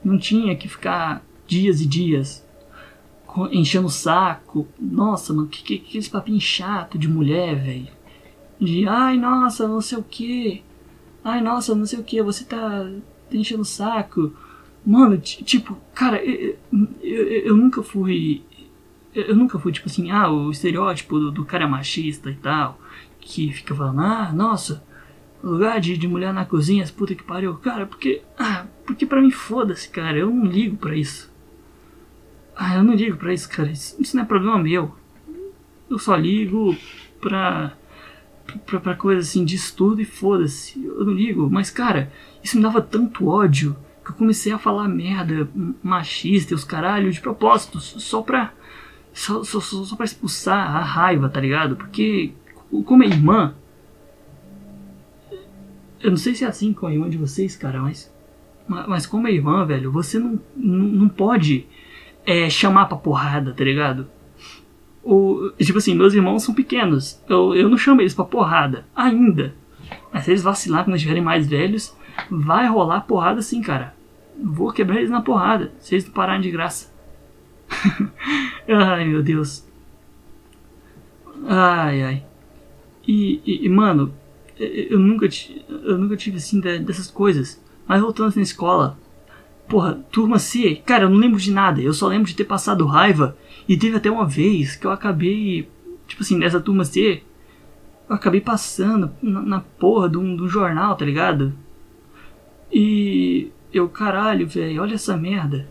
Não 0.05 0.16
tinha 0.16 0.55
que 0.55 0.68
ficar 0.68 1.20
dias 1.49 1.80
e 1.80 1.86
dias 1.86 2.47
enchendo 3.51 3.89
o 3.89 3.91
saco. 3.91 4.68
Nossa, 4.78 5.34
mano, 5.34 5.49
que, 5.49 5.64
que, 5.64 5.78
que 5.78 5.99
esse 5.99 6.09
papinho 6.09 6.41
chato 6.41 6.97
de 6.97 7.09
mulher, 7.09 7.57
velho. 7.57 7.89
De, 8.61 8.87
ai, 8.89 9.17
nossa, 9.17 9.69
não 9.69 9.81
sei 9.81 9.99
o 9.99 10.03
que. 10.03 10.63
Ai, 11.25 11.41
nossa, 11.41 11.75
não 11.75 11.87
sei 11.87 11.99
o 11.99 12.05
que, 12.05 12.23
você 12.23 12.45
tá, 12.45 12.91
enchendo 13.31 13.63
o 13.63 13.65
saco. 13.65 14.33
Mano, 14.85 15.19
tipo, 15.19 15.77
cara, 15.95 16.23
eu, 16.25 16.57
eu, 17.03 17.27
eu 17.27 17.57
nunca 17.57 17.83
fui 17.83 18.43
eu 19.15 19.35
nunca 19.35 19.59
fui 19.59 19.73
tipo 19.73 19.89
assim, 19.89 20.11
ah, 20.11 20.31
o 20.31 20.51
estereótipo 20.51 21.19
do, 21.19 21.31
do 21.31 21.45
cara 21.45 21.67
machista 21.67 22.31
e 22.31 22.35
tal, 22.35 22.81
que 23.21 23.53
fica 23.53 23.75
falando, 23.75 24.01
ah, 24.01 24.33
nossa, 24.33 24.85
lugar 25.43 25.81
de, 25.81 25.97
de 25.97 26.07
mulher 26.07 26.33
na 26.33 26.45
cozinha, 26.45 26.87
puta 26.97 27.15
que 27.15 27.23
pariu. 27.23 27.55
Cara, 27.57 27.87
porque, 27.87 28.23
ah, 28.39 28.67
porque 28.87 29.07
pra 29.07 29.21
mim 29.21 29.31
foda-se, 29.31 29.89
cara, 29.89 30.17
eu 30.17 30.31
não 30.31 30.45
ligo 30.45 30.77
pra 30.77 30.95
isso. 30.95 31.33
Ah, 32.57 32.77
eu 32.77 32.83
não 32.83 32.95
ligo 32.95 33.17
pra 33.17 33.33
isso, 33.33 33.49
cara, 33.49 33.71
isso, 33.71 34.01
isso 34.01 34.17
não 34.17 34.25
é 34.25 34.27
problema 34.27 34.59
meu. 34.59 34.95
Eu 35.89 35.99
só 35.99 36.15
ligo 36.15 36.77
pra, 37.21 37.73
pra, 38.67 38.81
pra 38.81 38.95
coisa 38.95 39.21
assim 39.21 39.45
de 39.45 39.57
estudo 39.57 40.01
e 40.01 40.05
foda-se, 40.05 40.85
eu 40.85 41.05
não 41.05 41.13
ligo. 41.13 41.49
Mas, 41.51 41.71
cara, 41.71 42.13
isso 42.43 42.57
me 42.57 42.63
dava 42.63 42.81
tanto 42.81 43.29
ódio 43.29 43.77
que 44.05 44.11
eu 44.11 44.17
comecei 44.17 44.53
a 44.53 44.59
falar 44.59 44.89
merda 44.89 45.49
machista 45.83 46.53
e 46.53 46.57
os 46.57 46.65
caralhos 46.65 47.17
de 47.17 47.21
propósito, 47.21 47.81
só 47.81 48.23
pra 48.23 48.53
só, 49.13 49.43
só, 49.43 49.61
só, 49.61 49.85
só 49.85 49.97
pra 49.97 50.05
expulsar 50.05 50.77
a 50.77 50.81
raiva, 50.81 51.29
tá 51.29 51.41
ligado? 51.41 51.75
Porque, 51.75 52.33
como 52.85 53.03
é 53.03 53.07
irmã. 53.07 53.55
Eu 56.01 56.11
não 56.11 56.17
sei 56.17 56.37
se 56.37 56.45
é 56.45 56.47
assim 56.47 56.73
com 56.73 56.87
a 56.87 56.93
irmã 56.93 57.11
de 57.11 57.17
vocês, 57.17 57.57
cara, 57.57 57.81
mas. 57.81 58.13
Mas 58.69 59.07
como 59.07 59.27
é 59.27 59.33
irmã, 59.33 59.65
velho, 59.65 59.91
você 59.91 60.19
não, 60.19 60.39
não, 60.55 60.79
não 60.85 61.09
pode 61.09 61.67
é, 62.25 62.49
chamar 62.51 62.85
pra 62.87 62.99
porrada, 62.99 63.53
tá 63.53 63.65
ligado? 63.65 64.07
O, 65.03 65.53
tipo 65.59 65.79
assim, 65.79 65.95
meus 65.95 66.15
irmãos 66.15 66.43
são 66.43 66.55
pequenos. 66.55 67.23
Eu, 67.29 67.55
eu 67.55 67.69
não 67.69 67.79
chamo 67.79 68.01
eles 68.01 68.15
pra 68.15 68.25
porrada. 68.25 68.85
Ainda. 68.95 69.55
Mas 70.13 70.25
se 70.25 70.31
eles 70.31 70.43
vacilar 70.43 70.85
quando 70.85 70.97
estiverem 70.97 71.23
mais 71.23 71.47
velhos, 71.47 71.97
vai 72.31 72.67
rolar 72.67 73.03
porrada 73.03 73.41
sim, 73.41 73.63
cara. 73.63 73.95
Vou 74.43 74.73
quebrar 74.73 74.97
eles 74.97 75.11
na 75.11 75.23
porrada. 75.23 75.73
Se 75.81 75.95
eles 75.95 76.07
não 76.07 76.13
pararem 76.13 76.41
de 76.41 76.51
graça. 76.51 76.93
ai, 78.69 79.05
meu 79.05 79.23
Deus. 79.23 79.67
Ai, 81.47 82.03
ai. 82.03 82.25
E, 83.07 83.41
e, 83.45 83.67
e, 83.67 83.69
mano, 83.69 84.13
eu 84.59 84.99
nunca, 84.99 85.27
eu 85.69 85.97
nunca 85.97 86.17
tive 86.17 86.37
assim 86.37 86.61
dessas 86.61 87.11
coisas. 87.11 87.63
Mas 87.87 88.01
voltando 88.01 88.37
na 88.37 88.43
escola, 88.43 88.99
porra, 89.69 89.95
turma 90.11 90.39
C, 90.39 90.77
cara, 90.85 91.05
eu 91.05 91.11
não 91.11 91.17
lembro 91.17 91.39
de 91.39 91.51
nada. 91.51 91.81
Eu 91.81 91.95
só 91.95 92.07
lembro 92.07 92.29
de 92.29 92.35
ter 92.35 92.45
passado 92.45 92.87
raiva. 92.87 93.37
E 93.69 93.77
teve 93.77 93.97
até 93.97 94.11
uma 94.11 94.27
vez 94.27 94.75
que 94.75 94.87
eu 94.87 94.91
acabei 94.91 95.69
tipo 96.09 96.23
assim, 96.23 96.39
nessa 96.39 96.59
turma 96.59 96.85
C, 96.85 97.23
eu 98.09 98.16
acabei 98.16 98.41
passando 98.41 99.12
na, 99.23 99.43
na 99.43 99.61
porra 99.61 100.09
de 100.09 100.16
um, 100.16 100.35
de 100.35 100.43
um 100.43 100.49
jornal, 100.49 100.97
tá 100.97 101.05
ligado? 101.05 101.53
E 102.73 103.53
eu, 103.73 103.89
caralho, 103.89 104.49
velho, 104.49 104.83
olha 104.83 104.95
essa 104.95 105.16
merda. 105.16 105.69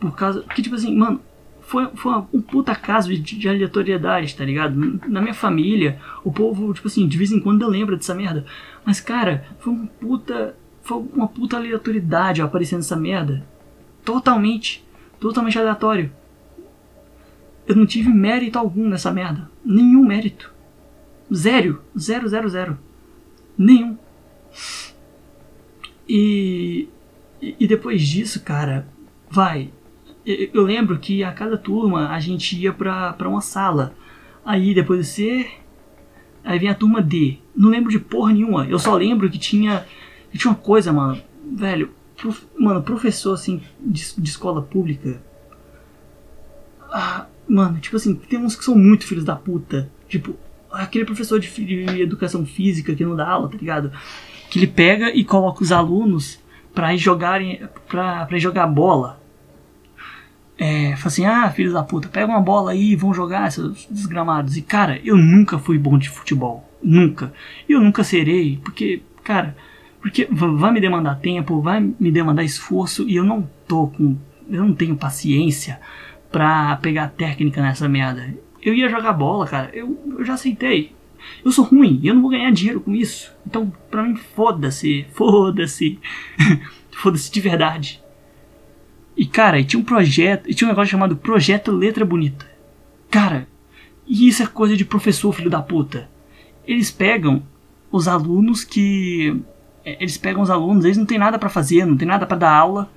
Por 0.00 0.14
causa. 0.16 0.42
Que 0.42 0.60
tipo 0.60 0.74
assim, 0.74 0.94
mano, 0.96 1.20
foi, 1.60 1.88
foi 1.94 2.12
um 2.32 2.42
puta 2.42 2.74
caso 2.74 3.08
de, 3.08 3.18
de, 3.18 3.48
aleatoriedade, 3.48 4.34
tá 4.34 4.44
ligado? 4.44 4.74
Na 5.06 5.20
minha 5.20 5.34
família, 5.34 6.00
o 6.24 6.32
povo, 6.32 6.74
tipo 6.74 6.88
assim, 6.88 7.06
de 7.06 7.16
vez 7.16 7.30
em 7.30 7.40
quando 7.40 7.66
lembra 7.68 7.96
dessa 7.96 8.14
merda. 8.14 8.44
Mas, 8.84 9.00
cara, 9.00 9.46
foi 9.60 9.72
um 9.72 9.86
puta. 9.86 10.56
Foi 10.82 11.04
uma 11.14 11.28
puta 11.28 11.56
aleatoriedade 11.56 12.42
aparecendo 12.42 12.80
essa 12.80 12.96
merda. 12.96 13.46
Totalmente. 14.04 14.84
Totalmente 15.20 15.58
aleatório. 15.58 16.10
Eu 17.70 17.76
não 17.76 17.86
tive 17.86 18.08
mérito 18.10 18.58
algum 18.58 18.88
nessa 18.88 19.12
merda. 19.12 19.50
Nenhum 19.64 20.04
mérito. 20.04 20.52
Zero. 21.32 21.82
Zero, 21.98 22.28
zero, 22.28 22.48
zero. 22.48 22.78
Nenhum. 23.56 23.96
E. 26.08 26.88
E 27.40 27.66
depois 27.66 28.02
disso, 28.02 28.42
cara, 28.42 28.86
vai 29.30 29.70
eu 30.24 30.62
lembro 30.62 30.98
que 30.98 31.24
a 31.24 31.32
cada 31.32 31.56
turma 31.56 32.10
a 32.10 32.20
gente 32.20 32.56
ia 32.56 32.72
pra, 32.72 33.12
pra 33.12 33.28
uma 33.28 33.40
sala. 33.40 33.94
Aí 34.44 34.74
depois 34.74 35.00
de 35.00 35.06
C, 35.06 35.50
aí 36.44 36.58
vinha 36.58 36.72
a 36.72 36.74
turma 36.74 37.02
D. 37.02 37.38
Não 37.56 37.68
lembro 37.68 37.90
de 37.90 37.98
porra 37.98 38.32
nenhuma. 38.32 38.66
Eu 38.66 38.78
só 38.78 38.94
lembro 38.94 39.30
que 39.30 39.38
tinha. 39.38 39.86
Que 40.30 40.38
tinha 40.38 40.50
uma 40.52 40.58
coisa, 40.58 40.92
mano. 40.92 41.20
Velho, 41.52 41.90
prof, 42.16 42.46
mano, 42.58 42.82
professor 42.82 43.34
assim 43.34 43.62
de, 43.80 44.14
de 44.16 44.28
escola 44.28 44.62
pública. 44.62 45.20
Ah, 46.92 47.26
mano, 47.50 47.78
tipo 47.78 47.96
assim, 47.96 48.14
tem 48.14 48.38
uns 48.38 48.56
que 48.56 48.64
são 48.64 48.76
muito 48.76 49.06
filhos 49.06 49.24
da 49.24 49.36
puta. 49.36 49.90
Tipo, 50.08 50.36
aquele 50.70 51.04
professor 51.04 51.38
de, 51.38 51.48
de 51.48 52.02
educação 52.02 52.46
física 52.46 52.94
que 52.94 53.04
não 53.04 53.16
dá 53.16 53.28
aula, 53.28 53.48
tá 53.48 53.56
ligado? 53.56 53.92
Que 54.48 54.58
ele 54.58 54.66
pega 54.66 55.14
e 55.14 55.24
coloca 55.24 55.62
os 55.62 55.72
alunos 55.72 56.40
pra 56.74 56.94
ir 56.94 56.98
jogarem. 56.98 57.60
pra, 57.88 58.26
pra 58.26 58.36
ir 58.36 58.40
jogar 58.40 58.66
bola 58.66 59.20
é, 60.60 60.94
fala 60.96 61.06
assim, 61.06 61.24
ah, 61.24 61.50
filhos 61.50 61.72
da 61.72 61.82
puta, 61.82 62.06
pega 62.06 62.30
uma 62.30 62.40
bola 62.40 62.72
aí 62.72 62.92
e 62.92 62.96
vão 62.96 63.14
jogar 63.14 63.50
seus 63.50 63.88
desgramados. 63.90 64.58
E 64.58 64.62
cara, 64.62 65.00
eu 65.02 65.16
nunca 65.16 65.58
fui 65.58 65.78
bom 65.78 65.96
de 65.96 66.10
futebol. 66.10 66.68
Nunca. 66.82 67.32
E 67.66 67.72
eu 67.72 67.80
nunca 67.80 68.04
serei, 68.04 68.60
porque, 68.62 69.02
cara, 69.24 69.56
porque 70.02 70.28
vai 70.30 70.70
me 70.70 70.78
demandar 70.78 71.14
tempo, 71.14 71.62
vai 71.62 71.80
me 71.80 72.12
demandar 72.12 72.44
esforço 72.44 73.08
e 73.08 73.16
eu 73.16 73.24
não 73.24 73.48
tô 73.66 73.86
com. 73.86 74.18
Eu 74.50 74.64
não 74.64 74.74
tenho 74.74 74.96
paciência 74.96 75.80
pra 76.30 76.76
pegar 76.76 77.08
técnica 77.08 77.60
nessa 77.60 77.88
merda. 77.88 78.34
Eu 78.62 78.74
ia 78.74 78.88
jogar 78.88 79.12
bola, 79.12 79.46
cara, 79.46 79.70
eu, 79.72 79.98
eu 80.18 80.24
já 80.24 80.34
aceitei. 80.34 80.92
Eu 81.44 81.52
sou 81.52 81.64
ruim, 81.64 82.00
eu 82.02 82.14
não 82.14 82.22
vou 82.22 82.30
ganhar 82.30 82.50
dinheiro 82.50 82.80
com 82.80 82.94
isso. 82.94 83.32
Então, 83.46 83.72
pra 83.90 84.02
mim, 84.02 84.16
foda-se, 84.16 85.06
foda-se. 85.12 85.98
foda-se 86.90 87.30
de 87.30 87.40
verdade. 87.40 88.02
E 89.16 89.26
cara, 89.26 89.58
e 89.58 89.64
tinha 89.64 89.80
um 89.80 89.84
projeto, 89.84 90.52
tinha 90.54 90.66
um 90.66 90.70
negócio 90.70 90.90
chamado 90.90 91.16
Projeto 91.16 91.70
Letra 91.72 92.04
Bonita. 92.04 92.46
Cara, 93.10 93.46
e 94.06 94.28
isso 94.28 94.42
é 94.42 94.46
coisa 94.46 94.76
de 94.76 94.84
professor, 94.84 95.32
filho 95.32 95.50
da 95.50 95.60
puta. 95.60 96.08
Eles 96.66 96.90
pegam 96.90 97.42
os 97.90 98.08
alunos 98.08 98.64
que. 98.64 99.40
É, 99.84 99.96
eles 100.00 100.16
pegam 100.16 100.42
os 100.42 100.50
alunos, 100.50 100.84
eles 100.84 100.96
não 100.96 101.06
tem 101.06 101.18
nada 101.18 101.38
para 101.38 101.48
fazer, 101.48 101.84
não 101.84 101.96
tem 101.96 102.06
nada 102.08 102.26
para 102.26 102.38
dar 102.38 102.52
aula. 102.52 102.90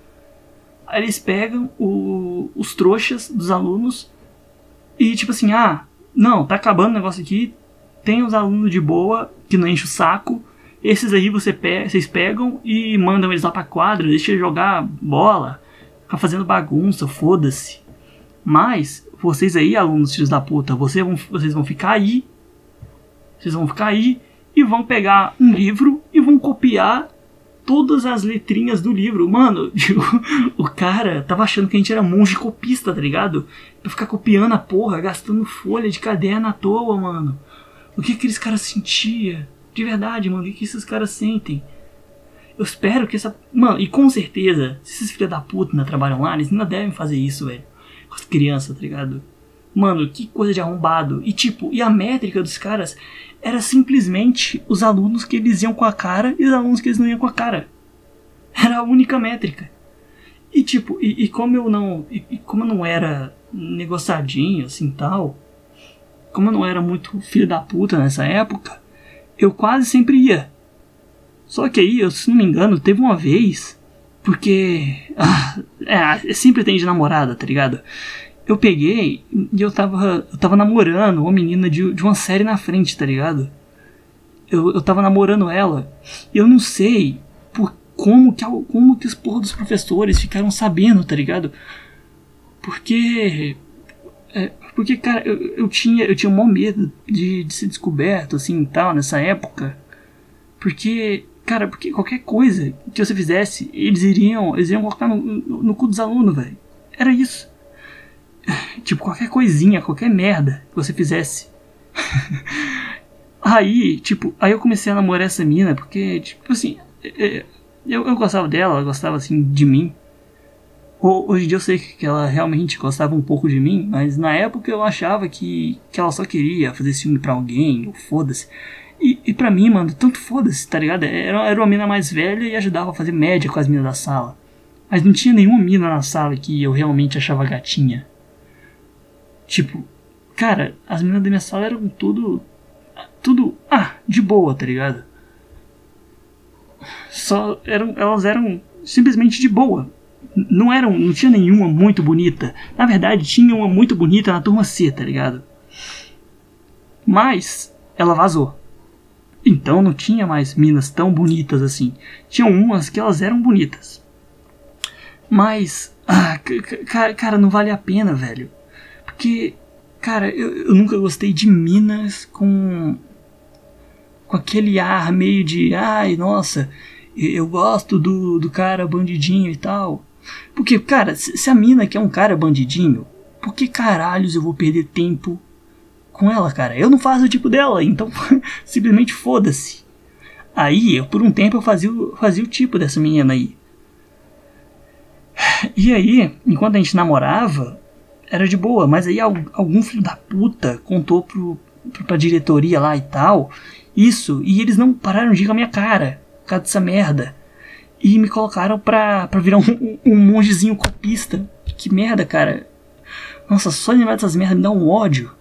Aí 0.87 1.03
eles 1.03 1.19
pegam 1.19 1.69
o, 1.79 2.51
os 2.55 2.75
trouxas 2.75 3.29
dos 3.29 3.49
alunos 3.49 4.11
e 4.99 5.15
tipo 5.15 5.31
assim, 5.31 5.51
ah, 5.51 5.85
não, 6.15 6.45
tá 6.45 6.55
acabando 6.55 6.91
o 6.91 6.93
negócio 6.93 7.21
aqui. 7.21 7.53
Tem 8.03 8.23
os 8.23 8.33
alunos 8.33 8.69
de 8.69 8.79
boa 8.79 9.31
que 9.49 9.57
não 9.57 9.67
enche 9.67 9.85
o 9.85 9.87
saco. 9.87 10.43
Esses 10.83 11.13
aí 11.13 11.29
você 11.29 11.53
pe 11.53 11.87
vocês 11.87 12.05
pegam 12.05 12.59
e 12.63 12.97
mandam 12.97 13.31
eles 13.31 13.43
lá 13.43 13.51
pra 13.51 13.63
quadra, 13.63 14.05
deixa 14.05 14.31
eles 14.31 14.41
jogar 14.41 14.85
bola, 15.01 15.61
ficar 16.03 16.17
fazendo 16.17 16.43
bagunça, 16.43 17.07
foda-se. 17.07 17.81
Mas, 18.43 19.07
vocês 19.21 19.55
aí, 19.55 19.75
alunos 19.75 20.13
filhos 20.13 20.29
da 20.29 20.41
puta, 20.41 20.75
vocês 20.75 21.05
vão, 21.05 21.15
vocês 21.31 21.53
vão 21.53 21.63
ficar 21.63 21.91
aí. 21.91 22.25
Vocês 23.39 23.55
vão 23.55 23.67
ficar 23.67 23.87
aí 23.87 24.21
e 24.55 24.63
vão 24.63 24.83
pegar 24.83 25.33
um 25.39 25.53
livro 25.53 26.01
e 26.13 26.19
vão 26.19 26.37
copiar 26.37 27.07
todas 27.65 28.05
as 28.05 28.23
letrinhas 28.23 28.81
do 28.81 28.91
livro. 28.91 29.27
Mano, 29.29 29.71
o 30.57 30.65
cara 30.65 31.21
tava 31.21 31.43
achando 31.43 31.67
que 31.67 31.75
a 31.75 31.79
gente 31.79 31.91
era 31.91 32.03
monge 32.03 32.35
copista, 32.35 32.93
tá 32.93 33.01
ligado? 33.01 33.47
Pra 33.81 33.89
ficar 33.89 34.05
copiando 34.05 34.53
a 34.53 34.57
porra, 34.57 35.01
gastando 35.01 35.45
folha 35.45 35.89
de 35.89 35.99
caderno 35.99 36.47
à 36.47 36.53
toa, 36.53 36.99
mano. 36.99 37.39
O 37.95 38.01
que 38.01 38.13
aqueles 38.13 38.37
caras 38.37 38.61
sentiam? 38.61 39.45
De 39.73 39.83
verdade, 39.83 40.29
mano, 40.29 40.43
o 40.43 40.45
que, 40.45 40.53
que 40.53 40.65
esses 40.65 40.85
caras 40.85 41.09
sentem? 41.11 41.63
Eu 42.57 42.63
espero 42.63 43.07
que 43.07 43.15
essa. 43.15 43.35
Mano, 43.51 43.79
e 43.79 43.87
com 43.87 44.09
certeza, 44.09 44.79
se 44.83 44.93
esses 44.93 45.11
filhos 45.11 45.29
da 45.29 45.41
puta 45.41 45.71
ainda 45.71 45.85
trabalham 45.85 46.21
lá, 46.21 46.35
eles 46.35 46.51
ainda 46.51 46.65
devem 46.65 46.91
fazer 46.91 47.17
isso, 47.17 47.47
velho. 47.47 47.63
Com 48.07 48.15
as 48.15 48.25
crianças, 48.25 48.75
tá 48.75 48.81
ligado? 48.81 49.23
Mano, 49.73 50.07
que 50.09 50.27
coisa 50.27 50.53
de 50.53 50.61
arrombado. 50.61 51.21
E 51.25 51.33
tipo, 51.33 51.69
e 51.73 51.81
a 51.81 51.89
métrica 51.89 52.43
dos 52.43 52.57
caras 52.59 52.95
era 53.43 53.61
simplesmente 53.61 54.63
os 54.69 54.81
alunos 54.81 55.25
que 55.25 55.35
eles 55.35 55.61
iam 55.61 55.73
com 55.73 55.83
a 55.83 55.91
cara 55.91 56.33
e 56.39 56.45
os 56.45 56.53
alunos 56.53 56.79
que 56.79 56.87
eles 56.87 56.97
não 56.97 57.05
iam 57.05 57.19
com 57.19 57.27
a 57.27 57.33
cara. 57.33 57.67
Era 58.53 58.77
a 58.77 58.83
única 58.83 59.19
métrica. 59.19 59.69
E 60.53 60.63
tipo, 60.63 60.97
e, 61.01 61.25
e 61.25 61.27
como 61.27 61.57
eu 61.57 61.69
não. 61.69 62.05
E, 62.09 62.23
e, 62.29 62.37
como 62.37 62.63
eu 62.63 62.67
não 62.67 62.85
era 62.85 63.35
negociadinho, 63.51 64.65
assim 64.65 64.89
tal. 64.91 65.37
Como 66.31 66.47
eu 66.47 66.53
não 66.53 66.65
era 66.65 66.81
muito 66.81 67.19
filho 67.19 67.47
da 67.47 67.59
puta 67.59 67.99
nessa 67.99 68.25
época, 68.25 68.81
eu 69.37 69.51
quase 69.51 69.87
sempre 69.87 70.17
ia. 70.17 70.49
Só 71.45 71.67
que 71.67 71.79
aí, 71.79 71.99
eu, 71.99 72.09
se 72.09 72.29
não 72.29 72.37
me 72.37 72.45
engano, 72.45 72.79
teve 72.79 73.01
uma 73.01 73.15
vez. 73.15 73.79
Porque. 74.23 74.95
Ah, 75.17 75.59
é, 75.85 76.33
sempre 76.33 76.63
tem 76.63 76.77
de 76.77 76.85
namorada, 76.85 77.35
tá 77.35 77.45
ligado? 77.45 77.81
Eu 78.45 78.57
peguei 78.57 79.23
e 79.31 79.61
eu 79.61 79.71
tava. 79.71 80.27
Eu 80.31 80.37
tava 80.37 80.55
namorando 80.55 81.19
uma 81.19 81.31
menina 81.31 81.69
de, 81.69 81.93
de 81.93 82.03
uma 82.03 82.15
série 82.15 82.43
na 82.43 82.57
frente, 82.57 82.97
tá 82.97 83.05
ligado? 83.05 83.49
Eu, 84.51 84.73
eu 84.73 84.81
tava 84.81 85.01
namorando 85.01 85.49
ela. 85.49 85.91
E 86.33 86.37
eu 86.37 86.47
não 86.47 86.59
sei 86.59 87.19
por 87.53 87.73
como 87.95 88.33
que, 88.33 88.43
como 88.43 88.97
que 88.97 89.07
os 89.07 89.13
porra 89.13 89.39
dos 89.39 89.53
professores 89.53 90.19
ficaram 90.19 90.51
sabendo, 90.51 91.03
tá 91.03 91.15
ligado? 91.15 91.51
Porque. 92.61 93.55
É, 94.33 94.51
porque, 94.75 94.97
cara, 94.97 95.21
eu, 95.25 95.55
eu 95.55 95.67
tinha 95.69 96.05
eu 96.05 96.15
tinha 96.15 96.29
um 96.29 96.35
maior 96.35 96.47
medo 96.47 96.91
de, 97.07 97.43
de 97.43 97.53
ser 97.53 97.67
descoberto, 97.67 98.35
assim, 98.35 98.65
tal, 98.65 98.93
nessa 98.93 99.19
época. 99.19 99.77
Porque 100.59 101.25
Cara, 101.45 101.67
porque 101.67 101.91
qualquer 101.91 102.19
coisa 102.19 102.73
que 102.93 103.03
você 103.03 103.13
fizesse, 103.13 103.69
eles 103.73 104.01
iriam, 104.03 104.55
eles 104.55 104.69
iriam 104.69 104.81
colocar 104.81 105.07
no, 105.07 105.17
no, 105.17 105.63
no 105.63 105.75
cu 105.75 105.87
dos 105.87 105.99
alunos, 105.99 106.35
velho. 106.35 106.57
Era 106.97 107.11
isso. 107.11 107.49
Tipo, 108.83 109.03
qualquer 109.03 109.29
coisinha, 109.29 109.81
qualquer 109.81 110.09
merda 110.09 110.63
que 110.69 110.75
você 110.75 110.93
fizesse. 110.93 111.47
aí, 113.41 113.99
tipo, 113.99 114.33
aí 114.39 114.51
eu 114.51 114.59
comecei 114.59 114.91
a 114.91 114.95
namorar 114.95 115.27
essa 115.27 115.45
mina, 115.45 115.73
porque, 115.73 116.19
tipo 116.19 116.51
assim, 116.51 116.77
é, 117.03 117.25
é, 117.25 117.45
eu, 117.87 118.07
eu 118.07 118.15
gostava 118.15 118.47
dela, 118.47 118.75
ela 118.75 118.83
gostava, 118.83 119.15
assim, 119.15 119.41
de 119.43 119.65
mim. 119.65 119.93
Hoje 120.99 121.43
em 121.43 121.47
dia 121.49 121.57
eu 121.57 121.61
sei 121.61 121.77
que 121.77 122.05
ela 122.05 122.25
realmente 122.27 122.77
gostava 122.77 123.13
um 123.13 123.21
pouco 123.21 123.49
de 123.49 123.59
mim, 123.59 123.87
mas 123.91 124.17
na 124.17 124.33
época 124.33 124.71
eu 124.71 124.81
achava 124.81 125.27
que, 125.27 125.77
que 125.91 125.99
ela 125.99 126.11
só 126.13 126.23
queria 126.23 126.73
fazer 126.73 126.93
ciúme 126.93 127.19
pra 127.19 127.33
alguém, 127.33 127.87
ou 127.87 127.93
foda-se. 127.93 128.47
E, 129.01 129.19
e 129.25 129.33
pra 129.33 129.51
mim, 129.51 129.69
mano, 129.69 129.93
tanto 129.93 130.17
foda-se, 130.17 130.65
tá 130.65 130.79
ligado? 130.79 131.03
Era, 131.03 131.45
era 131.45 131.59
uma 131.59 131.67
mina 131.67 131.85
mais 131.85 132.09
velha 132.09 132.43
e 132.45 132.55
ajudava 132.55 132.91
a 132.91 132.93
fazer 132.93 133.11
média 133.11 133.51
com 133.51 133.59
as 133.59 133.67
minas 133.67 133.83
da 133.83 133.93
sala. 133.93 134.37
Mas 134.89 135.03
não 135.03 135.11
tinha 135.11 135.33
nenhuma 135.33 135.59
mina 135.59 135.89
na 135.89 136.01
sala 136.01 136.37
que 136.37 136.63
eu 136.63 136.71
realmente 136.71 137.17
achava 137.17 137.43
gatinha. 137.43 138.07
Tipo, 139.53 139.85
cara, 140.35 140.75
as 140.89 141.03
minas 141.03 141.21
da 141.21 141.29
minha 141.29 141.39
sala 141.39 141.67
eram 141.67 141.87
tudo. 141.87 142.41
Tudo. 143.21 143.55
Ah, 143.69 143.91
de 144.07 144.19
boa, 144.19 144.55
tá 144.55 144.65
ligado? 144.65 145.03
Só 147.11 147.61
eram. 147.63 147.93
Elas 147.95 148.25
eram 148.25 148.59
simplesmente 148.83 149.39
de 149.39 149.47
boa. 149.47 149.91
Não 150.35 150.73
eram. 150.73 150.97
Não 150.97 151.13
tinha 151.13 151.29
nenhuma 151.29 151.67
muito 151.67 152.01
bonita. 152.01 152.55
Na 152.75 152.87
verdade, 152.87 153.25
tinha 153.25 153.55
uma 153.55 153.67
muito 153.67 153.95
bonita 153.95 154.33
na 154.33 154.41
turma 154.41 154.63
C, 154.63 154.91
tá 154.91 155.03
ligado? 155.03 155.43
Mas 157.05 157.71
ela 157.95 158.15
vazou. 158.15 158.59
Então 159.45 159.83
não 159.83 159.93
tinha 159.93 160.25
mais 160.25 160.55
minas 160.55 160.89
tão 160.89 161.13
bonitas 161.13 161.61
assim. 161.61 161.93
Tinham 162.27 162.49
umas 162.49 162.89
que 162.89 162.99
elas 162.99 163.21
eram 163.21 163.39
bonitas. 163.39 164.03
Mas, 165.29 165.95
ah, 166.07 166.39
cara, 167.15 167.37
não 167.37 167.51
vale 167.51 167.69
a 167.69 167.77
pena, 167.77 168.15
velho. 168.15 168.49
Porque, 169.23 169.53
cara, 170.01 170.29
eu, 170.29 170.65
eu 170.65 170.75
nunca 170.75 170.97
gostei 170.97 171.31
de 171.31 171.49
minas 171.49 172.25
com. 172.25 172.97
com 174.27 174.35
aquele 174.35 174.77
ar 174.79 175.13
meio 175.13 175.45
de. 175.45 175.73
Ai, 175.73 176.17
nossa, 176.17 176.69
eu 177.15 177.47
gosto 177.47 177.97
do, 177.97 178.37
do 178.37 178.49
cara 178.49 178.85
bandidinho 178.85 179.49
e 179.49 179.55
tal. 179.55 180.03
Porque, 180.53 180.77
cara, 180.77 181.15
se 181.15 181.49
a 181.49 181.55
mina 181.55 181.87
quer 181.87 182.01
um 182.01 182.09
cara 182.09 182.35
bandidinho, 182.35 183.07
por 183.41 183.53
que 183.53 183.65
caralhos 183.65 184.35
eu 184.35 184.41
vou 184.41 184.53
perder 184.53 184.87
tempo 184.87 185.39
com 186.11 186.29
ela, 186.29 186.51
cara. 186.51 186.77
Eu 186.77 186.89
não 186.89 186.99
faço 186.99 187.23
o 187.23 187.29
tipo 187.29 187.47
dela, 187.47 187.81
então 187.81 188.11
simplesmente 188.65 189.13
foda-se. 189.13 189.85
Aí, 190.53 190.97
eu, 190.97 191.05
por 191.05 191.21
um 191.21 191.31
tempo, 191.31 191.55
eu 191.55 191.61
fazia, 191.61 191.89
fazia 192.17 192.43
o 192.43 192.47
tipo 192.47 192.77
dessa 192.77 192.99
menina 192.99 193.31
aí. 193.31 193.55
E 195.77 195.93
aí, 195.93 196.35
enquanto 196.45 196.75
a 196.75 196.79
gente 196.79 196.93
namorava, 196.93 197.81
era 198.33 198.47
de 198.47 198.57
boa, 198.57 198.87
mas 198.87 199.05
aí 199.05 199.19
algum 199.19 199.83
filho 199.83 200.01
da 200.01 200.15
puta 200.15 200.79
contou 200.83 201.21
pro, 201.21 201.55
pra 202.07 202.17
diretoria 202.17 202.79
lá 202.79 202.97
e 202.97 203.01
tal, 203.01 203.51
isso, 203.95 204.41
e 204.43 204.59
eles 204.59 204.75
não 204.75 204.91
pararam 204.91 205.33
de 205.33 205.43
ir 205.43 205.45
com 205.45 205.51
a 205.51 205.55
minha 205.55 205.67
cara, 205.67 206.19
por 206.41 206.49
causa 206.49 206.63
dessa 206.63 206.79
merda. 206.79 207.35
E 208.01 208.17
me 208.17 208.27
colocaram 208.27 208.79
pra, 208.79 209.27
pra 209.27 209.39
virar 209.39 209.59
um, 209.59 209.99
um 210.03 210.15
mongezinho 210.15 210.75
copista. 210.75 211.47
Que 211.77 211.93
merda, 211.93 212.25
cara. 212.25 212.67
Nossa, 213.47 213.69
só 213.69 213.91
lembrar 213.91 214.15
dessas 214.15 214.35
merdas 214.35 214.57
me 214.57 214.63
dá 214.63 214.71
um 214.71 214.89
ódio. 214.89 215.31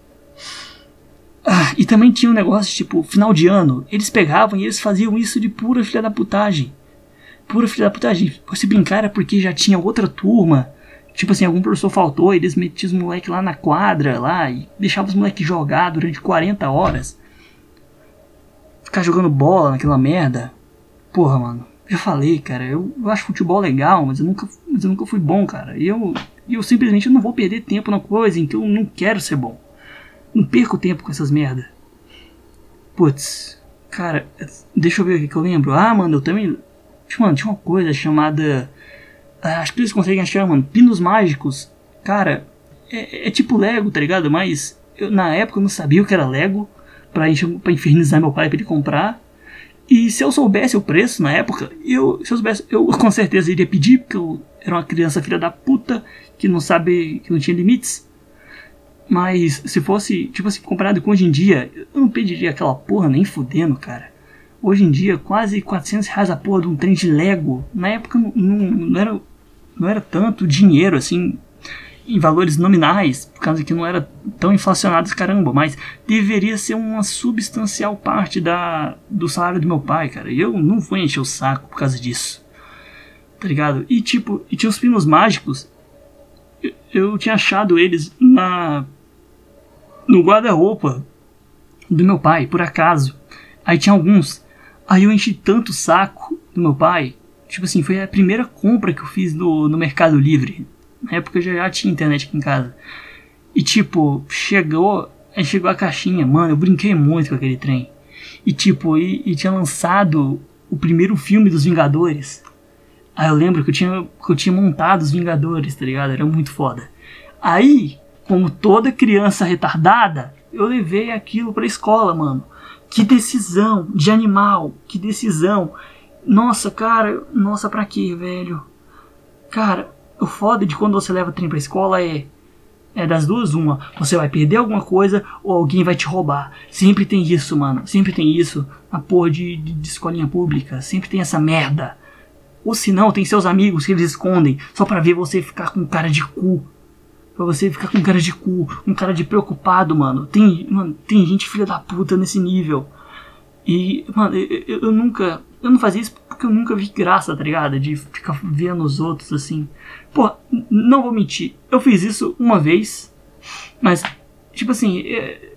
Ah, 1.43 1.73
e 1.75 1.85
também 1.85 2.11
tinha 2.11 2.29
um 2.29 2.35
negócio, 2.35 2.73
tipo, 2.73 3.01
final 3.01 3.33
de 3.33 3.47
ano, 3.47 3.87
eles 3.91 4.09
pegavam 4.09 4.57
e 4.57 4.63
eles 4.63 4.79
faziam 4.79 5.17
isso 5.17 5.39
de 5.39 5.49
pura 5.49 5.83
filha 5.83 6.03
da 6.03 6.11
putagem. 6.11 6.71
Pura 7.47 7.67
filha 7.67 7.87
da 7.87 7.91
putagem. 7.91 8.39
Se 8.53 8.67
brincar 8.67 8.99
era 8.99 9.09
porque 9.09 9.41
já 9.41 9.51
tinha 9.51 9.79
outra 9.79 10.07
turma. 10.07 10.72
Tipo 11.13 11.31
assim, 11.31 11.45
algum 11.45 11.61
professor 11.61 11.89
faltou, 11.89 12.33
eles 12.33 12.55
metiam 12.55 12.87
os 12.87 12.93
moleques 12.93 13.29
lá 13.29 13.41
na 13.41 13.53
quadra, 13.53 14.19
lá, 14.19 14.49
e 14.49 14.67
deixavam 14.79 15.09
os 15.09 15.15
moleques 15.15 15.45
jogar 15.45 15.91
durante 15.91 16.19
40 16.19 16.69
horas. 16.69 17.19
Ficar 18.83 19.03
jogando 19.03 19.29
bola 19.29 19.71
naquela 19.71 19.97
merda. 19.97 20.51
Porra, 21.13 21.37
mano. 21.37 21.67
Eu 21.89 21.97
falei, 21.97 22.39
cara, 22.39 22.63
eu, 22.63 22.91
eu 22.99 23.09
acho 23.09 23.25
futebol 23.25 23.59
legal, 23.59 24.05
mas 24.05 24.19
eu 24.19 24.25
nunca, 24.25 24.47
mas 24.67 24.83
eu 24.83 24.89
nunca 24.89 25.05
fui 25.05 25.19
bom, 25.19 25.45
cara. 25.45 25.77
E 25.77 25.87
eu, 25.87 26.13
eu 26.49 26.63
simplesmente 26.63 27.09
não 27.09 27.21
vou 27.21 27.33
perder 27.33 27.61
tempo 27.61 27.91
na 27.91 27.99
coisa 27.99 28.39
em 28.39 28.47
que 28.47 28.55
eu 28.55 28.65
não 28.67 28.85
quero 28.85 29.21
ser 29.21 29.35
bom. 29.35 29.59
Não 30.33 30.43
perco 30.43 30.77
tempo 30.77 31.03
com 31.03 31.11
essas 31.11 31.29
merda. 31.29 31.69
Putz, 32.95 33.61
cara, 33.91 34.25
deixa 34.75 35.01
eu 35.01 35.05
ver 35.05 35.15
o 35.15 35.19
que, 35.19 35.27
que 35.27 35.35
eu 35.35 35.41
lembro. 35.41 35.73
Ah, 35.73 35.93
mano, 35.93 36.17
eu 36.17 36.21
também. 36.21 36.57
Mano, 37.19 37.35
tinha 37.35 37.51
uma 37.51 37.57
coisa 37.57 37.93
chamada. 37.93 38.69
Ah, 39.43 39.59
acho 39.59 39.73
que 39.73 39.81
eles 39.81 39.91
conseguem 39.91 40.21
achar, 40.21 40.47
mano. 40.47 40.63
Pinos 40.63 41.01
mágicos. 41.01 41.69
Cara, 42.01 42.47
é, 42.89 43.27
é 43.27 43.31
tipo 43.31 43.57
Lego, 43.57 43.91
tá 43.91 43.99
ligado? 43.99 44.31
Mas 44.31 44.81
eu, 44.97 45.11
na 45.11 45.35
época 45.35 45.59
eu 45.59 45.61
não 45.61 45.69
sabia 45.69 46.01
o 46.01 46.05
que 46.05 46.13
era 46.13 46.25
Lego. 46.25 46.69
Pra, 47.11 47.25
pra 47.61 47.71
infernizar 47.71 48.19
meu 48.21 48.31
pai 48.31 48.47
pra 48.47 48.55
ele 48.55 48.65
comprar. 48.65 49.21
E 49.89 50.09
se 50.09 50.23
eu 50.23 50.31
soubesse 50.31 50.77
o 50.77 50.81
preço 50.81 51.21
na 51.21 51.31
época, 51.31 51.69
eu, 51.85 52.21
se 52.23 52.31
eu 52.31 52.37
soubesse, 52.37 52.65
eu 52.69 52.85
com 52.87 53.11
certeza 53.11 53.51
iria 53.51 53.67
pedir, 53.67 53.99
porque 53.99 54.17
eu 54.17 54.41
era 54.61 54.75
uma 54.75 54.83
criança 54.83 55.21
filha 55.21 55.37
da 55.37 55.51
puta 55.51 56.03
que 56.37 56.47
não 56.47 56.59
sabe, 56.59 57.19
que 57.19 57.31
não 57.31 57.37
tinha 57.37 57.55
limites. 57.55 58.09
Mas 59.09 59.61
se 59.65 59.81
fosse, 59.81 60.27
tipo 60.27 60.47
assim, 60.47 60.61
comparado 60.61 61.01
com 61.01 61.11
hoje 61.11 61.25
em 61.25 61.31
dia, 61.31 61.69
eu 61.93 62.01
não 62.01 62.09
pediria 62.09 62.49
aquela 62.49 62.73
porra 62.73 63.09
nem 63.09 63.25
fudendo, 63.25 63.75
cara. 63.75 64.11
Hoje 64.61 64.85
em 64.85 64.89
dia, 64.89 65.17
quase 65.17 65.61
400 65.61 66.07
reais 66.07 66.29
a 66.29 66.37
porra 66.37 66.61
de 66.61 66.67
um 66.69 66.75
trem 66.75 66.93
de 66.93 67.11
Lego. 67.11 67.65
Na 67.73 67.89
época 67.89 68.17
não, 68.17 68.31
não, 68.33 68.71
não 68.71 68.99
era, 69.01 69.21
não 69.79 69.87
era 69.89 70.01
tanto 70.01 70.47
dinheiro 70.47 70.97
assim, 70.97 71.37
em 72.07 72.19
valores 72.19 72.57
nominais, 72.57 73.25
por 73.25 73.39
causa 73.39 73.63
que 73.63 73.73
não 73.73 73.85
era 73.85 74.09
tão 74.39 74.53
inflacionado 74.53 75.13
caramba, 75.15 75.53
mas 75.53 75.77
deveria 76.07 76.57
ser 76.57 76.75
uma 76.75 77.03
substancial 77.03 77.95
parte 77.95 78.41
da, 78.41 78.97
do 79.09 79.29
salário 79.29 79.61
do 79.61 79.67
meu 79.67 79.79
pai, 79.79 80.09
cara. 80.09 80.31
E 80.31 80.39
eu 80.39 80.53
não 80.53 80.79
vou 80.79 80.97
encher 80.97 81.19
o 81.19 81.25
saco 81.25 81.69
por 81.69 81.77
causa 81.77 81.99
disso. 81.99 82.43
Tá 83.39 83.47
ligado? 83.47 83.85
E 83.89 84.01
tipo, 84.01 84.45
e 84.51 84.55
tinha 84.55 84.69
os 84.69 84.77
pinos 84.77 85.05
mágicos. 85.05 85.69
Eu, 86.61 86.73
eu 86.93 87.17
tinha 87.17 87.35
achado 87.35 87.79
eles 87.79 88.13
na 88.19 88.85
no 90.07 90.21
guarda-roupa 90.21 91.05
do 91.89 92.03
meu 92.03 92.19
pai, 92.19 92.47
por 92.47 92.61
acaso. 92.61 93.15
Aí 93.65 93.77
tinha 93.77 93.93
alguns. 93.93 94.43
Aí 94.87 95.03
eu 95.03 95.11
enchi 95.11 95.33
tanto 95.33 95.69
o 95.69 95.73
saco 95.73 96.37
do 96.53 96.61
meu 96.61 96.75
pai. 96.75 97.15
Tipo 97.53 97.65
assim, 97.65 97.83
foi 97.83 98.01
a 98.01 98.07
primeira 98.07 98.45
compra 98.45 98.91
que 98.91 99.01
eu 99.03 99.05
fiz 99.05 99.31
no, 99.31 99.69
no 99.69 99.77
Mercado 99.77 100.19
Livre. 100.19 100.65
Na 100.99 101.17
época 101.17 101.37
eu 101.37 101.41
já 101.43 101.69
tinha 101.69 101.93
internet 101.93 102.25
aqui 102.25 102.35
em 102.35 102.39
casa. 102.39 102.75
E 103.53 103.61
tipo, 103.61 104.25
chegou. 104.27 105.07
Aí 105.37 105.45
chegou 105.45 105.69
a 105.69 105.75
caixinha, 105.75 106.25
mano, 106.25 106.53
eu 106.53 106.57
brinquei 106.57 106.95
muito 106.95 107.29
com 107.29 107.35
aquele 107.35 107.55
trem. 107.55 107.91
E 108.43 108.51
tipo, 108.51 108.97
e, 108.97 109.21
e 109.23 109.35
tinha 109.35 109.53
lançado 109.53 110.41
o 110.67 110.75
primeiro 110.75 111.15
filme 111.15 111.47
dos 111.47 111.63
Vingadores. 111.65 112.43
Aí 113.15 113.29
eu 113.29 113.35
lembro 113.35 113.63
que 113.63 113.69
eu 113.69 113.73
tinha, 113.73 114.01
que 114.01 114.31
eu 114.31 114.35
tinha 114.35 114.55
montado 114.55 115.03
os 115.03 115.11
Vingadores, 115.11 115.75
tá 115.75 115.85
ligado? 115.85 116.11
Era 116.11 116.25
muito 116.25 116.49
foda. 116.49 116.89
Aí, 117.39 117.99
como 118.27 118.49
toda 118.49 118.91
criança 118.91 119.45
retardada, 119.45 120.33
eu 120.51 120.65
levei 120.65 121.11
aquilo 121.11 121.53
pra 121.53 121.67
escola, 121.67 122.15
mano. 122.15 122.43
Que 122.89 123.03
decisão 123.03 123.89
de 123.93 124.09
animal, 124.09 124.73
que 124.87 124.97
decisão. 124.97 125.75
Nossa, 126.25 126.71
cara, 126.71 127.23
nossa, 127.33 127.69
pra 127.69 127.85
quê, 127.85 128.15
velho? 128.15 128.61
Cara, 129.49 129.93
o 130.19 130.25
foda 130.25 130.65
de 130.65 130.75
quando 130.75 130.93
você 130.93 131.11
leva 131.11 131.31
trem 131.31 131.49
pra 131.49 131.57
escola 131.57 132.01
é. 132.01 132.25
É 132.95 133.07
das 133.07 133.25
duas, 133.25 133.55
uma. 133.55 133.79
Você 133.97 134.15
vai 134.15 134.29
perder 134.29 134.57
alguma 134.57 134.81
coisa 134.81 135.23
ou 135.43 135.51
alguém 135.51 135.83
vai 135.83 135.95
te 135.95 136.05
roubar. 136.05 136.51
Sempre 136.69 137.07
tem 137.07 137.23
isso, 137.23 137.57
mano. 137.57 137.87
Sempre 137.87 138.13
tem 138.13 138.37
isso 138.37 138.67
na 138.91 138.99
porra 138.99 139.31
de, 139.31 139.57
de, 139.57 139.73
de 139.73 139.87
escolinha 139.87 140.27
pública. 140.27 140.79
Sempre 140.79 141.09
tem 141.09 141.19
essa 141.19 141.39
merda. 141.39 141.97
Ou 142.63 142.75
se 142.75 142.91
não, 142.91 143.11
tem 143.11 143.25
seus 143.25 143.47
amigos 143.47 143.85
que 143.85 143.91
eles 143.91 144.11
escondem 144.11 144.59
só 144.75 144.85
para 144.85 145.01
ver 145.01 145.15
você 145.15 145.41
ficar 145.41 145.71
com 145.71 145.85
cara 145.87 146.07
de 146.07 146.23
cu. 146.23 146.63
Pra 147.35 147.45
você 147.45 147.71
ficar 147.71 147.87
com 147.87 148.01
cara 148.01 148.21
de 148.21 148.31
cu, 148.31 148.67
um 148.85 148.93
cara 148.93 149.13
de 149.13 149.23
preocupado, 149.23 149.95
mano. 149.95 150.27
Tem, 150.27 150.67
mano, 150.69 150.95
tem 151.07 151.25
gente 151.25 151.49
filha 151.49 151.65
da 151.65 151.79
puta 151.79 152.15
nesse 152.15 152.39
nível. 152.39 152.87
E, 153.65 154.05
mano, 154.15 154.35
eu, 154.35 154.79
eu, 154.81 154.91
nunca. 154.91 155.41
Eu 155.63 155.71
não 155.71 155.79
fazia 155.79 156.01
isso 156.01 156.13
porque 156.27 156.45
eu 156.45 156.49
nunca 156.49 156.75
vi 156.75 156.87
graça, 156.87 157.35
tá 157.35 157.41
ligado? 157.41 157.79
De 157.79 157.95
ficar 157.95 158.37
vendo 158.43 158.83
os 158.83 158.99
outros 158.99 159.31
assim. 159.31 159.67
Pô, 160.13 160.29
não 160.69 161.01
vou 161.01 161.13
mentir. 161.13 161.55
Eu 161.71 161.79
fiz 161.79 162.03
isso 162.03 162.35
uma 162.37 162.59
vez. 162.59 163.15
Mas, 163.81 164.03
tipo 164.51 164.71
assim. 164.71 165.01
É, 165.07 165.53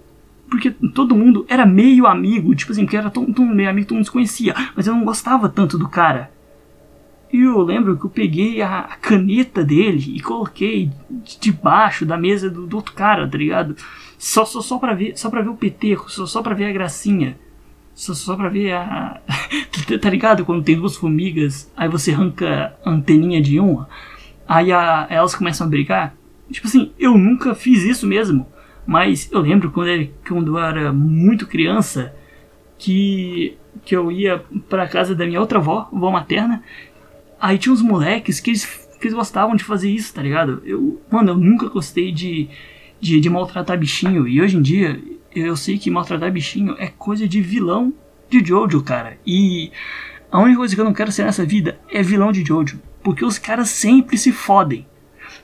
porque 0.48 0.70
todo 0.70 1.16
mundo 1.16 1.44
era 1.48 1.66
meio 1.66 2.07
amigo. 2.07 2.54
Tipo 2.54 2.70
assim, 2.70 2.84
porque 2.84 2.96
era 2.96 3.11
todo, 3.11 3.34
todo 3.34 3.46
meio 3.46 3.68
amigo, 3.68 3.88
todo 3.88 3.96
mundo 3.96 4.04
se 4.04 4.12
conhecia. 4.12 4.54
Mas 4.76 4.86
eu 4.86 4.94
não 4.94 5.04
gostava 5.04 5.48
tanto 5.48 5.76
do 5.76 5.88
cara. 5.88 6.30
E 7.32 7.40
eu 7.40 7.61
lembro 7.61 7.98
que 7.98 8.07
eu 8.07 8.11
peguei 8.11 8.62
a 8.62 8.96
caneta 9.00 9.64
dele 9.64 10.16
e 10.16 10.20
coloquei 10.20 10.90
debaixo 11.40 12.07
da 12.07 12.16
mesa 12.16 12.48
do, 12.48 12.64
do 12.64 12.76
outro 12.76 12.94
cara, 12.94 13.28
tá 13.28 13.36
ligado? 13.36 13.74
Só, 14.16 14.44
só, 14.44 14.61
só, 14.61 14.78
pra, 14.78 14.94
ver, 14.94 15.18
só 15.18 15.28
pra 15.28 15.42
ver 15.42 15.48
o 15.48 15.57
peteco, 15.57 16.11
só, 16.11 16.24
só 16.26 16.40
pra 16.40 16.54
ver 16.54 16.66
a 16.66 16.72
gracinha. 16.72 17.36
Só, 17.97 18.14
só 18.14 18.36
pra 18.36 18.49
ver 18.49 18.74
a. 18.74 19.20
tá 20.01 20.09
ligado? 20.09 20.44
Quando 20.44 20.62
tem 20.62 20.76
duas 20.76 20.94
formigas, 20.94 21.68
aí 21.76 21.88
você 21.88 22.12
arranca 22.12 22.76
a 22.84 22.90
anteninha 22.90 23.42
de 23.42 23.59
uma, 23.59 23.88
aí 24.47 24.70
a, 24.70 25.09
elas 25.11 25.34
começam 25.34 25.66
a 25.66 25.70
brigar. 25.70 26.14
Tipo 26.49 26.68
assim, 26.68 26.92
eu 26.97 27.18
nunca 27.18 27.57
fiz 27.57 27.82
isso 27.82 28.07
mesmo. 28.07 28.47
Mas 28.86 29.28
eu 29.32 29.40
lembro 29.40 29.72
quando, 29.72 30.09
quando 30.28 30.57
eu 30.57 30.64
era 30.64 30.92
muito 30.92 31.44
criança 31.44 32.14
que, 32.78 33.57
que 33.84 33.97
eu 33.97 34.12
ia 34.12 34.44
pra 34.68 34.86
casa 34.86 35.12
da 35.12 35.26
minha 35.26 35.40
outra 35.40 35.59
avó, 35.59 35.88
avó 35.92 36.09
materna, 36.12 36.62
Aí 37.40 37.59
tinha 37.59 37.72
uns 37.72 37.82
moleques 37.82 38.40
que 38.40 38.51
eles, 38.51 38.64
que 38.99 39.07
eles 39.07 39.14
gostavam 39.14 39.55
de 39.57 39.64
fazer 39.64 39.90
isso, 39.90 40.14
tá 40.14 40.22
ligado? 40.22 40.62
Eu, 40.64 41.01
mano, 41.11 41.32
eu 41.32 41.36
nunca 41.36 41.68
gostei 41.68 42.11
de, 42.11 42.49
de, 43.01 43.20
de 43.20 43.30
maltratar 43.30 43.78
bichinho. 43.78 44.26
E 44.26 44.40
hoje 44.40 44.57
em 44.57 44.62
dia, 44.62 45.01
eu 45.41 45.57
sei 45.57 45.78
que 45.78 45.91
maltratar 45.91 46.32
bichinho 46.32 46.74
é 46.78 46.89
coisa 46.89 47.26
de 47.26 47.41
vilão 47.41 47.93
de 48.28 48.45
Jojo, 48.45 48.82
cara. 48.82 49.18
E 49.26 49.70
a 50.30 50.41
única 50.41 50.59
coisa 50.59 50.74
que 50.74 50.80
eu 50.80 50.84
não 50.84 50.95
quero 50.95 51.12
ser 51.12 51.24
nessa 51.24 51.45
vida 51.45 51.78
é 51.91 52.03
vilão 52.03 52.32
de 52.32 52.45
Jojo. 52.45 52.80
Porque 53.03 53.24
os 53.24 53.39
caras 53.39 53.68
sempre 53.68 54.18
se 54.18 54.32
fodem. 54.32 54.87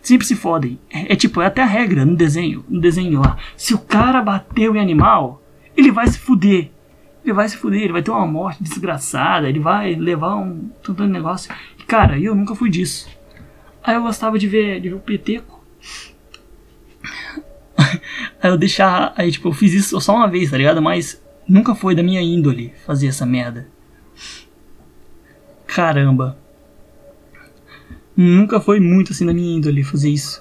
Sempre 0.01 0.27
se 0.27 0.35
fodem. 0.35 0.79
É, 0.91 1.13
é, 1.13 1.17
tipo, 1.17 1.41
é 1.41 1.47
até 1.47 1.63
a 1.63 1.67
regra 1.67 2.05
no 2.05 2.17
desenho. 2.17 2.65
No 2.69 2.81
desenho 2.81 3.21
lá. 3.21 3.37
Se 3.57 3.75
o 3.75 3.79
cara 3.79 4.21
bateu 4.21 4.75
em 4.75 4.81
animal, 4.81 5.43
ele 5.77 5.91
vai 5.93 6.07
se 6.09 6.19
fuder 6.19 6.71
ele 7.25 7.33
vai 7.33 7.49
se 7.49 7.57
fuder, 7.57 7.83
ele 7.83 7.93
vai 7.93 8.03
ter 8.03 8.11
uma 8.11 8.27
morte 8.27 8.63
desgraçada, 8.63 9.49
ele 9.49 9.61
vai 9.61 9.95
levar 9.95 10.35
um 10.37 10.71
tanto 10.83 11.05
de 11.05 11.13
negócio. 11.13 11.55
E, 11.79 11.85
cara, 11.85 12.19
eu 12.19 12.35
nunca 12.35 12.55
fui 12.55 12.69
disso. 12.69 13.09
Aí 13.83 13.95
eu 13.95 14.03
gostava 14.03 14.39
de 14.39 14.47
ver, 14.49 14.81
de 14.81 14.89
ver 14.89 14.95
o 14.97 15.01
peteco. 15.01 15.63
aí 18.43 18.51
eu 18.51 18.57
deixar. 18.57 19.13
Aí 19.17 19.31
tipo, 19.31 19.49
eu 19.49 19.53
fiz 19.53 19.73
isso 19.73 20.01
só 20.01 20.15
uma 20.15 20.29
vez, 20.29 20.51
tá 20.51 20.57
ligado? 20.57 20.81
Mas 20.81 21.23
nunca 21.49 21.75
foi 21.75 21.95
da 21.95 22.03
minha 22.03 22.21
índole 22.21 22.73
fazer 22.87 23.09
essa 23.09 23.27
merda. 23.27 23.67
Caramba. 25.67 26.37
Nunca 28.17 28.61
foi 28.61 28.79
muito 28.79 29.13
assim 29.13 29.25
da 29.25 29.33
minha 29.33 29.57
índole 29.57 29.83
fazer 29.83 30.11
isso. 30.11 30.41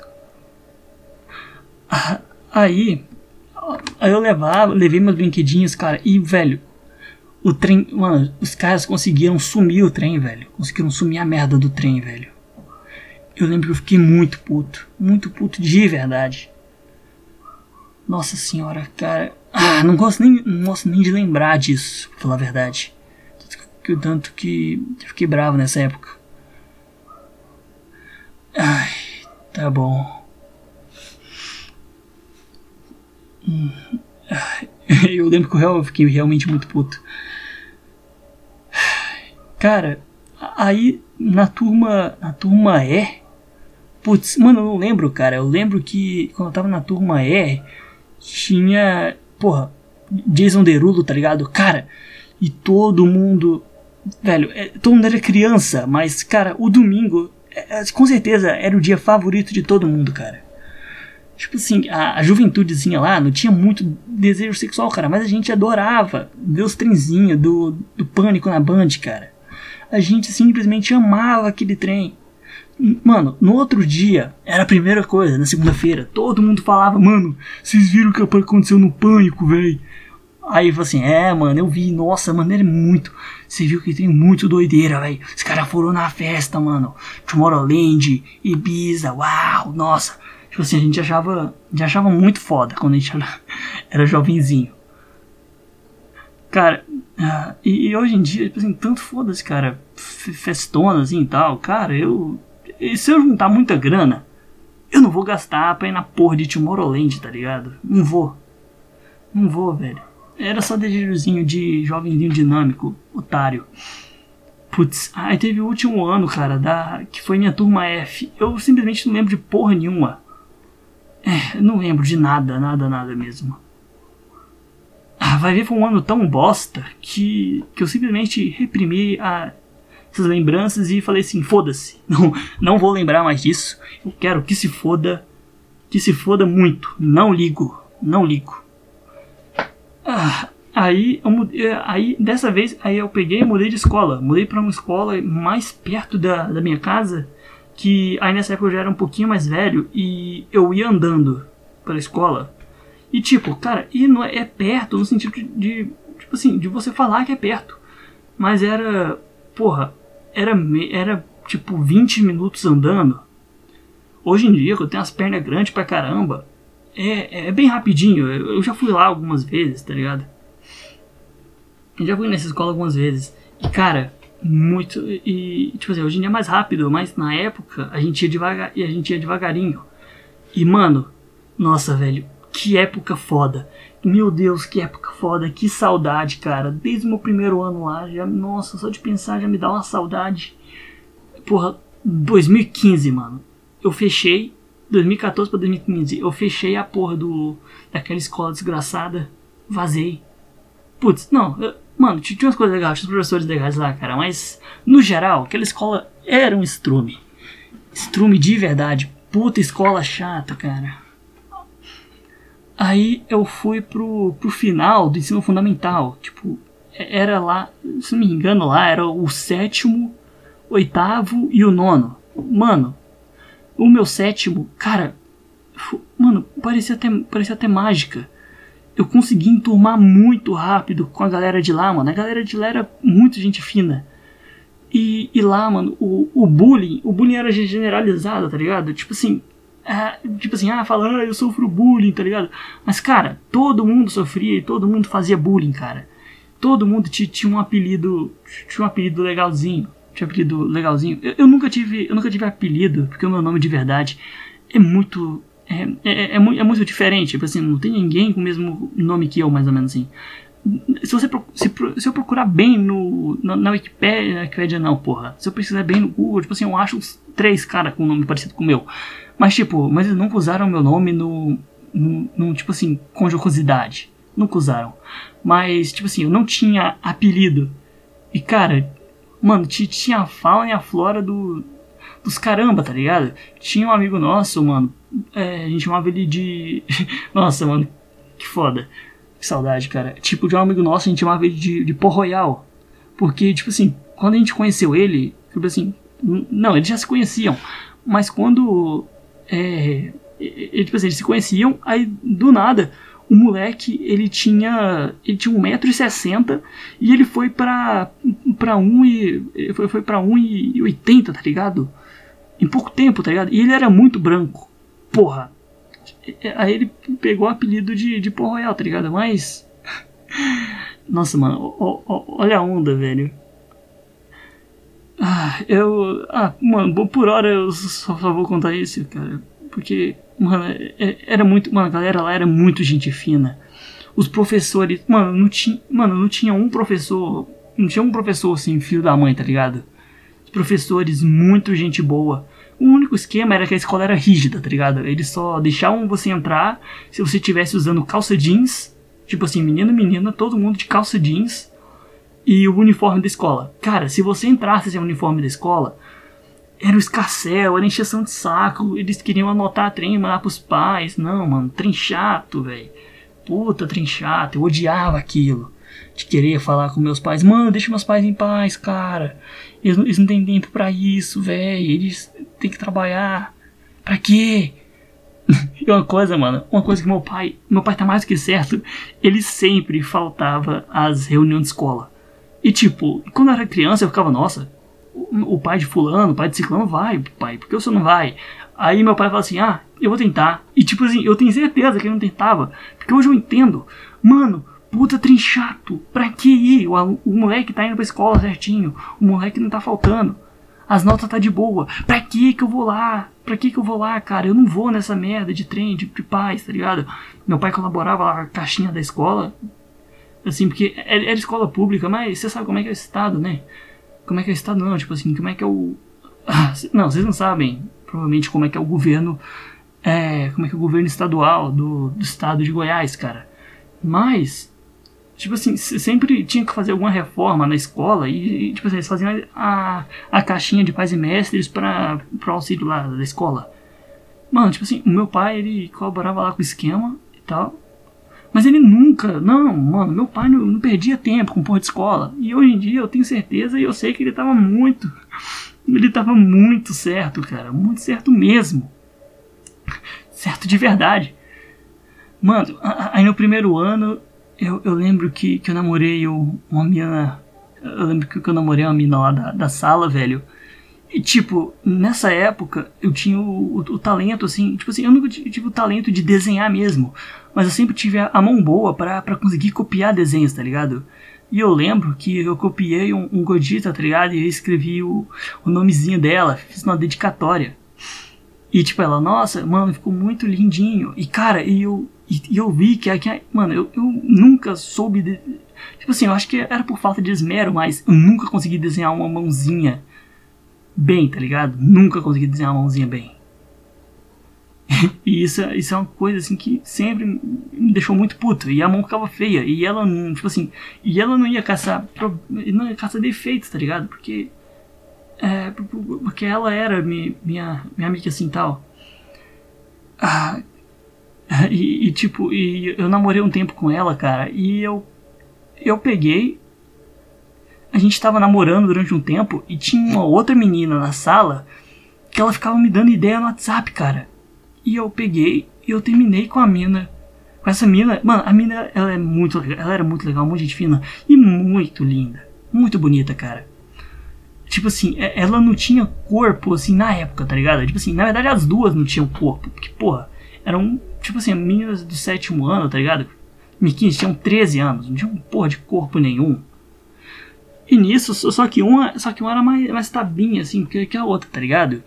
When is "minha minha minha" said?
507.02-508.08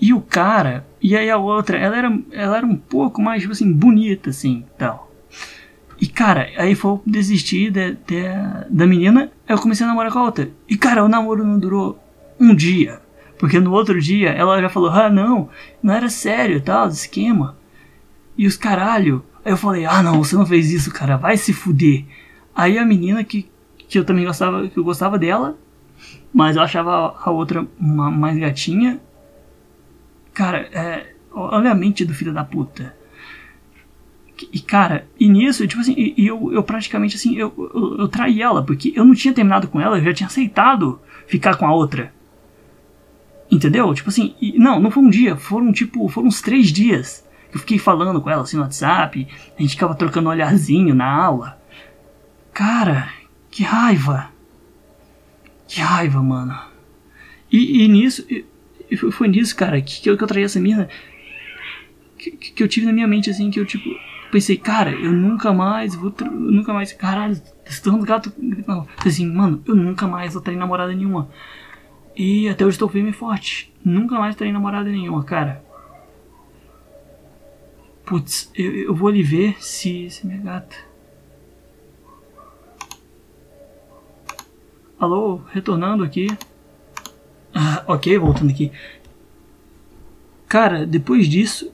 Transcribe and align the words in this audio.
E 0.00 0.12
o 0.12 0.20
cara, 0.20 0.84
e 1.00 1.16
aí 1.16 1.30
a 1.30 1.38
outra, 1.38 1.78
ela 1.78 1.96
era, 1.96 2.18
ela 2.32 2.56
era 2.56 2.66
um 2.66 2.76
pouco 2.76 3.22
mais, 3.22 3.40
tipo 3.40 3.52
assim, 3.52 3.72
bonita, 3.72 4.30
assim, 4.30 4.64
tal. 4.76 5.06
E 6.00 6.08
cara, 6.08 6.50
aí 6.58 6.74
foi 6.74 6.98
desistir 7.06 7.70
de, 7.70 7.92
de, 7.92 8.24
da 8.68 8.84
menina, 8.84 9.30
eu 9.48 9.56
comecei 9.58 9.86
a 9.86 9.88
namorar 9.88 10.12
com 10.12 10.18
a 10.18 10.24
outra. 10.24 10.50
E 10.68 10.76
cara, 10.76 11.04
o 11.04 11.08
namoro 11.08 11.44
não 11.44 11.56
durou 11.56 11.98
um 12.38 12.52
dia. 12.52 13.00
Porque 13.38 13.60
no 13.60 13.72
outro 13.72 14.00
dia 14.00 14.30
ela 14.30 14.60
já 14.60 14.68
falou, 14.68 14.90
ah 14.90 15.08
não, 15.08 15.48
não 15.80 15.94
era 15.94 16.08
sério 16.08 16.60
tal, 16.60 16.88
esquema. 16.88 17.56
E 18.36 18.44
os 18.44 18.56
caralho. 18.56 19.24
Aí 19.44 19.52
eu 19.52 19.56
falei, 19.56 19.86
ah 19.86 20.02
não, 20.02 20.22
você 20.22 20.34
não 20.34 20.44
fez 20.44 20.72
isso, 20.72 20.92
cara, 20.92 21.16
vai 21.16 21.36
se 21.36 21.52
fuder. 21.52 22.04
Aí 22.54 22.76
a 22.76 22.84
menina 22.84 23.22
que, 23.22 23.48
que 23.88 23.98
eu 23.98 24.04
também 24.04 24.24
gostava, 24.24 24.68
que 24.68 24.78
eu 24.78 24.84
gostava 24.84 25.18
dela, 25.18 25.56
mas 26.32 26.56
eu 26.56 26.62
achava 26.62 27.14
a 27.18 27.30
outra 27.30 27.66
uma, 27.78 28.10
mais 28.10 28.38
gatinha. 28.38 29.00
Cara, 30.34 30.68
é, 30.72 31.14
olha 31.32 31.70
a 31.70 31.74
mente 31.74 32.04
do 32.04 32.14
filho 32.14 32.32
da 32.32 32.44
puta. 32.44 32.94
E 34.52 34.60
cara, 34.60 35.06
e 35.18 35.28
nisso, 35.28 35.66
tipo 35.66 35.80
assim, 35.80 35.94
e, 35.96 36.26
eu, 36.26 36.52
eu 36.52 36.62
praticamente 36.62 37.16
assim, 37.16 37.36
eu, 37.36 37.52
eu, 37.74 38.00
eu 38.00 38.08
traí 38.08 38.42
ela, 38.42 38.62
porque 38.62 38.92
eu 38.94 39.04
não 39.04 39.14
tinha 39.14 39.32
terminado 39.32 39.66
com 39.68 39.80
ela, 39.80 39.98
eu 39.98 40.04
já 40.04 40.12
tinha 40.12 40.26
aceitado 40.26 41.00
ficar 41.26 41.56
com 41.56 41.66
a 41.66 41.72
outra. 41.72 42.12
Entendeu? 43.50 43.94
Tipo 43.94 44.10
assim, 44.10 44.34
e, 44.40 44.58
não, 44.58 44.78
não 44.78 44.90
foi 44.90 45.02
um 45.02 45.08
dia, 45.08 45.36
foram 45.36 45.72
tipo, 45.72 46.06
foram 46.08 46.28
uns 46.28 46.42
três 46.42 46.68
dias. 46.68 47.26
Eu 47.52 47.60
fiquei 47.60 47.78
falando 47.78 48.20
com 48.20 48.28
ela 48.28 48.42
assim 48.42 48.56
no 48.56 48.62
WhatsApp, 48.62 49.26
a 49.56 49.62
gente 49.62 49.70
ficava 49.70 49.94
trocando 49.94 50.28
olharzinho 50.28 50.94
na 50.94 51.10
aula. 51.10 51.58
Cara, 52.52 53.08
que 53.56 53.62
raiva! 53.62 54.30
Que 55.66 55.80
raiva, 55.80 56.22
mano. 56.22 56.54
E, 57.50 57.84
e 57.84 57.88
nisso, 57.88 58.22
e, 58.28 58.44
foi 58.96 59.28
nisso, 59.28 59.56
cara, 59.56 59.80
que, 59.80 60.02
que 60.02 60.10
eu, 60.10 60.16
que 60.18 60.22
eu 60.22 60.28
traí 60.28 60.44
essa 60.44 60.60
mina. 60.60 60.90
que, 62.18 62.32
que 62.32 62.62
eu 62.62 62.68
tive 62.68 62.84
na 62.84 62.92
minha 62.92 63.06
mente, 63.06 63.30
assim, 63.30 63.50
que 63.50 63.58
eu, 63.58 63.64
tipo, 63.64 63.88
pensei, 64.30 64.58
cara, 64.58 64.90
eu 64.90 65.10
nunca 65.10 65.54
mais 65.54 65.94
vou. 65.94 66.12
Nunca 66.30 66.74
mais. 66.74 66.92
Caralho, 66.92 67.40
estando 67.64 68.04
gato. 68.04 68.30
Não, 68.36 68.86
assim, 69.02 69.26
mano, 69.26 69.62
eu 69.66 69.74
nunca 69.74 70.06
mais 70.06 70.34
vou 70.34 70.42
ter 70.42 70.54
namorada 70.54 70.92
nenhuma. 70.92 71.30
E 72.14 72.50
até 72.50 72.62
hoje 72.62 72.74
estou 72.74 72.90
firme 72.90 73.08
e 73.08 73.14
forte. 73.14 73.72
Nunca 73.82 74.18
mais 74.18 74.36
terei 74.36 74.52
namorada 74.52 74.90
nenhuma, 74.90 75.24
cara. 75.24 75.64
Putz, 78.04 78.50
eu, 78.54 78.70
eu 78.74 78.94
vou 78.94 79.08
ali 79.08 79.22
ver 79.22 79.56
se, 79.60 80.10
se 80.10 80.26
minha 80.26 80.42
gata. 80.42 80.76
Alô, 84.98 85.42
retornando 85.52 86.02
aqui. 86.02 86.26
Ah, 87.54 87.84
ok, 87.86 88.18
voltando 88.18 88.50
aqui. 88.50 88.72
Cara, 90.48 90.86
depois 90.86 91.28
disso, 91.28 91.70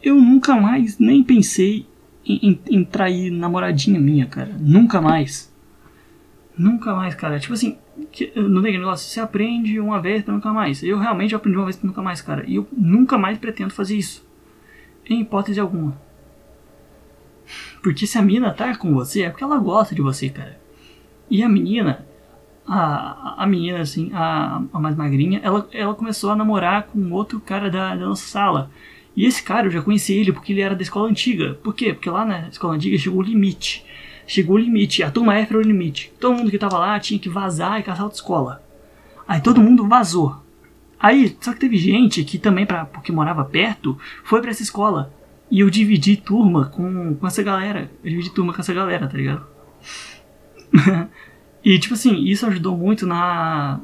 eu 0.00 0.14
nunca 0.14 0.54
mais 0.54 0.96
nem 0.96 1.24
pensei 1.24 1.86
em, 2.24 2.50
em, 2.50 2.60
em, 2.70 2.84
trair 2.84 3.32
namoradinha 3.32 3.98
minha, 3.98 4.26
cara. 4.26 4.54
Nunca 4.60 5.00
mais. 5.00 5.52
Nunca 6.56 6.94
mais, 6.94 7.16
cara. 7.16 7.40
Tipo 7.40 7.54
assim, 7.54 7.78
que, 8.12 8.32
não 8.36 8.62
tem 8.62 8.78
negócio, 8.78 9.10
você 9.10 9.18
aprende 9.18 9.80
uma 9.80 10.00
vez 10.00 10.22
pra 10.22 10.32
nunca 10.32 10.52
mais. 10.52 10.84
Eu 10.84 11.00
realmente 11.00 11.34
aprendi 11.34 11.56
uma 11.56 11.64
vez 11.64 11.76
pra 11.76 11.88
nunca 11.88 12.00
mais, 12.00 12.20
cara. 12.20 12.44
E 12.46 12.54
eu 12.54 12.68
nunca 12.70 13.18
mais 13.18 13.38
pretendo 13.38 13.74
fazer 13.74 13.96
isso. 13.96 14.24
Em 15.04 15.20
hipótese 15.20 15.58
alguma. 15.58 16.00
Porque 17.82 18.06
se 18.06 18.16
a 18.18 18.22
mina 18.22 18.54
tá 18.54 18.76
com 18.76 18.94
você, 18.94 19.22
é 19.22 19.30
porque 19.30 19.42
ela 19.42 19.58
gosta 19.58 19.96
de 19.96 20.00
você, 20.00 20.28
cara. 20.28 20.60
E 21.28 21.42
a 21.42 21.48
menina, 21.48 22.06
a, 22.66 23.42
a 23.42 23.46
menina, 23.46 23.80
assim, 23.80 24.10
a, 24.12 24.62
a 24.72 24.80
mais 24.80 24.96
magrinha, 24.96 25.40
ela, 25.42 25.68
ela 25.72 25.94
começou 25.94 26.30
a 26.30 26.36
namorar 26.36 26.84
com 26.84 27.12
outro 27.12 27.40
cara 27.40 27.70
da, 27.70 27.94
da 27.94 28.06
nossa 28.06 28.26
sala. 28.26 28.70
E 29.16 29.24
esse 29.24 29.42
cara, 29.42 29.66
eu 29.66 29.70
já 29.70 29.80
conheci 29.80 30.12
ele 30.12 30.32
porque 30.32 30.52
ele 30.52 30.60
era 30.60 30.74
da 30.74 30.82
escola 30.82 31.08
antiga. 31.08 31.54
Por 31.62 31.74
quê? 31.74 31.94
Porque 31.94 32.10
lá 32.10 32.24
na 32.24 32.48
escola 32.48 32.74
antiga 32.74 32.98
chegou 32.98 33.20
o 33.20 33.22
limite. 33.22 33.84
Chegou 34.26 34.56
o 34.56 34.58
limite, 34.58 35.02
a 35.02 35.10
turma 35.10 35.36
F 35.36 35.52
era 35.52 35.58
o 35.58 35.66
limite. 35.66 36.12
Todo 36.20 36.36
mundo 36.36 36.50
que 36.50 36.58
tava 36.58 36.78
lá 36.78 36.98
tinha 36.98 37.18
que 37.18 37.28
vazar 37.28 37.78
e 37.78 37.82
caçar 37.82 38.04
outra 38.04 38.18
escola. 38.18 38.62
Aí 39.26 39.40
todo 39.40 39.62
mundo 39.62 39.86
vazou. 39.86 40.36
Aí, 40.98 41.36
só 41.40 41.52
que 41.52 41.60
teve 41.60 41.76
gente 41.76 42.24
que 42.24 42.38
também, 42.38 42.66
pra, 42.66 42.84
porque 42.84 43.12
morava 43.12 43.44
perto, 43.44 43.96
foi 44.24 44.40
para 44.40 44.50
essa 44.50 44.62
escola. 44.62 45.12
E 45.50 45.60
eu 45.60 45.70
dividi 45.70 46.16
turma 46.16 46.66
com, 46.66 47.14
com 47.14 47.26
essa 47.26 47.42
galera. 47.42 47.90
Eu 48.02 48.10
dividi 48.10 48.30
turma 48.30 48.52
com 48.52 48.60
essa 48.60 48.74
galera, 48.74 49.06
tá 49.06 49.16
ligado? 49.16 49.46
e, 51.66 51.80
tipo 51.80 51.94
assim, 51.94 52.14
isso 52.24 52.46
ajudou 52.46 52.76
muito 52.76 53.04
na, 53.04 53.80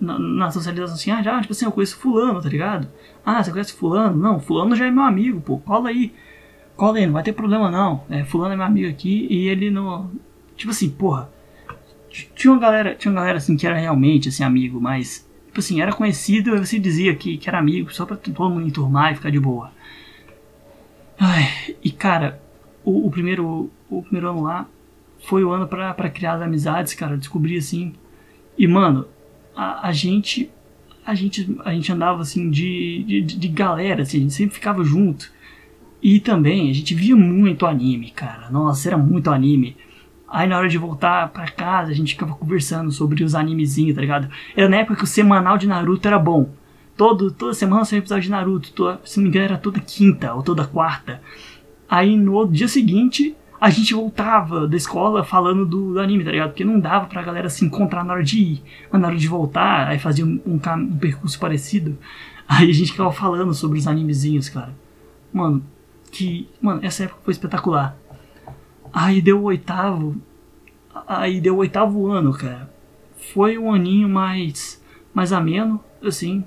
na, 0.00 0.18
na 0.18 0.50
socialização. 0.50 0.96
Assim, 0.96 1.12
ah, 1.12 1.22
já, 1.22 1.40
tipo 1.40 1.52
assim, 1.52 1.64
eu 1.64 1.70
conheço 1.70 1.96
fulano, 1.96 2.42
tá 2.42 2.48
ligado? 2.48 2.88
Ah, 3.24 3.40
você 3.40 3.52
conhece 3.52 3.72
fulano? 3.72 4.16
Não, 4.16 4.40
fulano 4.40 4.74
já 4.74 4.86
é 4.86 4.90
meu 4.90 5.04
amigo, 5.04 5.40
pô. 5.40 5.56
Cola 5.58 5.90
aí. 5.90 6.12
Cola 6.74 6.98
aí, 6.98 7.06
não 7.06 7.12
vai 7.12 7.22
ter 7.22 7.32
problema 7.32 7.70
não. 7.70 8.02
É, 8.10 8.24
fulano 8.24 8.54
é 8.54 8.56
meu 8.56 8.66
amigo 8.66 8.88
aqui 8.88 9.28
e 9.30 9.46
ele 9.46 9.70
não... 9.70 10.10
Tipo 10.56 10.72
assim, 10.72 10.90
porra. 10.90 11.30
Tinha 12.34 12.52
uma 12.52 12.60
galera, 12.60 12.96
tinha 12.96 13.12
uma 13.12 13.20
galera 13.20 13.38
assim 13.38 13.56
que 13.56 13.64
era 13.64 13.78
realmente 13.78 14.28
assim 14.28 14.42
amigo, 14.42 14.80
mas 14.80 15.24
tipo 15.46 15.60
assim, 15.60 15.80
era 15.80 15.92
conhecido, 15.92 16.58
você 16.58 16.80
dizia 16.80 17.14
que, 17.14 17.38
que 17.38 17.48
era 17.48 17.60
amigo 17.60 17.94
só 17.94 18.04
pra 18.04 18.16
todo 18.16 18.50
mundo 18.50 18.66
enturmar 18.66 19.12
e 19.12 19.14
ficar 19.14 19.30
de 19.30 19.38
boa. 19.38 19.70
Ai, 21.16 21.76
e 21.84 21.92
cara, 21.92 22.42
o, 22.84 23.06
o, 23.06 23.10
primeiro, 23.10 23.70
o 23.88 24.02
primeiro 24.02 24.30
ano 24.30 24.42
lá 24.42 24.66
foi 25.24 25.44
o 25.44 25.52
ano 25.52 25.66
pra 25.66 26.10
criar 26.10 26.34
as 26.34 26.42
amizades, 26.42 26.94
cara. 26.94 27.16
descobri 27.16 27.56
assim. 27.56 27.92
E 28.56 28.66
mano, 28.66 29.06
a, 29.56 29.88
a 29.88 29.92
gente. 29.92 30.50
A 31.04 31.14
gente, 31.14 31.56
a 31.64 31.72
gente 31.72 31.90
andava 31.90 32.22
assim 32.22 32.50
de, 32.50 33.02
de, 33.04 33.22
de 33.22 33.48
galera, 33.48 34.02
assim, 34.02 34.18
a 34.18 34.20
gente 34.20 34.34
sempre 34.34 34.54
ficava 34.54 34.84
junto. 34.84 35.32
E 36.02 36.20
também 36.20 36.70
a 36.70 36.74
gente 36.74 36.94
via 36.94 37.16
muito 37.16 37.66
anime, 37.66 38.10
cara. 38.10 38.48
Nossa, 38.50 38.88
era 38.88 38.98
muito 38.98 39.30
anime. 39.30 39.76
Aí 40.28 40.46
na 40.46 40.58
hora 40.58 40.68
de 40.68 40.78
voltar 40.78 41.28
pra 41.30 41.48
casa, 41.48 41.90
a 41.90 41.94
gente 41.94 42.14
ficava 42.14 42.34
conversando 42.34 42.92
sobre 42.92 43.24
os 43.24 43.34
animezinhos, 43.34 43.96
tá 43.96 44.00
ligado? 44.00 44.28
Era 44.54 44.68
na 44.68 44.76
época 44.76 44.96
que 44.96 45.04
o 45.04 45.06
semanal 45.06 45.58
de 45.58 45.66
Naruto 45.66 46.06
era 46.06 46.18
bom. 46.18 46.50
Todo, 46.96 47.30
toda 47.32 47.54
semana 47.54 47.84
saiu 47.84 47.98
um 47.98 48.02
episódio 48.02 48.24
de 48.24 48.30
Naruto. 48.30 48.72
Toda, 48.72 49.00
se 49.04 49.16
não 49.16 49.24
me 49.24 49.30
engano, 49.30 49.46
era 49.46 49.58
toda 49.58 49.80
quinta 49.80 50.32
ou 50.34 50.42
toda 50.42 50.66
quarta. 50.66 51.20
Aí 51.88 52.16
no 52.16 52.46
dia 52.46 52.68
seguinte, 52.68 53.34
a 53.60 53.68
gente 53.68 53.92
voltava 53.92 54.66
da 54.66 54.76
escola 54.76 55.22
falando 55.22 55.66
do, 55.66 55.92
do, 55.92 56.00
anime, 56.00 56.24
tá 56.24 56.30
ligado? 56.30 56.48
Porque 56.48 56.64
não 56.64 56.80
dava 56.80 57.06
pra 57.06 57.22
galera 57.22 57.50
se 57.50 57.62
encontrar 57.62 58.02
na 58.02 58.14
hora 58.14 58.24
de 58.24 58.40
ir. 58.40 58.62
Mas 58.90 59.00
na 59.00 59.08
hora 59.08 59.16
de 59.16 59.28
voltar, 59.28 59.86
aí 59.86 59.98
fazia 59.98 60.24
um, 60.24 60.40
um, 60.46 60.58
um 60.74 60.96
percurso 60.96 61.38
parecido. 61.38 61.98
Aí 62.48 62.70
a 62.70 62.72
gente 62.72 62.92
ficava 62.92 63.12
falando 63.12 63.52
sobre 63.52 63.78
os 63.78 63.86
animezinhos, 63.86 64.48
cara. 64.48 64.74
Mano, 65.30 65.62
que. 66.10 66.48
Mano, 66.60 66.80
essa 66.82 67.04
época 67.04 67.20
foi 67.22 67.32
espetacular. 67.32 67.96
Aí 68.90 69.20
deu 69.20 69.38
o 69.38 69.44
oitavo. 69.44 70.16
Aí 71.06 71.38
deu 71.38 71.54
o 71.54 71.58
oitavo 71.58 72.06
ano, 72.10 72.32
cara. 72.32 72.72
Foi 73.34 73.58
um 73.58 73.72
aninho 73.72 74.08
mais. 74.08 74.82
mais 75.12 75.34
ameno, 75.34 75.78
assim. 76.02 76.42